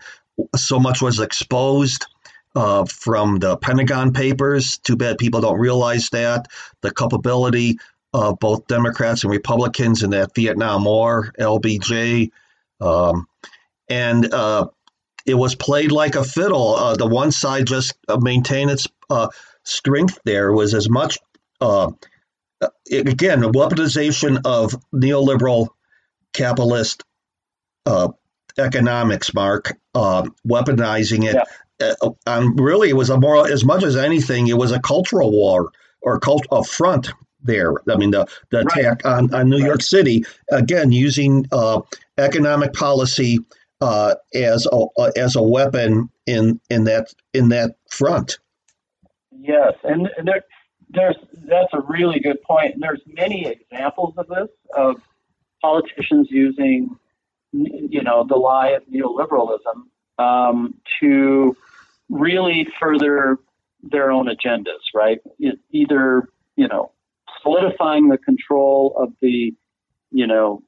so 0.55 0.79
much 0.79 1.01
was 1.01 1.19
exposed. 1.19 2.05
Uh, 2.55 2.85
from 2.85 3.39
the 3.39 3.57
Pentagon 3.57 4.13
Papers. 4.13 4.77
Too 4.77 4.95
bad 4.95 5.17
people 5.17 5.41
don't 5.41 5.59
realize 5.59 6.09
that. 6.09 6.45
The 6.81 6.91
culpability 6.91 7.79
of 8.13 8.37
both 8.37 8.67
Democrats 8.67 9.23
and 9.23 9.31
Republicans 9.31 10.03
in 10.03 10.11
that 10.11 10.35
Vietnam 10.35 10.85
War, 10.85 11.33
LBJ. 11.39 12.29
Um, 12.79 13.25
and 13.89 14.31
it 15.25 15.35
was 15.35 15.55
played 15.55 15.91
like 15.91 16.15
a 16.15 16.23
fiddle. 16.23 16.75
Uh, 16.75 16.95
the 16.95 17.07
one 17.07 17.31
side 17.31 17.65
just 17.65 17.93
uh, 18.07 18.17
maintained 18.17 18.71
its 18.71 18.87
uh, 19.09 19.29
strength 19.63 20.19
there 20.25 20.51
was 20.51 20.73
as 20.73 20.89
much, 20.89 21.17
uh, 21.61 21.91
again, 22.91 23.43
a 23.43 23.49
weaponization 23.49 24.41
of 24.45 24.75
neoliberal 24.93 25.69
capitalist 26.33 27.03
uh, 27.85 28.09
economics, 28.57 29.33
Mark, 29.33 29.77
um, 29.95 30.35
weaponizing 30.47 31.25
it. 31.25 31.35
Yeah. 31.35 31.93
Uh, 32.01 32.11
and 32.27 32.59
really, 32.59 32.89
it 32.89 32.95
was 32.95 33.09
a 33.09 33.19
more, 33.19 33.49
as 33.49 33.65
much 33.65 33.83
as 33.83 33.95
anything, 33.95 34.47
it 34.47 34.57
was 34.57 34.71
a 34.71 34.79
cultural 34.79 35.31
war 35.31 35.71
or 36.01 36.19
cult, 36.19 36.45
a 36.51 36.63
front 36.63 37.11
there. 37.41 37.73
I 37.89 37.95
mean, 37.95 38.11
the, 38.11 38.25
the 38.51 38.59
attack 38.59 39.03
right. 39.03 39.05
on, 39.05 39.33
on 39.33 39.49
New 39.49 39.57
right. 39.57 39.65
York 39.65 39.81
City, 39.81 40.25
again, 40.51 40.91
using 40.91 41.45
economic 42.17 42.73
policy 42.73 43.39
uh, 43.83 44.15
as 44.33 44.65
a 44.71 44.85
uh, 44.97 45.11
as 45.17 45.35
a 45.35 45.43
weapon 45.43 46.09
in 46.25 46.59
in 46.69 46.85
that 46.85 47.13
in 47.33 47.49
that 47.49 47.75
front. 47.89 48.39
Yes, 49.31 49.73
and 49.83 50.09
there, 50.23 50.43
there's 50.89 51.17
that's 51.33 51.73
a 51.73 51.81
really 51.81 52.21
good 52.21 52.41
point. 52.43 52.75
And 52.75 52.81
there's 52.81 53.01
many 53.05 53.45
examples 53.45 54.13
of 54.17 54.27
this 54.27 54.47
of 54.75 55.01
politicians 55.61 56.29
using 56.31 56.97
you 57.51 58.01
know 58.01 58.25
the 58.27 58.37
lie 58.37 58.69
of 58.69 58.83
neoliberalism 58.85 59.83
um, 60.17 60.75
to 61.01 61.57
really 62.09 62.67
further 62.79 63.37
their 63.81 64.11
own 64.11 64.27
agendas. 64.27 64.79
Right, 64.95 65.19
it, 65.39 65.59
either 65.71 66.29
you 66.55 66.69
know 66.69 66.91
solidifying 67.41 68.07
the 68.07 68.17
control 68.17 68.95
of 68.97 69.11
the 69.21 69.53
you 70.11 70.25
know 70.25 70.63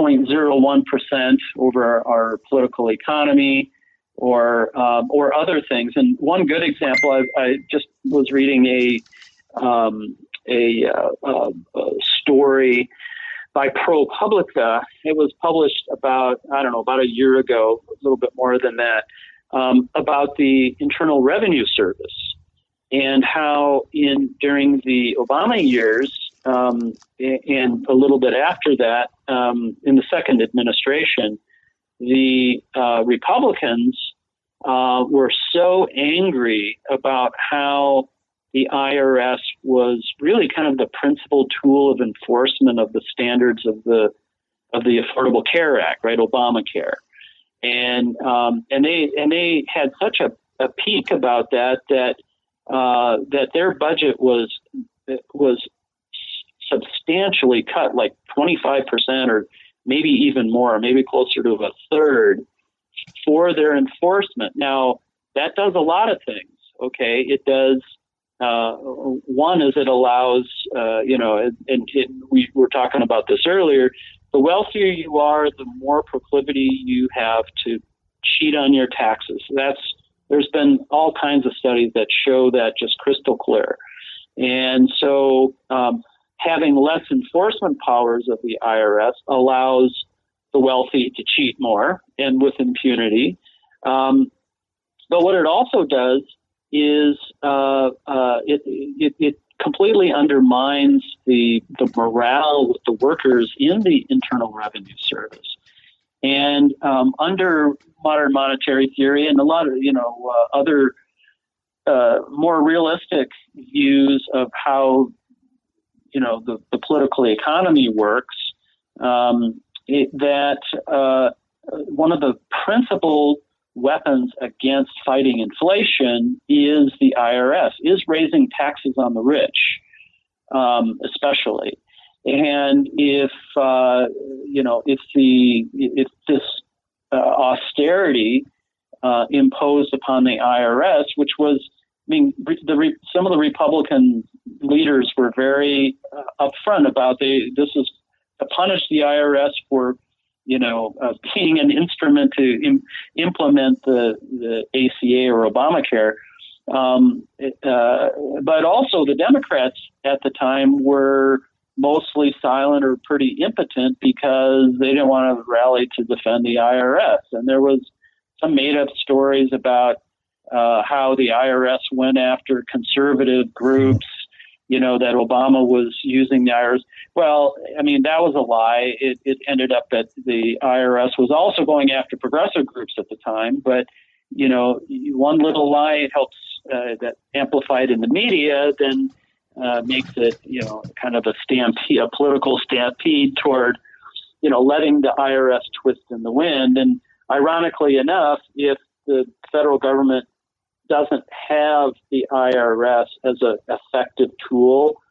0.01% 0.00 1.36
over 1.58 2.06
our 2.06 2.38
political 2.48 2.90
economy 2.90 3.70
or 4.16 4.76
um, 4.78 5.08
or 5.10 5.34
other 5.34 5.62
things. 5.68 5.92
And 5.96 6.16
one 6.18 6.46
good 6.46 6.62
example, 6.62 7.12
I, 7.12 7.40
I 7.40 7.56
just 7.70 7.86
was 8.04 8.30
reading 8.30 8.66
a 8.66 9.64
um, 9.64 10.16
a, 10.48 10.84
uh, 10.84 11.08
uh, 11.26 11.50
a, 11.74 11.90
story 12.02 12.88
by 13.54 13.68
ProPublica. 13.68 14.82
It 15.04 15.16
was 15.16 15.32
published 15.40 15.84
about 15.90 16.40
I 16.52 16.62
don't 16.62 16.72
know 16.72 16.80
about 16.80 17.00
a 17.00 17.08
year 17.08 17.38
ago, 17.38 17.82
a 17.88 17.94
little 18.02 18.16
bit 18.16 18.30
more 18.36 18.58
than 18.58 18.76
that, 18.76 19.04
um, 19.52 19.88
about 19.94 20.36
the 20.36 20.76
Internal 20.78 21.22
Revenue 21.22 21.64
Service 21.66 22.34
and 22.92 23.24
how 23.24 23.82
in 23.92 24.34
during 24.40 24.80
the 24.84 25.16
Obama 25.18 25.60
years 25.60 26.25
um, 26.46 26.92
and 27.18 27.86
a 27.88 27.92
little 27.92 28.18
bit 28.18 28.34
after 28.34 28.76
that, 28.76 29.08
um, 29.28 29.76
in 29.82 29.96
the 29.96 30.04
second 30.10 30.42
administration, 30.42 31.38
the 31.98 32.62
uh, 32.74 33.02
Republicans 33.04 33.98
uh, 34.64 35.04
were 35.08 35.30
so 35.52 35.86
angry 35.86 36.78
about 36.90 37.32
how 37.38 38.08
the 38.52 38.68
IRS 38.72 39.38
was 39.62 40.06
really 40.20 40.48
kind 40.54 40.68
of 40.68 40.78
the 40.78 40.86
principal 40.98 41.46
tool 41.62 41.92
of 41.92 42.00
enforcement 42.00 42.78
of 42.78 42.92
the 42.92 43.02
standards 43.10 43.66
of 43.66 43.82
the 43.84 44.10
of 44.72 44.84
the 44.84 44.98
Affordable 44.98 45.42
Care 45.50 45.80
Act, 45.80 46.04
right, 46.04 46.18
Obamacare, 46.18 46.94
and 47.62 48.16
um, 48.20 48.64
and 48.70 48.84
they 48.84 49.10
and 49.16 49.30
they 49.30 49.64
had 49.68 49.90
such 50.00 50.20
a, 50.20 50.32
a 50.62 50.68
pique 50.68 51.10
about 51.10 51.50
that 51.50 51.80
that 51.88 52.16
uh, 52.68 53.18
that 53.30 53.50
their 53.52 53.74
budget 53.74 54.18
was 54.18 54.52
was 55.34 55.62
substantially 56.70 57.62
cut, 57.62 57.94
like 57.94 58.12
25% 58.36 58.84
or 59.28 59.46
maybe 59.84 60.08
even 60.08 60.50
more, 60.50 60.78
maybe 60.78 61.02
closer 61.02 61.42
to 61.42 61.54
a 61.54 61.70
third 61.90 62.40
for 63.24 63.54
their 63.54 63.76
enforcement. 63.76 64.52
Now, 64.56 65.00
that 65.34 65.54
does 65.54 65.74
a 65.74 65.80
lot 65.80 66.10
of 66.10 66.18
things. 66.26 66.50
Okay, 66.82 67.24
it 67.26 67.44
does. 67.44 67.82
Uh, 68.38 68.76
one 68.76 69.62
is 69.62 69.74
it 69.76 69.88
allows, 69.88 70.50
uh, 70.76 71.00
you 71.00 71.16
know, 71.16 71.38
and, 71.38 71.56
and 71.68 72.22
we 72.30 72.50
were 72.54 72.68
talking 72.68 73.02
about 73.02 73.24
this 73.28 73.40
earlier. 73.46 73.90
The 74.32 74.40
wealthier 74.40 74.86
you 74.86 75.18
are, 75.18 75.48
the 75.50 75.64
more 75.78 76.02
proclivity 76.02 76.68
you 76.84 77.08
have 77.14 77.44
to 77.64 77.78
cheat 78.22 78.54
on 78.54 78.74
your 78.74 78.88
taxes. 78.88 79.42
That's 79.54 79.80
there's 80.28 80.48
been 80.52 80.80
all 80.90 81.14
kinds 81.18 81.46
of 81.46 81.54
studies 81.56 81.92
that 81.94 82.08
show 82.10 82.50
that 82.50 82.72
just 82.78 82.98
crystal 82.98 83.36
clear. 83.38 83.78
And 84.36 84.92
so 84.98 85.54
um, 85.70 86.02
having 86.38 86.76
less 86.76 87.02
enforcement 87.10 87.78
powers 87.84 88.28
of 88.30 88.38
the 88.42 88.58
IRS 88.62 89.12
allows 89.28 90.04
the 90.52 90.60
wealthy 90.60 91.12
to 91.16 91.24
cheat 91.26 91.56
more 91.58 92.00
and 92.18 92.40
with 92.40 92.54
impunity. 92.58 93.38
Um, 93.84 94.30
but 95.08 95.22
what 95.22 95.34
it 95.34 95.46
also 95.46 95.84
does 95.84 96.22
is 96.72 97.16
uh, 97.42 97.90
uh, 98.06 98.38
it, 98.46 98.62
it, 98.64 99.14
it, 99.18 99.40
completely 99.58 100.12
undermines 100.12 101.02
the, 101.24 101.62
the 101.78 101.90
morale 101.96 102.68
with 102.68 102.82
the 102.84 102.92
workers 102.92 103.50
in 103.56 103.80
the 103.80 104.06
Internal 104.10 104.52
Revenue 104.52 104.94
Service. 104.98 105.56
And 106.22 106.74
um, 106.82 107.14
under 107.18 107.72
modern 108.04 108.32
monetary 108.32 108.92
theory 108.94 109.26
and 109.26 109.40
a 109.40 109.44
lot 109.44 109.66
of 109.66 109.74
you 109.78 109.92
know 109.92 110.30
uh, 110.30 110.58
other 110.58 110.92
uh, 111.86 112.18
more 112.30 112.62
realistic 112.62 113.28
views 113.54 114.26
of 114.34 114.50
how 114.52 115.08
you 116.12 116.20
know 116.20 116.42
the, 116.44 116.58
the 116.72 116.78
political 116.78 117.26
economy 117.26 117.88
works, 117.88 118.36
um, 119.00 119.60
it, 119.86 120.10
that 120.12 120.60
uh, 120.86 121.30
one 121.62 122.12
of 122.12 122.20
the 122.20 122.34
principal 122.64 123.36
weapons 123.74 124.32
against 124.40 124.92
fighting 125.04 125.40
inflation 125.40 126.40
is 126.48 126.92
the 127.00 127.14
IRS, 127.18 127.72
is 127.80 128.02
raising 128.08 128.48
taxes 128.58 128.94
on 128.96 129.14
the 129.14 129.20
rich, 129.20 129.80
um, 130.54 130.98
especially. 131.04 131.78
And 132.24 132.88
if 132.96 133.30
uh, 133.56 134.06
you 134.44 134.62
know, 134.62 134.82
if 134.86 134.98
the 135.14 135.66
if 135.74 136.08
this 136.28 136.42
uh, 137.12 137.16
austerity 137.16 138.44
uh, 139.02 139.26
imposed 139.30 139.94
upon 139.94 140.24
the 140.24 140.38
IRS, 140.38 141.04
which 141.16 141.30
was, 141.38 141.60
I 142.08 142.08
mean, 142.08 142.34
the 142.38 142.92
some 143.14 143.26
of 143.26 143.32
the 143.32 143.38
Republican 143.38 144.22
leaders 144.60 145.12
were 145.16 145.32
very 145.36 145.96
uh, 146.16 146.48
upfront 146.48 146.88
about 146.88 147.18
they 147.18 147.50
this 147.56 147.70
is 147.74 147.90
to 148.40 148.46
punish 148.46 148.82
the 148.90 148.98
IRS 148.98 149.50
for 149.68 149.96
you 150.46 150.58
know, 150.58 150.94
uh, 151.02 151.12
being 151.34 151.58
an 151.58 151.70
instrument 151.70 152.32
to 152.38 152.64
Im- 152.64 152.82
implement 153.16 153.82
the, 153.84 154.14
the 154.22 154.64
ACA 154.74 155.28
or 155.28 155.50
Obamacare. 155.50 156.14
Um, 156.72 157.28
uh, 157.40 158.08
but 158.42 158.64
also, 158.64 159.04
the 159.04 159.14
Democrats 159.14 159.76
at 160.04 160.20
the 160.24 160.30
time 160.30 160.82
were 160.82 161.40
mostly 161.76 162.34
silent 162.40 162.84
or 162.84 162.96
pretty 163.04 163.36
impotent 163.44 163.98
because 164.00 164.70
they 164.80 164.88
didn't 164.88 165.08
want 165.08 165.38
to 165.38 165.44
rally 165.46 165.88
to 165.96 166.04
defend 166.04 166.44
the 166.44 166.56
IRS. 166.56 167.18
And 167.32 167.46
there 167.46 167.60
was 167.60 167.80
some 168.40 168.54
made 168.54 168.76
up 168.76 168.88
stories 168.96 169.50
about 169.52 169.96
uh, 170.52 170.82
how 170.88 171.14
the 171.16 171.28
IRS 171.28 171.80
went 171.92 172.18
after 172.18 172.64
conservative 172.70 173.52
groups 173.52 174.06
you 174.68 174.80
know, 174.80 174.98
that 174.98 175.14
Obama 175.14 175.66
was 175.66 175.96
using 176.02 176.44
the 176.44 176.50
IRS. 176.50 176.80
Well, 177.14 177.54
I 177.78 177.82
mean, 177.82 178.02
that 178.02 178.20
was 178.20 178.34
a 178.34 178.40
lie. 178.40 178.94
It, 179.00 179.20
it 179.24 179.38
ended 179.46 179.72
up 179.72 179.90
that 179.90 180.08
the 180.24 180.58
IRS 180.62 181.10
was 181.18 181.30
also 181.30 181.64
going 181.64 181.92
after 181.92 182.16
progressive 182.16 182.66
groups 182.66 182.94
at 182.98 183.08
the 183.08 183.16
time. 183.16 183.60
But, 183.64 183.86
you 184.30 184.48
know, 184.48 184.80
one 184.88 185.38
little 185.38 185.70
lie 185.70 186.08
helps 186.12 186.36
uh, 186.72 186.96
that 187.00 187.14
amplified 187.34 187.90
in 187.90 188.00
the 188.00 188.08
media 188.08 188.72
then 188.78 189.10
uh, 189.62 189.82
makes 189.84 190.10
it, 190.16 190.36
you 190.42 190.62
know, 190.62 190.82
kind 191.00 191.14
of 191.14 191.26
a 191.26 191.34
stampede, 191.42 191.98
a 191.98 192.08
political 192.14 192.58
stampede 192.58 193.36
toward, 193.36 193.78
you 194.42 194.50
know, 194.50 194.60
letting 194.60 195.00
the 195.00 195.14
IRS 195.16 195.60
twist 195.80 196.02
in 196.10 196.24
the 196.24 196.32
wind. 196.32 196.76
And 196.76 197.00
ironically 197.30 197.98
enough, 197.98 198.40
if 198.56 198.78
the 199.06 199.24
federal 199.52 199.78
government 199.78 200.26
doesn't 200.88 201.24
have 201.48 201.92
the 202.10 202.26
IRS 202.30 203.06
as 203.24 203.36
an 203.40 203.58
effective 203.68 204.30
tool 204.48 205.02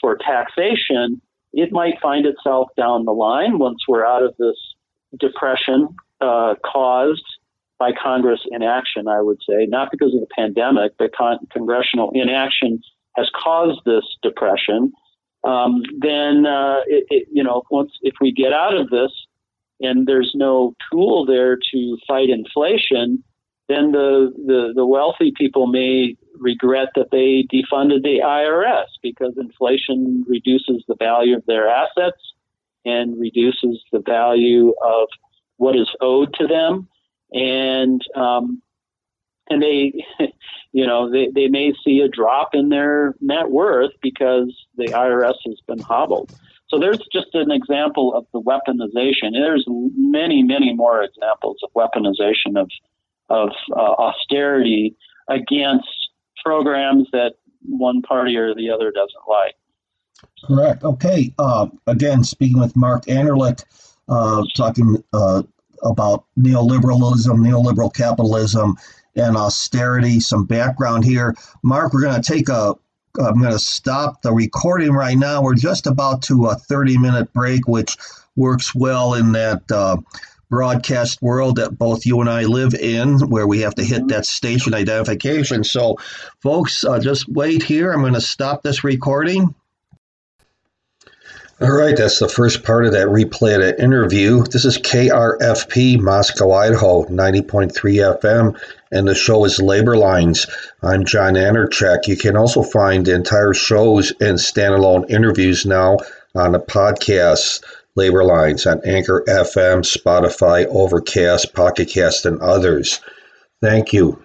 for 0.00 0.16
taxation, 0.16 1.20
it 1.52 1.72
might 1.72 2.00
find 2.00 2.26
itself 2.26 2.68
down 2.76 3.04
the 3.04 3.12
line 3.12 3.58
once 3.58 3.78
we're 3.88 4.04
out 4.04 4.22
of 4.22 4.34
this 4.38 4.56
depression 5.18 5.88
uh, 6.20 6.54
caused 6.64 7.24
by 7.78 7.90
Congress 7.92 8.40
inaction, 8.50 9.08
I 9.08 9.20
would 9.20 9.38
say, 9.48 9.66
not 9.66 9.90
because 9.90 10.14
of 10.14 10.20
the 10.20 10.26
pandemic, 10.34 10.92
but 10.98 11.14
con- 11.14 11.46
congressional 11.50 12.10
inaction 12.14 12.80
has 13.16 13.30
caused 13.34 13.80
this 13.84 14.04
depression. 14.22 14.92
Um, 15.42 15.82
then, 15.98 16.46
uh, 16.46 16.80
it, 16.86 17.04
it, 17.10 17.28
you 17.32 17.44
know, 17.44 17.62
once 17.70 17.92
if 18.02 18.14
we 18.20 18.32
get 18.32 18.52
out 18.52 18.74
of 18.74 18.90
this 18.90 19.10
and 19.80 20.06
there's 20.06 20.32
no 20.34 20.74
tool 20.90 21.26
there 21.26 21.56
to 21.72 21.98
fight 22.06 22.30
inflation, 22.30 23.22
then 23.68 23.92
the, 23.92 24.32
the, 24.46 24.72
the 24.74 24.86
wealthy 24.86 25.32
people 25.36 25.66
may 25.66 26.16
regret 26.38 26.88
that 26.96 27.10
they 27.10 27.44
defunded 27.52 28.02
the 28.02 28.20
IRS 28.22 28.86
because 29.02 29.34
inflation 29.38 30.24
reduces 30.28 30.84
the 30.86 30.96
value 30.98 31.36
of 31.36 31.46
their 31.46 31.68
assets 31.68 32.20
and 32.84 33.18
reduces 33.18 33.82
the 33.92 34.00
value 34.00 34.74
of 34.84 35.08
what 35.56 35.76
is 35.76 35.90
owed 36.00 36.34
to 36.34 36.46
them. 36.46 36.88
And, 37.32 38.02
um, 38.14 38.60
and 39.48 39.62
they, 39.62 40.04
you 40.72 40.86
know, 40.86 41.10
they, 41.10 41.28
they 41.34 41.48
may 41.48 41.72
see 41.84 42.00
a 42.00 42.08
drop 42.08 42.50
in 42.52 42.68
their 42.68 43.14
net 43.20 43.50
worth 43.50 43.92
because 44.02 44.54
the 44.76 44.88
IRS 44.88 45.36
has 45.46 45.60
been 45.66 45.80
hobbled. 45.80 46.32
So 46.68 46.78
there's 46.78 47.00
just 47.12 47.34
an 47.34 47.50
example 47.50 48.14
of 48.14 48.26
the 48.32 48.40
weaponization. 48.40 49.32
There's 49.32 49.64
many, 49.68 50.42
many 50.42 50.74
more 50.74 51.02
examples 51.02 51.58
of 51.62 51.70
weaponization 51.72 52.60
of 52.60 52.68
of 53.30 53.50
uh, 53.72 53.78
austerity 53.80 54.96
against 55.28 55.88
programs 56.44 57.08
that 57.12 57.34
one 57.62 58.02
party 58.02 58.36
or 58.36 58.54
the 58.54 58.70
other 58.70 58.90
doesn't 58.90 59.28
like. 59.28 59.54
Correct. 60.46 60.84
Okay. 60.84 61.32
Uh, 61.38 61.68
again, 61.86 62.22
speaking 62.22 62.60
with 62.60 62.76
Mark 62.76 63.06
Anderlik, 63.06 63.64
uh, 64.08 64.42
talking 64.54 65.02
uh, 65.12 65.42
about 65.82 66.24
neoliberalism, 66.38 67.38
neoliberal 67.38 67.92
capitalism, 67.92 68.76
and 69.16 69.36
austerity. 69.36 70.20
Some 70.20 70.44
background 70.44 71.04
here. 71.04 71.34
Mark, 71.62 71.92
we're 71.92 72.02
going 72.02 72.20
to 72.20 72.32
take 72.32 72.48
a 72.48 72.74
I'm 73.18 73.40
going 73.40 73.52
to 73.52 73.60
stop 73.60 74.22
the 74.22 74.32
recording 74.32 74.92
right 74.92 75.16
now. 75.16 75.40
We're 75.40 75.54
just 75.54 75.86
about 75.86 76.22
to 76.22 76.46
a 76.46 76.56
30 76.56 76.98
minute 76.98 77.32
break, 77.32 77.68
which 77.68 77.96
works 78.34 78.74
well 78.74 79.14
in 79.14 79.30
that 79.32 79.62
uh, 79.70 79.98
broadcast 80.54 81.20
world 81.20 81.56
that 81.56 81.76
both 81.76 82.06
you 82.06 82.20
and 82.20 82.30
I 82.30 82.44
live 82.44 82.74
in, 82.74 83.18
where 83.28 83.44
we 83.44 83.62
have 83.62 83.74
to 83.74 83.82
hit 83.82 84.06
that 84.06 84.24
station 84.24 84.72
identification. 84.72 85.64
So, 85.64 85.96
folks, 86.38 86.84
uh, 86.84 87.00
just 87.00 87.28
wait 87.28 87.64
here. 87.64 87.92
I'm 87.92 88.02
going 88.02 88.14
to 88.14 88.20
stop 88.20 88.62
this 88.62 88.84
recording. 88.84 89.52
All 91.60 91.72
right, 91.72 91.96
that's 91.96 92.20
the 92.20 92.28
first 92.28 92.62
part 92.62 92.86
of 92.86 92.92
that 92.92 93.08
replay 93.08 93.56
of 93.56 93.62
that 93.62 93.82
interview. 93.82 94.44
This 94.44 94.64
is 94.64 94.78
KRFP 94.78 95.98
Moscow, 96.00 96.52
Idaho, 96.52 97.02
90.3 97.06 97.72
FM, 97.72 98.56
and 98.92 99.08
the 99.08 99.14
show 99.16 99.44
is 99.44 99.60
Labor 99.60 99.96
Lines. 99.96 100.46
I'm 100.82 101.04
John 101.04 101.34
Anerchek. 101.34 102.06
You 102.06 102.16
can 102.16 102.36
also 102.36 102.62
find 102.62 103.04
the 103.04 103.14
entire 103.16 103.54
shows 103.54 104.12
and 104.20 104.38
standalone 104.38 105.10
interviews 105.10 105.66
now 105.66 105.98
on 106.36 106.52
the 106.52 106.60
podcast 106.60 107.64
labor 107.96 108.24
lines 108.24 108.66
on 108.66 108.80
Anchor 108.84 109.24
FM, 109.28 109.82
Spotify, 109.82 110.66
Overcast, 110.66 111.52
Pocket 111.54 111.88
Cast, 111.88 112.26
and 112.26 112.40
others. 112.40 113.00
Thank 113.62 113.92
you. 113.92 114.23